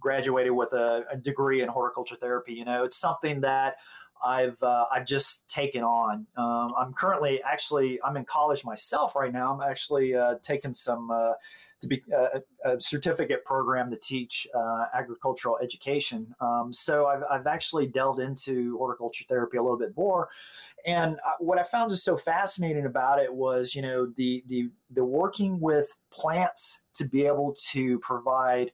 graduated 0.00 0.52
with 0.52 0.72
a, 0.72 1.04
a, 1.10 1.16
degree 1.16 1.62
in 1.62 1.68
horticulture 1.68 2.16
therapy 2.16 2.52
you 2.52 2.64
know 2.64 2.84
it's 2.84 2.96
something 2.96 3.40
that 3.42 3.76
I've 4.24 4.62
uh, 4.62 4.86
I've 4.90 5.06
just 5.06 5.48
taken 5.50 5.82
on. 5.82 6.26
Um, 6.36 6.72
I'm 6.78 6.92
currently 6.94 7.42
actually 7.42 8.00
I'm 8.02 8.16
in 8.16 8.24
college 8.24 8.64
myself 8.64 9.14
right 9.14 9.32
now. 9.32 9.52
I'm 9.52 9.68
actually 9.68 10.14
uh, 10.14 10.36
taking 10.42 10.72
some 10.72 11.10
uh, 11.10 11.32
to 11.80 11.88
be 11.88 12.02
a, 12.16 12.40
a 12.64 12.80
certificate 12.80 13.44
program 13.44 13.90
to 13.90 13.96
teach 13.96 14.46
uh, 14.54 14.86
agricultural 14.94 15.58
education. 15.62 16.34
Um, 16.40 16.72
so 16.72 17.06
I've, 17.06 17.22
I've 17.30 17.46
actually 17.46 17.86
delved 17.86 18.20
into 18.20 18.76
horticulture 18.78 19.24
therapy 19.28 19.56
a 19.56 19.62
little 19.62 19.78
bit 19.78 19.96
more. 19.96 20.28
And 20.86 21.16
uh, 21.16 21.32
what 21.38 21.58
I 21.58 21.62
found 21.62 21.90
just 21.90 22.04
so 22.04 22.16
fascinating 22.16 22.86
about 22.86 23.18
it 23.18 23.32
was, 23.32 23.74
you 23.74 23.82
know, 23.82 24.06
the 24.16 24.44
the 24.48 24.70
the 24.90 25.04
working 25.04 25.60
with 25.60 25.96
plants 26.10 26.82
to 26.94 27.04
be 27.04 27.26
able 27.26 27.56
to 27.72 27.98
provide 28.00 28.70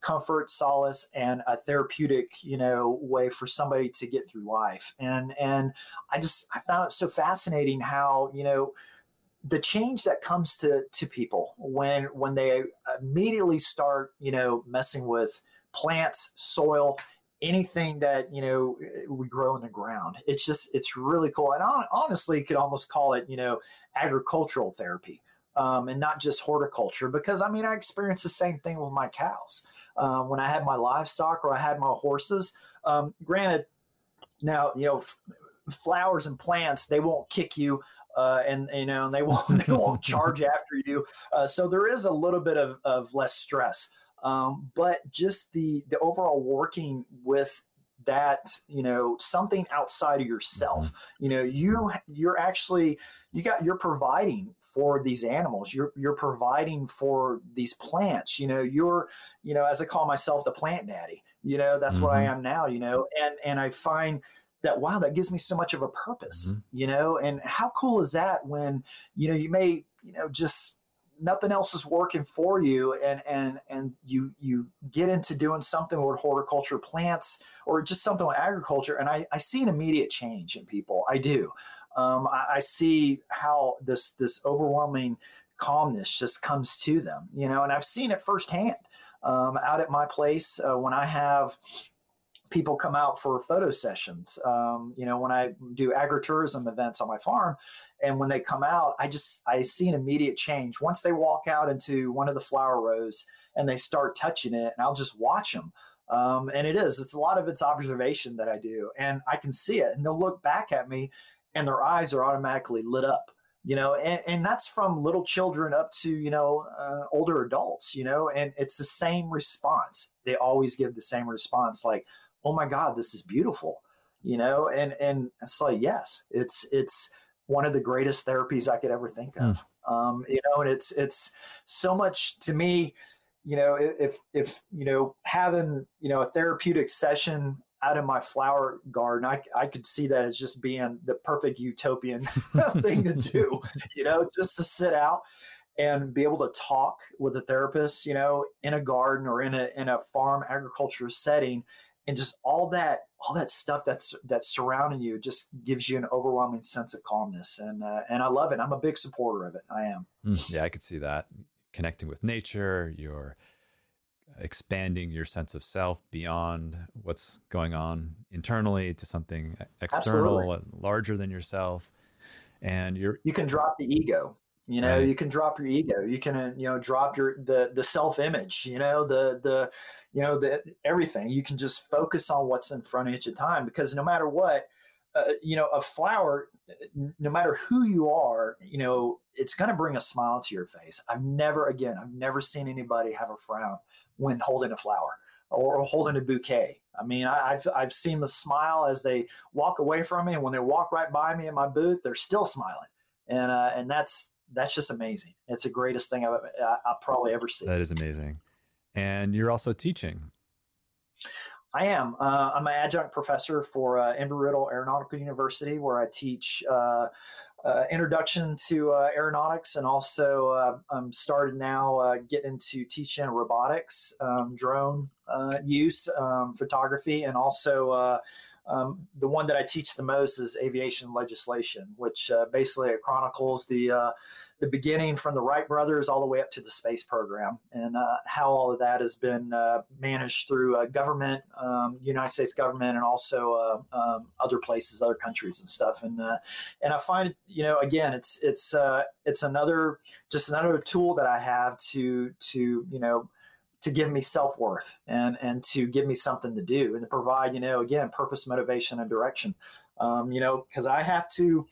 comfort, 0.00 0.50
solace, 0.50 1.08
and 1.14 1.42
a 1.46 1.56
therapeutic, 1.56 2.30
you 2.42 2.56
know, 2.56 2.98
way 3.02 3.28
for 3.28 3.46
somebody 3.46 3.88
to 3.88 4.06
get 4.06 4.28
through 4.28 4.44
life. 4.44 4.94
And 4.98 5.36
and 5.38 5.72
I 6.10 6.20
just 6.20 6.46
I 6.54 6.60
found 6.60 6.86
it 6.86 6.92
so 6.92 7.08
fascinating 7.08 7.80
how 7.80 8.30
you 8.34 8.44
know 8.44 8.72
the 9.48 9.58
change 9.58 10.04
that 10.04 10.20
comes 10.20 10.56
to 10.58 10.82
to 10.92 11.06
people 11.06 11.54
when 11.58 12.04
when 12.06 12.34
they 12.34 12.64
immediately 13.00 13.58
start 13.58 14.12
you 14.20 14.32
know 14.32 14.64
messing 14.66 15.06
with 15.06 15.40
plants 15.72 16.32
soil 16.36 16.98
anything 17.40 17.98
that 18.00 18.32
you 18.34 18.42
know 18.42 18.76
we 19.08 19.28
grow 19.28 19.54
in 19.56 19.62
the 19.62 19.68
ground. 19.68 20.16
It's 20.26 20.44
just 20.44 20.70
it's 20.74 20.96
really 20.96 21.30
cool. 21.30 21.52
And 21.52 21.62
honestly 21.92 22.38
you 22.38 22.44
could 22.44 22.56
almost 22.56 22.88
call 22.88 23.14
it 23.14 23.26
you 23.28 23.36
know 23.36 23.60
agricultural 23.94 24.72
therapy 24.72 25.22
um, 25.58 25.88
and 25.88 26.00
not 26.00 26.20
just 26.20 26.40
horticulture 26.40 27.08
because 27.08 27.42
i 27.42 27.50
mean 27.50 27.64
i 27.64 27.74
experienced 27.74 28.22
the 28.22 28.28
same 28.28 28.58
thing 28.58 28.78
with 28.78 28.92
my 28.92 29.08
cows. 29.08 29.64
Um, 29.96 30.28
when 30.28 30.40
i 30.40 30.48
had 30.48 30.64
my 30.64 30.76
livestock 30.76 31.44
or 31.44 31.54
i 31.54 31.58
had 31.58 31.78
my 31.78 31.88
horses 31.88 32.52
um, 32.84 33.14
granted 33.24 33.66
now 34.40 34.72
you 34.76 34.86
know 34.86 34.98
f- 34.98 35.18
flowers 35.70 36.26
and 36.26 36.38
plants 36.38 36.86
they 36.86 37.00
won't 37.00 37.28
kick 37.28 37.58
you 37.58 37.82
uh, 38.18 38.42
and 38.48 38.68
you 38.74 38.84
know 38.84 39.06
and 39.06 39.14
they 39.14 39.22
won't 39.30 39.64
they 39.64 39.72
won't 39.72 40.02
charge 40.02 40.42
after 40.42 40.82
you. 40.84 41.06
Uh, 41.32 41.46
so 41.46 41.68
there 41.68 41.86
is 41.86 42.04
a 42.04 42.10
little 42.10 42.40
bit 42.40 42.56
of, 42.56 42.78
of 42.84 43.14
less 43.14 43.34
stress, 43.34 43.88
um, 44.24 44.70
but 44.74 45.08
just 45.10 45.52
the 45.52 45.84
the 45.88 45.98
overall 46.00 46.42
working 46.42 47.04
with 47.22 47.62
that 48.06 48.50
you 48.66 48.82
know 48.82 49.16
something 49.20 49.66
outside 49.70 50.20
of 50.20 50.26
yourself. 50.26 50.86
Mm-hmm. 50.86 51.24
You 51.24 51.30
know 51.30 51.42
you 51.42 51.92
you're 52.08 52.38
actually 52.38 52.98
you 53.32 53.42
got 53.42 53.64
you're 53.64 53.78
providing 53.78 54.52
for 54.74 55.02
these 55.02 55.24
animals 55.24 55.72
you're 55.72 55.92
you're 55.96 56.14
providing 56.14 56.86
for 56.86 57.40
these 57.54 57.72
plants 57.74 58.38
you 58.38 58.46
know 58.46 58.60
you're 58.60 59.08
you 59.42 59.54
know 59.54 59.64
as 59.64 59.80
i 59.80 59.84
call 59.84 60.06
myself 60.06 60.44
the 60.44 60.52
plant 60.52 60.86
daddy 60.86 61.22
you 61.42 61.56
know 61.56 61.78
that's 61.78 61.96
mm-hmm. 61.96 62.04
what 62.04 62.14
i 62.14 62.24
mm-hmm. 62.24 62.34
am 62.34 62.42
now 62.42 62.66
you 62.66 62.78
know 62.78 63.06
and 63.20 63.34
and 63.44 63.58
i 63.58 63.70
find 63.70 64.20
that 64.62 64.80
wow 64.80 64.98
that 64.98 65.14
gives 65.14 65.30
me 65.30 65.38
so 65.38 65.56
much 65.56 65.74
of 65.74 65.82
a 65.82 65.88
purpose 65.88 66.52
mm-hmm. 66.52 66.78
you 66.78 66.86
know? 66.86 67.18
And 67.18 67.40
how 67.42 67.70
cool 67.70 68.00
is 68.00 68.12
that 68.12 68.46
when 68.46 68.84
you 69.14 69.28
know 69.28 69.34
you 69.34 69.50
may 69.50 69.84
you 70.02 70.12
know 70.12 70.28
just 70.28 70.78
nothing 71.20 71.52
else 71.52 71.74
is 71.74 71.84
working 71.84 72.24
for 72.24 72.62
you 72.62 72.94
and 72.94 73.22
and 73.26 73.60
and 73.68 73.92
you 74.04 74.32
you 74.38 74.66
get 74.90 75.08
into 75.08 75.34
doing 75.34 75.60
something 75.60 76.00
with 76.00 76.20
horticulture 76.20 76.78
plants 76.78 77.42
or 77.66 77.82
just 77.82 78.02
something 78.02 78.26
with 78.26 78.36
agriculture 78.36 78.96
and 78.96 79.08
i, 79.08 79.26
I 79.32 79.38
see 79.38 79.62
an 79.62 79.68
immediate 79.68 80.10
change 80.10 80.56
in 80.56 80.64
people. 80.64 81.04
I 81.08 81.18
do. 81.18 81.52
Um, 81.96 82.28
I, 82.28 82.56
I 82.56 82.58
see 82.60 83.20
how 83.28 83.76
this 83.82 84.12
this 84.12 84.40
overwhelming 84.44 85.16
calmness 85.56 86.16
just 86.16 86.40
comes 86.42 86.76
to 86.82 87.00
them 87.00 87.28
you 87.34 87.48
know? 87.48 87.62
And 87.64 87.72
i've 87.72 87.84
seen 87.84 88.10
it 88.10 88.20
firsthand 88.20 88.76
um, 89.22 89.58
out 89.64 89.80
at 89.80 89.90
my 89.90 90.06
place 90.06 90.60
uh, 90.60 90.78
when 90.78 90.92
i 90.92 91.04
have 91.04 91.58
people 92.50 92.76
come 92.76 92.94
out 92.94 93.20
for 93.20 93.40
photo 93.40 93.70
sessions. 93.70 94.38
Um, 94.44 94.94
you 94.96 95.06
know, 95.06 95.18
when 95.18 95.32
I 95.32 95.54
do 95.74 95.92
agritourism 95.92 96.66
events 96.66 97.00
on 97.00 97.08
my 97.08 97.18
farm, 97.18 97.56
and 98.02 98.18
when 98.18 98.28
they 98.28 98.40
come 98.40 98.62
out, 98.62 98.94
I 98.98 99.08
just 99.08 99.42
I 99.46 99.62
see 99.62 99.88
an 99.88 99.94
immediate 99.94 100.36
change 100.36 100.80
once 100.80 101.02
they 101.02 101.12
walk 101.12 101.42
out 101.48 101.68
into 101.68 102.12
one 102.12 102.28
of 102.28 102.34
the 102.34 102.40
flower 102.40 102.80
rows 102.80 103.26
and 103.56 103.68
they 103.68 103.76
start 103.76 104.16
touching 104.16 104.54
it, 104.54 104.72
and 104.76 104.80
I'll 104.84 104.94
just 104.94 105.18
watch 105.18 105.52
them. 105.52 105.72
Um, 106.10 106.50
and 106.54 106.66
it 106.66 106.76
is 106.76 107.00
it's 107.00 107.14
a 107.14 107.18
lot 107.18 107.38
of 107.38 107.48
it's 107.48 107.62
observation 107.62 108.36
that 108.36 108.48
I 108.48 108.58
do, 108.58 108.90
and 108.98 109.20
I 109.30 109.36
can 109.36 109.52
see 109.52 109.80
it, 109.80 109.94
and 109.94 110.04
they'll 110.04 110.18
look 110.18 110.42
back 110.42 110.72
at 110.72 110.88
me, 110.88 111.10
and 111.54 111.66
their 111.66 111.82
eyes 111.82 112.12
are 112.14 112.24
automatically 112.24 112.82
lit 112.82 113.04
up 113.04 113.30
you 113.64 113.76
know 113.76 113.94
and, 113.96 114.20
and 114.26 114.44
that's 114.44 114.66
from 114.66 115.02
little 115.02 115.24
children 115.24 115.74
up 115.74 115.92
to 115.92 116.10
you 116.10 116.30
know 116.30 116.66
uh, 116.78 117.04
older 117.12 117.44
adults 117.44 117.94
you 117.94 118.04
know 118.04 118.30
and 118.30 118.52
it's 118.56 118.76
the 118.76 118.84
same 118.84 119.30
response 119.30 120.12
they 120.24 120.36
always 120.36 120.74
give 120.76 120.94
the 120.94 121.02
same 121.02 121.28
response 121.28 121.84
like 121.84 122.06
oh 122.44 122.52
my 122.52 122.66
god 122.66 122.96
this 122.96 123.14
is 123.14 123.22
beautiful 123.22 123.80
you 124.22 124.36
know 124.36 124.68
and 124.68 124.94
and 125.00 125.30
it's 125.42 125.60
like 125.60 125.78
yes 125.80 126.22
it's 126.30 126.66
it's 126.72 127.10
one 127.46 127.64
of 127.64 127.72
the 127.72 127.80
greatest 127.80 128.26
therapies 128.26 128.68
i 128.68 128.76
could 128.76 128.90
ever 128.90 129.08
think 129.08 129.36
of 129.36 129.58
mm. 129.88 129.92
um, 129.92 130.24
you 130.28 130.40
know 130.44 130.60
and 130.60 130.70
it's 130.70 130.92
it's 130.92 131.32
so 131.64 131.94
much 131.94 132.38
to 132.38 132.52
me 132.52 132.94
you 133.44 133.56
know 133.56 133.76
if 133.76 134.18
if 134.34 134.62
you 134.72 134.84
know 134.84 135.14
having 135.24 135.86
you 136.00 136.08
know 136.08 136.22
a 136.22 136.26
therapeutic 136.26 136.88
session 136.88 137.56
out 137.82 137.96
of 137.96 138.04
my 138.04 138.20
flower 138.20 138.80
garden 138.90 139.24
i, 139.24 139.40
I 139.56 139.66
could 139.66 139.86
see 139.86 140.06
that 140.08 140.24
as 140.24 140.36
just 140.36 140.60
being 140.60 140.98
the 141.04 141.14
perfect 141.14 141.58
utopian 141.58 142.24
thing 142.82 143.04
to 143.04 143.14
do 143.14 143.60
you 143.96 144.04
know 144.04 144.28
just 144.36 144.56
to 144.56 144.64
sit 144.64 144.92
out 144.92 145.22
and 145.78 146.12
be 146.12 146.24
able 146.24 146.38
to 146.38 146.52
talk 146.58 146.98
with 147.20 147.36
a 147.36 147.42
therapist 147.42 148.04
you 148.04 148.14
know 148.14 148.44
in 148.64 148.74
a 148.74 148.80
garden 148.80 149.28
or 149.28 149.42
in 149.42 149.54
a 149.54 149.68
in 149.76 149.88
a 149.88 150.00
farm 150.12 150.44
agriculture 150.48 151.08
setting 151.08 151.62
and 152.08 152.16
just 152.16 152.38
all 152.42 152.68
that 152.70 153.02
all 153.20 153.34
that 153.34 153.50
stuff 153.50 153.84
that's 153.84 154.14
that's 154.24 154.48
surrounding 154.48 155.00
you 155.00 155.18
just 155.18 155.50
gives 155.64 155.88
you 155.88 155.98
an 155.98 156.06
overwhelming 156.10 156.62
sense 156.62 156.94
of 156.94 157.02
calmness 157.02 157.60
and 157.60 157.84
uh, 157.84 158.00
and 158.08 158.22
I 158.22 158.28
love 158.28 158.50
it. 158.50 158.58
I'm 158.58 158.72
a 158.72 158.78
big 158.78 158.98
supporter 158.98 159.44
of 159.44 159.54
it. 159.54 159.62
I 159.70 159.82
am. 159.82 160.06
Mm, 160.24 160.50
yeah, 160.50 160.64
I 160.64 160.70
could 160.70 160.82
see 160.82 160.98
that 160.98 161.26
connecting 161.72 162.08
with 162.08 162.24
nature. 162.24 162.92
You're 162.96 163.34
expanding 164.40 165.10
your 165.10 165.24
sense 165.24 165.54
of 165.54 165.62
self 165.62 165.98
beyond 166.10 166.78
what's 167.02 167.38
going 167.50 167.74
on 167.74 168.14
internally 168.32 168.94
to 168.94 169.06
something 169.06 169.56
external, 169.80 170.40
Absolutely. 170.40 170.80
larger 170.80 171.16
than 171.16 171.30
yourself, 171.30 171.92
and 172.62 172.96
you're 172.96 173.20
you 173.22 173.34
can 173.34 173.46
drop 173.46 173.76
the 173.78 173.84
ego 173.84 174.34
you 174.68 174.80
know 174.80 174.98
right. 174.98 175.08
you 175.08 175.14
can 175.14 175.28
drop 175.28 175.58
your 175.58 175.66
ego 175.66 176.02
you 176.02 176.18
can 176.18 176.36
uh, 176.36 176.52
you 176.56 176.68
know 176.68 176.78
drop 176.78 177.16
your 177.16 177.36
the 177.44 177.70
the 177.74 177.82
self 177.82 178.18
image 178.18 178.66
you 178.66 178.78
know 178.78 179.04
the 179.04 179.40
the 179.42 179.70
you 180.12 180.22
know 180.22 180.38
the 180.38 180.62
everything 180.84 181.28
you 181.28 181.42
can 181.42 181.56
just 181.56 181.88
focus 181.88 182.30
on 182.30 182.46
what's 182.46 182.70
in 182.70 182.82
front 182.82 183.08
of 183.08 183.12
you 183.12 183.18
at 183.18 183.24
the 183.24 183.32
time 183.32 183.64
because 183.64 183.94
no 183.94 184.04
matter 184.04 184.28
what 184.28 184.68
uh, 185.14 185.32
you 185.42 185.56
know 185.56 185.66
a 185.66 185.80
flower 185.80 186.48
no 187.18 187.30
matter 187.30 187.58
who 187.68 187.84
you 187.84 188.10
are 188.10 188.56
you 188.60 188.78
know 188.78 189.18
it's 189.34 189.54
going 189.54 189.70
to 189.70 189.76
bring 189.76 189.96
a 189.96 190.00
smile 190.00 190.40
to 190.40 190.54
your 190.54 190.66
face 190.66 191.02
i've 191.08 191.22
never 191.22 191.68
again 191.68 191.96
i've 192.00 192.12
never 192.12 192.40
seen 192.40 192.68
anybody 192.68 193.12
have 193.12 193.30
a 193.30 193.36
frown 193.36 193.78
when 194.18 194.38
holding 194.40 194.72
a 194.72 194.76
flower 194.76 195.12
or 195.50 195.82
holding 195.82 196.16
a 196.16 196.20
bouquet. 196.20 196.80
I 196.98 197.04
mean, 197.04 197.26
I, 197.26 197.52
have 197.52 197.68
I've 197.74 197.92
seen 197.92 198.20
the 198.20 198.28
smile 198.28 198.86
as 198.86 199.02
they 199.02 199.28
walk 199.52 199.78
away 199.78 200.02
from 200.02 200.26
me, 200.26 200.34
and 200.34 200.42
when 200.42 200.52
they 200.52 200.58
walk 200.58 200.92
right 200.92 201.10
by 201.10 201.34
me 201.34 201.46
in 201.46 201.54
my 201.54 201.68
booth, 201.68 202.02
they're 202.02 202.14
still 202.14 202.44
smiling, 202.44 202.88
and 203.28 203.50
uh, 203.50 203.70
and 203.74 203.88
that's 203.88 204.30
that's 204.52 204.74
just 204.74 204.90
amazing. 204.90 205.34
It's 205.48 205.64
the 205.64 205.70
greatest 205.70 206.10
thing 206.10 206.24
I've 206.24 206.40
I, 206.62 206.94
probably 207.00 207.32
ever 207.32 207.48
seen. 207.48 207.68
That 207.68 207.80
is 207.80 207.90
amazing, 207.90 208.40
and 208.94 209.34
you're 209.34 209.50
also 209.50 209.72
teaching. 209.72 210.30
I 211.74 211.86
am. 211.86 212.16
Uh, 212.18 212.52
I'm 212.54 212.66
an 212.66 212.72
adjunct 212.72 213.12
professor 213.12 213.62
for 213.62 213.98
uh, 213.98 214.14
Embry-Riddle 214.16 214.70
Aeronautical 214.72 215.18
University, 215.18 215.78
where 215.78 216.00
I 216.00 216.06
teach 216.10 216.64
uh, 216.70 217.08
uh, 217.64 217.84
introduction 217.90 218.56
to 218.68 218.92
uh, 218.92 219.08
aeronautics, 219.16 219.76
and 219.76 219.86
also 219.86 220.48
uh, 220.48 220.78
I'm 220.90 221.12
started 221.12 221.56
now 221.56 221.98
uh, 221.98 222.16
getting 222.28 222.52
into 222.52 222.84
teaching 222.84 223.26
robotics, 223.26 224.14
um, 224.20 224.54
drone 224.56 225.08
uh, 225.26 225.58
use, 225.64 226.08
um, 226.16 226.54
photography, 226.54 227.24
and 227.24 227.36
also 227.36 227.90
uh, 227.90 228.18
um, 228.68 229.06
the 229.18 229.28
one 229.28 229.46
that 229.46 229.56
I 229.56 229.62
teach 229.62 229.96
the 229.96 230.02
most 230.02 230.38
is 230.38 230.56
aviation 230.62 231.12
legislation, 231.12 231.88
which 231.96 232.30
basically 232.52 232.90
it 232.90 233.02
chronicles 233.02 233.66
the 233.66 234.12
the 234.60 234.66
beginning 234.66 235.14
from 235.14 235.34
the 235.34 235.40
Wright 235.40 235.68
brothers 235.68 236.08
all 236.08 236.20
the 236.20 236.26
way 236.26 236.40
up 236.40 236.50
to 236.52 236.60
the 236.60 236.70
space 236.70 237.04
program, 237.04 237.58
and 237.72 237.96
uh, 237.96 238.16
how 238.26 238.48
all 238.48 238.72
of 238.72 238.80
that 238.80 239.00
has 239.00 239.14
been 239.14 239.52
uh, 239.52 239.82
managed 240.00 240.48
through 240.48 240.76
uh, 240.76 240.86
government, 240.86 241.42
um, 241.56 241.98
United 242.02 242.30
States 242.30 242.52
government, 242.52 242.96
and 242.96 243.04
also 243.04 243.52
uh, 243.52 243.96
um, 243.96 244.26
other 244.40 244.58
places, 244.58 245.00
other 245.00 245.14
countries, 245.14 245.60
and 245.60 245.70
stuff. 245.70 246.02
And 246.02 246.20
uh, 246.20 246.38
and 246.82 246.92
I 246.92 246.98
find, 246.98 247.34
you 247.46 247.62
know, 247.62 247.78
again, 247.78 248.12
it's 248.12 248.40
it's 248.42 248.74
uh, 248.74 249.04
it's 249.24 249.44
another 249.44 250.00
just 250.30 250.48
another 250.48 250.78
tool 250.78 251.14
that 251.14 251.26
I 251.26 251.38
have 251.38 251.78
to 251.92 252.32
to 252.40 252.86
you 252.90 252.98
know 252.98 253.30
to 253.80 253.90
give 253.90 254.10
me 254.10 254.20
self 254.20 254.58
worth 254.58 254.96
and 255.06 255.38
and 255.40 255.62
to 255.62 255.86
give 255.86 256.06
me 256.06 256.14
something 256.14 256.54
to 256.54 256.62
do 256.62 256.94
and 256.94 257.02
to 257.02 257.08
provide, 257.08 257.54
you 257.54 257.60
know, 257.60 257.80
again, 257.80 258.10
purpose, 258.10 258.46
motivation, 258.46 259.00
and 259.00 259.08
direction. 259.08 259.54
Um, 260.00 260.30
you 260.30 260.40
know, 260.40 260.66
because 260.68 260.86
I 260.86 261.02
have 261.02 261.28
to 261.30 261.66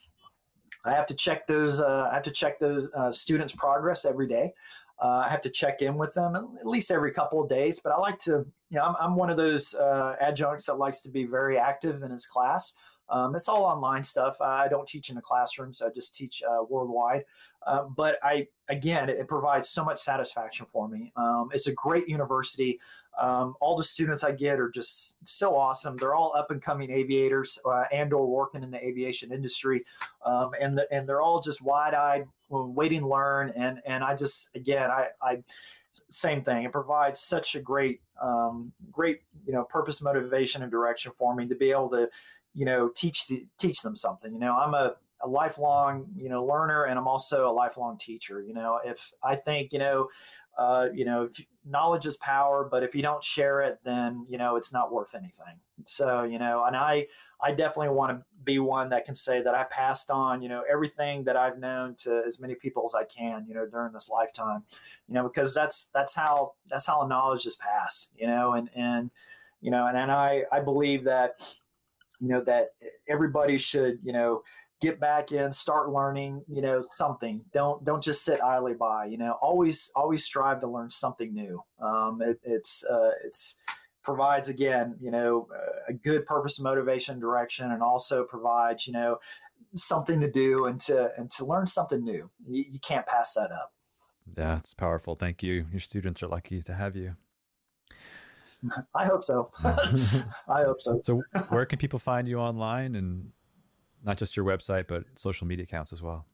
I 0.85 0.93
have 0.93 1.07
to 1.07 1.15
check 1.15 1.47
those. 1.47 1.81
Uh, 1.81 2.09
I 2.11 2.15
have 2.15 2.23
to 2.25 2.31
check 2.31 2.59
those 2.59 2.89
uh, 2.95 3.11
students' 3.11 3.53
progress 3.53 4.05
every 4.05 4.29
day. 4.29 4.55
Uh, 4.99 5.25
I 5.27 5.29
have 5.29 5.43
to 5.43 5.51
check 5.51 5.83
in 5.83 5.97
with 5.97 6.15
them 6.15 6.35
at 6.35 6.67
least 6.67 6.91
every 6.91 7.13
couple 7.13 7.43
of 7.43 7.51
days. 7.51 7.81
But 7.81 7.93
I 7.93 7.99
like 7.99 8.19
to, 8.21 8.47
you 8.71 8.79
know, 8.79 8.83
I'm, 8.83 8.95
I'm 8.99 9.17
one 9.17 9.29
of 9.29 9.37
those 9.37 9.75
uh, 9.75 10.17
adjuncts 10.21 10.67
that 10.67 10.79
likes 10.79 11.03
to 11.03 11.11
be 11.11 11.25
very 11.25 11.59
active 11.59 12.03
in 12.03 12.11
his 12.11 12.25
class. 12.25 12.73
Um, 13.09 13.35
it's 13.37 13.49
all 13.49 13.65
online 13.65 14.05
stuff. 14.05 14.41
I 14.41 14.69
don't 14.69 14.89
teach 14.89 15.11
in 15.11 15.17
the 15.17 15.23
classroom, 15.23 15.73
so 15.73 15.87
I 15.87 15.91
just 15.91 16.15
teach 16.15 16.43
uh, 16.43 16.65
worldwide. 16.69 17.25
Uh, 17.67 17.83
but 17.83 18.19
I, 18.23 18.47
again, 18.69 19.09
it, 19.09 19.27
provides 19.27 19.69
so 19.69 19.85
much 19.85 19.99
satisfaction 19.99 20.67
for 20.67 20.89
me. 20.89 21.13
Um, 21.17 21.51
it's 21.53 21.67
a 21.67 21.73
great 21.73 22.09
university. 22.09 22.79
Um, 23.21 23.55
all 23.61 23.77
the 23.77 23.83
students 23.83 24.23
I 24.23 24.33
get 24.33 24.61
are 24.61 24.71
just 24.71 25.17
so 25.25 25.57
awesome. 25.57 25.97
They're 25.97 26.15
all 26.15 26.33
up 26.37 26.51
and 26.51 26.63
coming 26.63 26.91
aviators 26.91 27.59
uh, 27.65 27.85
and 27.93 28.13
or 28.13 28.27
working 28.27 28.63
in 28.63 28.71
the 28.71 28.85
aviation 28.85 29.33
industry, 29.33 29.85
um, 30.25 30.51
and 30.61 30.79
the, 30.79 30.87
and 30.93 31.09
they're 31.09 31.23
all 31.23 31.41
just 31.41 31.63
wide 31.63 31.95
eyed, 31.95 32.27
waiting 32.51 33.01
to 33.01 33.09
learn. 33.09 33.53
And 33.57 33.81
and 33.87 34.05
I 34.05 34.15
just 34.15 34.51
again, 34.55 34.91
I, 34.91 35.09
I 35.23 35.43
same 36.11 36.43
thing. 36.43 36.65
It 36.65 36.73
provides 36.73 37.21
such 37.21 37.55
a 37.55 37.61
great 37.61 38.01
um, 38.21 38.73
great 38.93 39.23
you 39.47 39.53
know 39.55 39.65
purpose, 39.65 40.03
motivation, 40.03 40.63
and 40.63 40.71
direction 40.71 41.11
for 41.13 41.35
me 41.35 41.47
to 41.49 41.55
be 41.55 41.71
able 41.71 41.89
to 41.91 42.11
you 42.55 42.67
know 42.67 42.91
teach 42.95 43.27
the, 43.29 43.47
teach 43.59 43.81
them 43.81 43.97
something. 43.97 44.33
You 44.33 44.41
know, 44.41 44.57
I'm 44.57 44.75
a 44.75 44.97
a 45.23 45.29
lifelong 45.29 46.07
you 46.17 46.29
know 46.29 46.45
learner 46.45 46.85
and 46.85 46.99
i'm 46.99 47.09
also 47.09 47.51
a 47.51 47.53
lifelong 47.53 47.97
teacher 47.99 48.43
you 48.43 48.53
know 48.53 48.81
if 48.85 49.13
i 49.23 49.35
think 49.35 49.73
you 49.73 49.79
know 49.79 50.09
uh, 50.57 50.89
you 50.95 51.05
know, 51.05 51.29
knowledge 51.65 52.07
is 52.07 52.17
power, 52.17 52.67
but 52.71 52.83
if 52.83 52.95
you 52.95 53.03
don't 53.03 53.23
share 53.23 53.61
it, 53.61 53.79
then 53.85 54.25
you 54.29 54.39
know 54.39 54.57
it's 54.57 54.73
not 54.73 54.93
worth 54.93 55.15
anything. 55.15 55.61
So 55.85 56.23
you 56.23 56.39
know, 56.39 56.65
and 56.65 56.75
I 56.75 57.09
I 57.41 57.53
definitely 57.53 57.95
want 57.95 58.19
to 58.19 58.25
be 58.43 58.59
one 58.59 58.89
that 58.91 59.05
can 59.05 59.15
say 59.15 59.43
that 59.43 59.55
I 59.55 59.65
passed 59.65 60.11
on 60.11 60.41
you 60.41 60.49
know 60.49 60.63
everything 60.71 61.25
that 61.25 61.37
I've 61.37 61.59
known 61.59 61.95
to 61.99 62.23
as 62.27 62.41
many 62.41 62.55
people 62.55 62.85
as 62.87 62.95
I 62.95 63.05
can 63.05 63.45
you 63.47 63.55
know 63.55 63.67
during 63.67 63.93
this 63.93 64.09
lifetime, 64.09 64.63
you 65.09 65.15
know, 65.15 65.25
because 65.25 65.53
that's 65.53 65.91
that's 65.93 66.15
how 66.15 66.55
that's 66.71 66.87
how 66.87 67.07
knowledge 67.07 67.45
is 67.45 67.57
passed, 67.57 68.11
you 68.17 68.27
know, 68.27 68.53
and 68.53 68.71
and 68.75 69.11
you 69.61 69.71
know, 69.71 69.87
and 69.87 69.99
and 69.99 70.11
I 70.11 70.45
I 70.51 70.61
believe 70.61 71.05
that 71.05 71.59
you 72.19 72.29
know 72.29 72.41
that 72.41 72.71
everybody 73.09 73.59
should 73.59 73.99
you 74.03 74.15
know 74.15 74.43
get 74.81 75.01
back 75.01 75.33
in 75.33 75.51
start 75.53 75.91
learning 75.91 76.43
you 76.49 76.61
know 76.63 76.85
something. 76.87 77.43
Don't 77.53 77.85
don't 77.85 78.03
just 78.03 78.25
sit 78.25 78.43
idly 78.43 78.75
by 78.75 79.07
you 79.07 79.19
know 79.19 79.37
always 79.41 79.91
always 79.95 80.25
strive 80.25 80.61
to 80.61 80.67
learn 80.67 80.91
something 80.91 81.33
new. 81.33 81.63
Um, 81.81 82.21
it, 82.23 82.39
it's 82.43 82.85
uh, 82.85 83.11
it's 83.25 83.57
provides 84.03 84.49
again 84.49 84.97
you 85.01 85.11
know 85.11 85.49
a 85.89 85.93
good 85.93 86.27
purpose 86.27 86.61
motivation 86.61 87.19
direction 87.19 87.73
and 87.73 87.83
also 87.83 88.25
provides 88.25 88.87
you 88.87 88.93
know 88.93 89.19
something 89.75 90.21
to 90.21 90.31
do 90.31 90.67
and 90.67 90.81
to 90.81 91.11
and 91.17 91.31
to 91.33 91.45
learn 91.45 91.67
something 91.67 92.05
new. 92.05 92.31
You, 92.47 92.65
you 92.71 92.79
can't 92.81 93.07
pass 93.07 93.35
that 93.35 93.51
up. 93.53 93.73
Yeah 94.37 94.59
it's 94.59 94.75
powerful. 94.75 95.15
Thank 95.15 95.43
you. 95.43 95.67
Your 95.71 95.81
students 95.81 96.23
are 96.23 96.29
lucky 96.29 96.63
to 96.63 96.75
have 96.75 96.97
you. 96.97 97.17
I 98.95 99.07
hope 99.07 99.25
so. 99.25 99.51
I 99.65 100.63
hope 100.63 100.81
so. 100.81 101.01
so, 101.05 101.23
where 101.49 101.67
can 101.67 101.79
people 101.79 101.99
find 101.99 102.29
you 102.29 102.39
online 102.39 102.95
and 102.95 103.33
not 104.05 104.19
just 104.19 104.37
your 104.37 104.45
website, 104.45 104.87
but 104.89 105.05
social 105.17 105.47
media 105.47 105.65
accounts 105.65 105.93
as 105.93 106.03
well. 106.03 106.27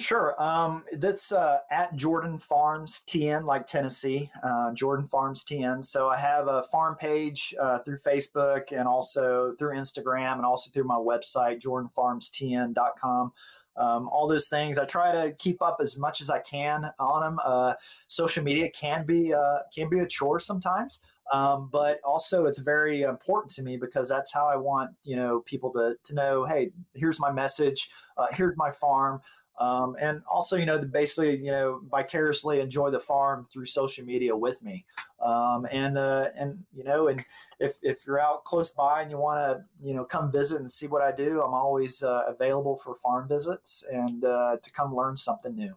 Sure. 0.00 0.34
Um, 0.42 0.84
that's 0.92 1.30
uh, 1.30 1.58
at 1.70 1.94
Jordan 1.94 2.38
Farms 2.38 3.02
TN, 3.06 3.44
like 3.44 3.66
Tennessee, 3.66 4.30
uh, 4.42 4.72
Jordan 4.72 5.06
Farms 5.06 5.44
TN. 5.44 5.84
So 5.84 6.08
I 6.08 6.16
have 6.16 6.48
a 6.48 6.62
farm 6.72 6.96
page 6.96 7.54
uh, 7.60 7.80
through 7.80 7.98
Facebook 7.98 8.72
and 8.72 8.88
also 8.88 9.52
through 9.58 9.76
Instagram 9.76 10.34
and 10.34 10.46
also 10.46 10.70
through 10.70 10.84
my 10.84 10.94
website, 10.94 11.60
jordanfarmstn.com. 11.60 13.32
Um, 13.76 14.08
all 14.08 14.26
those 14.26 14.48
things. 14.48 14.78
I 14.78 14.86
try 14.86 15.12
to 15.12 15.32
keep 15.32 15.60
up 15.60 15.78
as 15.80 15.98
much 15.98 16.22
as 16.22 16.30
I 16.30 16.40
can 16.40 16.90
on 16.98 17.22
them. 17.22 17.38
Uh, 17.44 17.74
social 18.08 18.42
media 18.42 18.70
can 18.70 19.04
be 19.04 19.34
uh, 19.34 19.60
can 19.74 19.88
be 19.88 20.00
a 20.00 20.06
chore 20.06 20.40
sometimes, 20.40 21.00
um, 21.30 21.68
but 21.72 22.00
also, 22.04 22.46
it's 22.46 22.58
very 22.58 23.02
important 23.02 23.52
to 23.52 23.62
me 23.62 23.76
because 23.76 24.08
that's 24.08 24.32
how 24.32 24.46
I 24.46 24.56
want 24.56 24.90
you 25.02 25.16
know 25.16 25.40
people 25.40 25.72
to 25.72 25.96
to 26.04 26.14
know. 26.14 26.44
Hey, 26.44 26.72
here's 26.94 27.20
my 27.20 27.32
message. 27.32 27.90
Uh, 28.16 28.26
here's 28.32 28.56
my 28.56 28.70
farm. 28.70 29.20
Um, 29.60 29.94
and 30.00 30.22
also, 30.30 30.56
you 30.56 30.64
know, 30.64 30.78
basically, 30.78 31.36
you 31.36 31.50
know, 31.50 31.82
vicariously 31.90 32.60
enjoy 32.60 32.90
the 32.90 32.98
farm 32.98 33.44
through 33.44 33.66
social 33.66 34.06
media 34.06 34.34
with 34.34 34.62
me. 34.62 34.86
Um, 35.22 35.66
and 35.70 35.98
uh, 35.98 36.28
and 36.34 36.64
you 36.74 36.82
know, 36.82 37.08
and 37.08 37.22
if 37.58 37.74
if 37.82 38.06
you're 38.06 38.18
out 38.18 38.44
close 38.44 38.72
by 38.72 39.02
and 39.02 39.10
you 39.10 39.18
want 39.18 39.38
to, 39.38 39.86
you 39.86 39.94
know, 39.94 40.04
come 40.04 40.32
visit 40.32 40.60
and 40.60 40.72
see 40.72 40.86
what 40.86 41.02
I 41.02 41.12
do, 41.12 41.42
I'm 41.42 41.52
always 41.52 42.02
uh, 42.02 42.22
available 42.26 42.78
for 42.78 42.96
farm 42.96 43.28
visits 43.28 43.84
and 43.92 44.24
uh, 44.24 44.56
to 44.62 44.72
come 44.72 44.96
learn 44.96 45.18
something 45.18 45.54
new. 45.54 45.76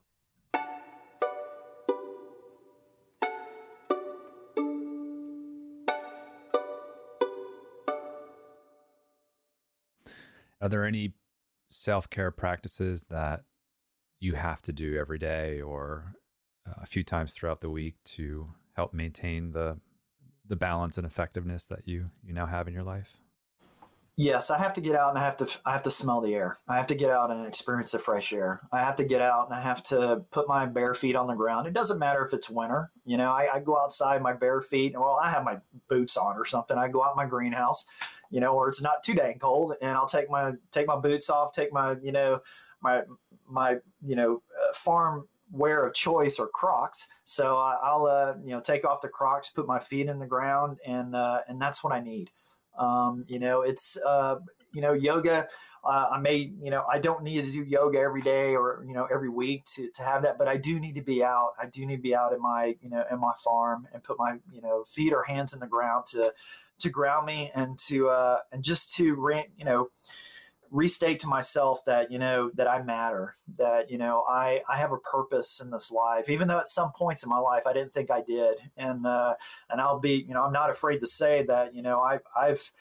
Are 10.63 10.69
there 10.69 10.85
any 10.85 11.13
self 11.69 12.09
care 12.09 12.31
practices 12.31 13.03
that 13.09 13.41
you 14.21 14.35
have 14.35 14.61
to 14.61 14.71
do 14.71 14.97
every 14.97 15.19
day 15.19 15.59
or 15.59 16.15
uh, 16.65 16.75
a 16.81 16.85
few 16.85 17.03
times 17.03 17.33
throughout 17.33 17.59
the 17.59 17.69
week 17.69 17.95
to 18.05 18.47
help 18.71 18.93
maintain 18.93 19.51
the 19.51 19.77
the 20.47 20.55
balance 20.55 20.97
and 20.97 21.05
effectiveness 21.05 21.65
that 21.65 21.85
you 21.85 22.11
you 22.23 22.33
now 22.33 22.45
have 22.45 22.69
in 22.69 22.73
your 22.73 22.83
life? 22.83 23.17
Yes, 24.15 24.51
I 24.51 24.57
have 24.59 24.73
to 24.75 24.81
get 24.81 24.95
out 24.95 25.09
and 25.09 25.17
I 25.17 25.25
have 25.25 25.35
to 25.37 25.49
I 25.65 25.73
have 25.73 25.83
to 25.83 25.91
smell 25.91 26.21
the 26.21 26.33
air. 26.33 26.55
I 26.65 26.77
have 26.77 26.87
to 26.87 26.95
get 26.95 27.09
out 27.09 27.29
and 27.29 27.45
experience 27.45 27.91
the 27.91 27.99
fresh 27.99 28.31
air. 28.31 28.61
I 28.71 28.85
have 28.85 28.95
to 28.97 29.03
get 29.03 29.21
out 29.21 29.49
and 29.49 29.59
I 29.59 29.61
have 29.61 29.83
to 29.85 30.23
put 30.31 30.47
my 30.47 30.65
bare 30.65 30.93
feet 30.93 31.17
on 31.17 31.27
the 31.27 31.33
ground. 31.33 31.67
It 31.67 31.73
doesn't 31.73 31.99
matter 31.99 32.25
if 32.25 32.33
it's 32.33 32.49
winter. 32.49 32.89
You 33.05 33.17
know, 33.17 33.31
I, 33.31 33.55
I 33.55 33.59
go 33.59 33.77
outside 33.77 34.21
my 34.21 34.31
bare 34.31 34.61
feet. 34.61 34.93
Well, 34.93 35.19
I 35.21 35.29
have 35.29 35.43
my 35.43 35.57
boots 35.89 36.15
on 36.15 36.37
or 36.37 36.45
something. 36.45 36.77
I 36.77 36.87
go 36.87 37.03
out 37.03 37.17
my 37.17 37.25
greenhouse 37.25 37.85
you 38.33 38.39
know, 38.39 38.53
or 38.53 38.67
it's 38.67 38.81
not 38.81 39.03
too 39.03 39.13
dang 39.13 39.37
cold, 39.37 39.75
and 39.79 39.91
I'll 39.91 40.07
take 40.07 40.27
my 40.27 40.53
take 40.71 40.87
my 40.87 40.95
boots 40.95 41.29
off, 41.29 41.53
take 41.53 41.71
my 41.71 41.95
you 42.01 42.11
know 42.11 42.41
my 42.81 43.03
my 43.47 43.77
you 44.03 44.15
know 44.15 44.41
uh, 44.59 44.73
farm 44.73 45.27
wear 45.51 45.85
of 45.85 45.93
choice 45.93 46.39
or 46.39 46.47
Crocs. 46.47 47.07
So 47.25 47.57
I, 47.57 47.95
will 47.95 48.07
uh, 48.07 48.33
you 48.43 48.49
know 48.49 48.59
take 48.59 48.85
off 48.85 49.01
the 49.01 49.07
Crocs, 49.07 49.51
put 49.51 49.67
my 49.67 49.77
feet 49.77 50.07
in 50.07 50.17
the 50.17 50.25
ground, 50.25 50.79
and 50.83 51.15
uh, 51.15 51.41
and 51.47 51.61
that's 51.61 51.83
what 51.83 51.93
I 51.93 51.99
need. 51.99 52.31
Um, 52.75 53.23
you 53.27 53.37
know, 53.37 53.61
it's 53.61 53.97
uh, 53.97 54.37
you 54.73 54.81
know 54.81 54.93
yoga. 54.93 55.47
Uh, 55.83 56.07
I 56.13 56.19
may 56.19 56.37
you 56.37 56.71
know 56.71 56.85
I 56.91 56.97
don't 56.97 57.21
need 57.21 57.45
to 57.45 57.51
do 57.51 57.63
yoga 57.63 57.99
every 57.99 58.21
day 58.21 58.55
or 58.55 58.83
you 58.87 58.95
know 58.95 59.07
every 59.13 59.29
week 59.29 59.65
to, 59.75 59.91
to 59.91 60.01
have 60.01 60.23
that, 60.23 60.39
but 60.39 60.47
I 60.47 60.57
do 60.57 60.79
need 60.79 60.95
to 60.95 61.03
be 61.03 61.23
out. 61.23 61.51
I 61.61 61.67
do 61.67 61.85
need 61.85 61.97
to 61.97 62.01
be 62.01 62.15
out 62.15 62.33
in 62.33 62.41
my 62.41 62.77
you 62.81 62.89
know 62.89 63.03
in 63.11 63.19
my 63.19 63.33
farm 63.43 63.87
and 63.93 64.01
put 64.01 64.17
my 64.17 64.37
you 64.51 64.61
know 64.61 64.85
feet 64.85 65.13
or 65.13 65.21
hands 65.21 65.53
in 65.53 65.59
the 65.59 65.67
ground 65.67 66.07
to 66.07 66.33
to 66.79 66.89
ground 66.89 67.25
me 67.25 67.51
and 67.55 67.77
to 67.87 68.09
uh, 68.09 68.39
and 68.51 68.63
just 68.63 68.95
to 68.95 69.15
re- 69.15 69.49
you 69.57 69.65
know 69.65 69.89
restate 70.73 71.19
to 71.19 71.27
myself 71.27 71.85
that 71.85 72.11
you 72.11 72.17
know 72.17 72.49
that 72.55 72.67
I 72.67 72.81
matter, 72.81 73.35
that 73.57 73.91
you 73.91 73.97
know 73.97 74.23
I 74.27 74.61
I 74.67 74.77
have 74.77 74.91
a 74.91 74.97
purpose 74.97 75.61
in 75.61 75.69
this 75.69 75.91
life, 75.91 76.29
even 76.29 76.47
though 76.47 76.59
at 76.59 76.67
some 76.67 76.91
points 76.91 77.23
in 77.23 77.29
my 77.29 77.39
life 77.39 77.63
I 77.65 77.73
didn't 77.73 77.93
think 77.93 78.11
I 78.11 78.21
did, 78.21 78.57
and 78.75 79.05
uh, 79.05 79.35
and 79.69 79.79
I'll 79.79 79.99
be 79.99 80.25
you 80.27 80.33
know 80.33 80.43
I'm 80.43 80.53
not 80.53 80.69
afraid 80.69 80.99
to 80.99 81.07
say 81.07 81.43
that 81.43 81.75
you 81.75 81.81
know 81.81 82.01
I've 82.01 82.23
I've 82.35 82.71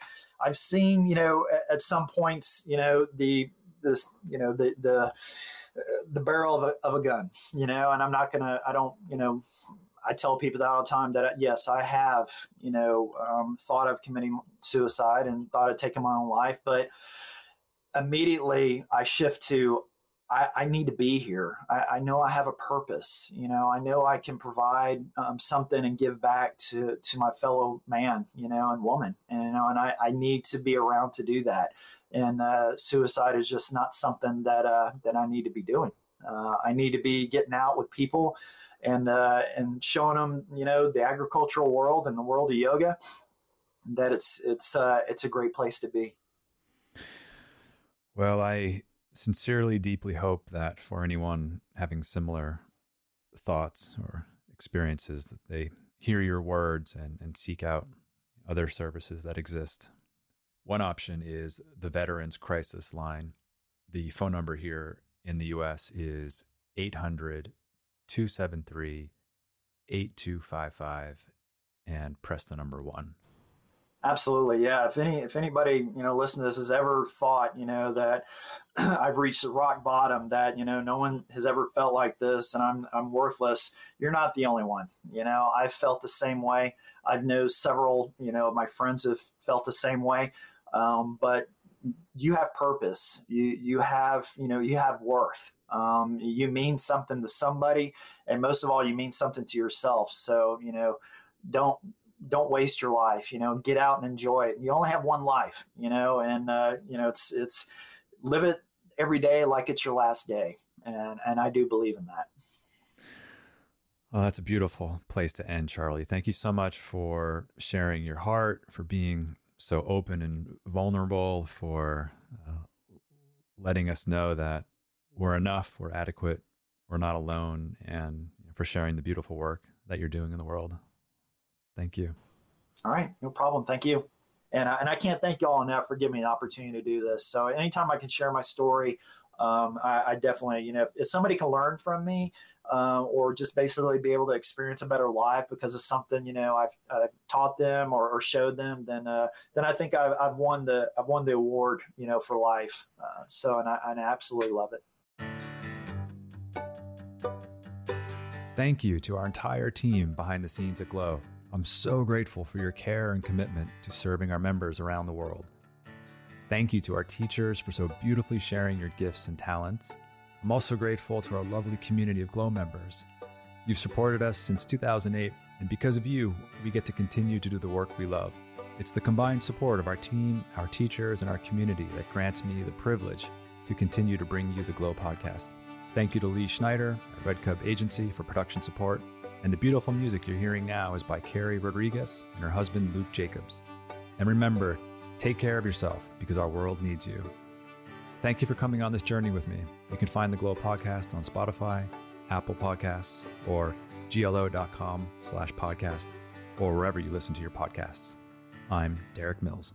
I've 0.41 0.57
seen 0.57 1.07
you 1.07 1.15
know 1.15 1.47
at, 1.53 1.63
at 1.75 1.83
some 1.83 2.07
points 2.07 2.63
you 2.67 2.77
know 2.77 3.07
the 3.15 3.51
this 3.83 4.09
you 4.29 4.39
know 4.39 4.53
the 4.53 4.75
the 4.81 5.13
the 6.11 6.21
barrel 6.21 6.55
of 6.55 6.63
a, 6.63 6.75
of 6.87 6.95
a 6.95 7.03
gun 7.03 7.31
you 7.55 7.67
know 7.67 7.93
and 7.93 8.03
i'm 8.03 8.11
not 8.11 8.31
gonna 8.31 8.61
i 8.67 8.73
don't 8.73 8.95
you 9.09 9.17
know 9.17 9.41
I 10.07 10.13
tell 10.15 10.37
people 10.37 10.59
that 10.61 10.69
all 10.69 10.83
the 10.83 10.89
time 10.89 11.13
that 11.13 11.41
yes, 11.41 11.69
I 11.69 11.83
have, 11.83 12.31
you 12.61 12.71
know, 12.71 13.15
um, 13.29 13.57
thought 13.59 13.89
of 13.89 14.03
committing 14.03 14.41
suicide 14.63 15.27
and 15.27 15.51
thought 15.51 15.71
of 15.71 15.77
taking 15.77 16.03
my 16.03 16.15
own 16.15 16.29
life, 16.29 16.61
but 16.65 16.89
immediately 17.95 18.85
I 18.91 19.05
shift 19.05 19.43
to 19.49 19.85
I, 20.33 20.49
I 20.57 20.65
need 20.65 20.87
to 20.87 20.93
be 20.93 21.19
here. 21.19 21.59
I, 21.69 21.85
I, 21.93 21.99
know 21.99 22.23
I 22.23 22.31
have 22.31 22.47
a 22.47 22.53
purpose. 22.53 23.31
You 23.35 23.49
know, 23.49 23.71
I 23.71 23.79
know 23.79 24.07
I 24.07 24.17
can 24.17 24.39
provide 24.39 25.05
um, 25.19 25.39
something 25.39 25.85
and 25.85 25.99
give 25.99 26.23
back 26.23 26.57
to 26.71 26.97
to 26.97 27.19
my 27.19 27.31
fellow 27.39 27.83
man, 27.87 28.25
you 28.35 28.49
know, 28.49 28.71
and 28.71 28.83
woman. 28.83 29.15
And 29.29 29.45
you 29.45 29.53
know, 29.53 29.69
and 29.69 29.79
I, 29.79 29.93
I 30.01 30.11
need 30.11 30.45
to 30.47 30.59
be 30.59 30.75
around 30.77 31.13
to 31.15 31.23
do 31.23 31.45
that. 31.45 31.73
And 32.13 32.41
uh, 32.41 32.77
suicide 32.77 33.37
is 33.37 33.47
just 33.47 33.75
not 33.75 33.95
something 33.95 34.43
that 34.45 34.65
uh, 34.65 34.93
that 35.05 35.17
I 35.17 35.27
need 35.27 35.43
to 35.43 35.51
be 35.51 35.63
doing. 35.63 35.93
Uh, 36.27 36.55
I 36.65 36.73
need 36.73 36.93
to 36.93 37.03
be 37.03 37.27
getting 37.27 37.53
out 37.53 37.77
with 37.77 37.91
people 37.91 38.37
and 38.83 39.09
uh, 39.09 39.43
and 39.57 39.83
showing 39.83 40.17
them, 40.17 40.45
you 40.55 40.65
know, 40.65 40.91
the 40.91 41.03
agricultural 41.03 41.71
world 41.71 42.07
and 42.07 42.17
the 42.17 42.23
world 42.23 42.51
of 42.51 42.57
yoga 42.57 42.99
that 43.87 44.13
it's 44.13 44.41
it's 44.45 44.75
uh, 44.75 45.01
it's 45.09 45.25
a 45.25 45.29
great 45.29 45.55
place 45.55 45.79
to 45.81 45.89
be. 45.89 46.15
Well, 48.15 48.41
I 48.41 48.83
sincerely, 49.13 49.79
deeply 49.79 50.15
hope 50.15 50.51
that 50.51 50.81
for 50.81 51.05
anyone 51.05 51.61
having 51.75 52.03
similar 52.03 52.61
thoughts 53.37 53.97
or 54.03 54.27
experiences, 54.53 55.25
that 55.25 55.41
they 55.49 55.71
hear 55.99 56.21
your 56.21 56.43
words 56.43 56.95
and, 56.99 57.19
and 57.21 57.37
seek 57.37 57.63
out 57.63 57.87
other 58.49 58.69
services 58.69 59.23
that 59.23 59.39
exist. 59.39 59.89
One 60.65 60.81
option 60.81 61.23
is 61.25 61.61
the 61.79 61.91
Veterans 61.91 62.37
Crisis 62.37 62.95
Line. 62.95 63.33
The 63.91 64.11
phone 64.11 64.33
number 64.33 64.57
here 64.57 65.03
in 65.25 65.39
the 65.39 65.47
US 65.47 65.91
is 65.95 66.45
800 66.77 67.53
273 68.09 69.11
8255 69.89 71.25
and 71.87 72.21
press 72.23 72.45
the 72.45 72.57
number 72.57 72.83
one. 72.83 73.15
Absolutely, 74.05 74.65
yeah. 74.65 74.87
If 74.89 74.99
any 74.99 75.19
if 75.19 75.37
anybody 75.37 75.89
you 75.97 76.03
know 76.03 76.17
listen 76.17 76.43
to 76.43 76.49
this 76.49 76.57
has 76.57 76.73
ever 76.73 77.07
thought 77.07 77.57
you 77.57 77.67
know 77.67 77.93
that 77.93 78.25
I've 78.77 79.17
reached 79.17 79.43
the 79.43 79.51
rock 79.51 79.85
bottom, 79.85 80.29
that 80.31 80.59
you 80.59 80.65
know 80.65 80.81
no 80.81 80.99
one 80.99 81.25
has 81.31 81.47
ever 81.47 81.69
felt 81.73 81.95
like 81.95 82.19
this, 82.19 82.55
and 82.55 82.65
I'm 82.65 82.87
I'm 82.93 83.13
worthless. 83.13 83.71
You're 84.01 84.11
not 84.11 84.35
the 84.35 84.47
only 84.47 84.65
one. 84.65 84.89
You 85.13 85.23
know 85.23 85.51
I've 85.57 85.73
felt 85.73 86.03
the 86.03 86.09
same 86.09 86.43
way. 86.43 86.75
I've 87.07 87.25
know 87.25 87.47
several 87.47 88.13
you 88.19 88.33
know 88.33 88.51
my 88.51 88.67
friends 88.67 89.05
have 89.05 89.21
felt 89.39 89.65
the 89.65 89.73
same 89.73 90.03
way. 90.03 90.33
Um, 90.75 91.19
but 91.21 91.49
you 92.17 92.35
have 92.35 92.55
purpose. 92.55 93.23
You 93.29 93.45
you 93.45 93.79
have 93.81 94.31
you 94.37 94.49
know 94.49 94.59
you 94.59 94.79
have 94.79 95.01
worth. 95.01 95.53
Um, 95.73 96.19
you 96.21 96.49
mean 96.49 96.79
something 96.79 97.23
to 97.23 97.29
somebody, 97.29 97.95
and 98.27 98.41
most 98.41 98.63
of 98.63 98.71
all, 98.71 98.85
you 98.85 98.95
mean 98.95 99.13
something 99.13 99.45
to 99.45 99.59
yourself. 99.59 100.13
So 100.13 100.59
you 100.63 100.73
know, 100.73 100.97
don't 101.51 101.79
don't 102.29 102.51
waste 102.51 102.83
your 102.83 102.93
life. 102.93 103.33
You 103.33 103.39
know, 103.39 103.57
get 103.57 103.77
out 103.77 103.99
and 104.03 104.07
enjoy 104.07 104.47
it. 104.47 104.57
You 104.61 104.73
only 104.73 104.91
have 104.91 105.05
one 105.05 105.25
life. 105.25 105.67
You 105.79 105.91
know, 105.91 106.21
and 106.21 106.51
uh, 106.51 106.75
you 106.89 106.99
know 106.99 107.09
it's 107.09 107.33
it's 107.33 107.67
live 108.23 108.45
it 108.45 108.63
every 108.99 109.19
day 109.19 109.45
like 109.45 109.69
it's 109.69 109.85
your 109.85 109.95
last 109.95 110.29
day, 110.29 110.57
and 110.85 111.19
and 111.27 111.41
I 111.41 111.51
do 111.51 111.67
believe 111.67 111.97
in 111.97 112.07
that. 112.07 112.27
Well, 114.13 114.23
that's 114.23 114.39
a 114.39 114.43
beautiful 114.43 115.01
place 115.09 115.33
to 115.35 115.51
end, 115.51 115.71
Charley. 115.71 116.05
Thank 116.05 116.27
you 116.27 116.35
so 116.35 116.53
much 116.53 116.79
for 116.79 117.47
sharing 117.57 118.05
your 118.05 118.19
heart, 118.19 118.63
for 118.71 118.83
being 118.83 119.37
so 119.57 119.83
open 119.89 120.21
and 120.21 120.59
vulnerable, 120.67 121.47
for 121.47 122.13
uh, 122.47 122.97
letting 123.59 123.89
us 123.89 124.07
know 124.07 124.35
that 124.35 124.65
we're 125.17 125.37
enough, 125.37 125.75
we're 125.79 125.93
adequate, 125.93 126.41
we're 126.89 126.99
not 126.99 127.15
alone, 127.15 127.77
and 127.85 128.29
for 128.55 128.65
sharing 128.65 128.97
the 128.97 129.03
beautiful 129.03 129.37
work 129.37 129.63
that 129.89 129.99
you're 129.99 130.09
doing 130.09 130.33
in 130.33 130.39
the 130.39 130.45
world. 130.45 130.75
Thank 131.77 131.97
you. 131.97 132.15
All 132.85 132.93
right, 132.93 133.13
no 133.23 133.31
problem. 133.31 133.65
Thank 133.65 133.85
you. 133.85 134.09
And 134.53 134.69
I, 134.69 134.77
and 134.77 134.89
I 134.89 134.95
can't 134.95 135.21
thank 135.21 135.41
y'all 135.41 135.63
enough 135.63 135.89
for 135.89 135.97
giving 135.97 136.15
me 136.15 136.21
the 136.21 136.29
opportunity 136.29 136.79
to 136.79 136.85
do 136.85 137.01
this. 137.03 137.27
So 137.27 137.47
anytime 137.47 137.91
I 137.91 137.97
can 137.97 138.09
share 138.09 138.31
my 138.31 138.43
story, 138.43 138.99
um, 139.39 139.79
I, 139.83 140.03
I, 140.09 140.15
definitely, 140.17 140.63
you 140.63 140.73
know, 140.73 140.83
if, 140.83 140.91
if, 140.95 141.09
somebody 141.09 141.37
can 141.37 141.49
learn 141.49 141.79
from 141.79 142.05
me 142.05 142.33
uh, 142.71 143.03
or 143.03 143.33
just 143.33 143.57
basically 143.57 143.99
be 143.99 144.13
able 144.13 144.27
to 144.27 144.33
experience 144.33 144.83
a 144.83 144.87
better 144.87 145.09
life 145.09 145.47
because 145.49 145.75
of 145.75 145.81
something, 145.81 146.27
you 146.27 146.35
know, 146.35 146.55
I've, 146.55 146.77
I've 146.91 147.09
taught 147.29 147.57
them 147.57 147.95
or, 147.95 148.11
or, 148.11 148.21
showed 148.21 148.59
them, 148.59 148.85
then 148.87 149.07
uh, 149.07 149.29
then 149.55 149.65
I 149.65 149.73
think 149.73 149.95
I've, 149.95 150.13
I've, 150.21 150.37
won 150.37 150.67
the 150.67 150.91
I've 150.99 151.07
won 151.07 151.25
the 151.25 151.33
award, 151.33 151.81
you 151.97 152.07
know, 152.07 152.21
for 152.21 152.37
life. 152.37 152.87
Uh, 153.03 153.25
so 153.27 153.59
and 153.59 153.69
I, 153.69 153.79
and 153.87 153.99
I 153.99 154.05
absolutely 154.05 154.53
love 154.53 154.75
it. 154.75 154.85
Thank 158.55 158.85
you 158.85 159.01
to 159.01 159.17
our 159.17 159.25
entire 159.25 159.71
team 159.71 160.13
behind 160.13 160.45
the 160.45 160.49
scenes 160.49 160.83
at 160.83 160.91
Glo. 160.91 161.23
I'm 161.55 161.65
so 161.65 162.05
grateful 162.05 162.45
for 162.45 162.59
your 162.59 162.71
care 162.71 163.13
and 163.13 163.25
commitment 163.25 163.71
to 163.81 163.91
serving 163.91 164.31
our 164.31 164.39
members 164.39 164.79
around 164.79 165.07
the 165.07 165.13
world. 165.13 165.47
Thank 166.51 166.75
you 166.75 166.83
to 166.83 166.95
our 166.95 167.03
teachers 167.03 167.59
for 167.59 167.73
so 167.73 167.91
beautifully 168.03 168.39
sharing 168.39 168.79
your 168.79 168.93
gifts 168.99 169.29
and 169.29 169.39
talents. 169.39 169.97
I'm 170.43 170.53
also 170.53 170.77
grateful 170.77 171.23
to 171.23 171.37
our 171.39 171.45
lovely 171.45 171.79
community 171.79 172.21
of 172.21 172.31
Glo 172.31 172.51
members. 172.51 173.07
You've 173.65 173.79
supported 173.79 174.21
us 174.21 174.37
since 174.37 174.67
2008, 174.67 175.33
and 175.61 175.69
because 175.71 175.97
of 175.97 176.07
you, 176.07 176.35
we 176.63 176.71
get 176.71 176.85
to 176.85 176.93
continue 176.93 177.41
to 177.41 177.49
do 177.49 177.59
the 177.59 177.69
work 177.69 177.97
we 177.99 178.05
love. 178.05 178.35
It's 178.79 178.91
the 178.91 179.01
combined 179.01 179.43
support 179.43 179.81
of 179.81 179.87
our 179.87 179.97
team, 179.97 180.45
our 180.59 180.67
teachers, 180.67 181.23
and 181.23 181.31
our 181.31 181.39
community 181.39 181.87
that 181.97 182.11
grants 182.13 182.45
me 182.45 182.63
the 182.63 182.73
privilege 182.73 183.31
to 183.65 183.75
continue 183.75 184.19
to 184.19 184.27
bring 184.27 184.53
you 184.53 184.63
the 184.63 184.73
Glo 184.73 184.93
podcast. 184.93 185.55
Thank 185.95 186.15
you 186.15 186.21
to 186.21 186.27
Lee 186.27 186.47
Schneider, 186.47 186.99
our 187.19 187.23
Red 187.25 187.43
Cup 187.43 187.59
agency, 187.67 188.11
for 188.11 188.23
production 188.23 188.63
support. 188.63 189.03
And 189.45 189.53
the 189.53 189.57
beautiful 189.57 189.93
music 189.93 190.27
you're 190.27 190.39
hearing 190.39 190.65
now 190.65 190.95
is 190.95 191.03
by 191.03 191.21
Carrie 191.21 191.59
Rodriguez 191.59 192.25
and 192.35 192.43
her 192.45 192.51
husband 192.51 192.95
Luke 192.95 193.11
Jacobs. 193.13 193.63
And 194.19 194.29
remember, 194.29 194.79
take 195.19 195.39
care 195.39 195.59
of 195.59 195.67
yourself 195.67 196.01
because 196.19 196.39
our 196.39 196.49
world 196.49 196.81
needs 196.81 197.07
you. 197.07 197.23
Thank 198.23 198.41
you 198.41 198.47
for 198.47 198.55
coming 198.55 198.83
on 198.83 198.93
this 198.93 199.03
journey 199.03 199.31
with 199.31 199.49
me. 199.49 199.59
You 199.91 199.97
can 199.97 200.09
find 200.09 200.33
the 200.33 200.37
Glo 200.37 200.55
podcast 200.55 201.15
on 201.15 201.25
Spotify, 201.25 201.85
Apple 202.31 202.55
Podcasts, 202.55 203.25
or 203.47 203.75
glo.com 204.11 205.09
slash 205.23 205.53
podcast, 205.55 206.07
or 206.59 206.75
wherever 206.75 207.01
you 207.01 207.11
listen 207.11 207.35
to 207.35 207.41
your 207.41 207.51
podcasts. 207.51 208.17
I'm 208.71 208.97
Derik 209.15 209.43
Mills. 209.43 209.75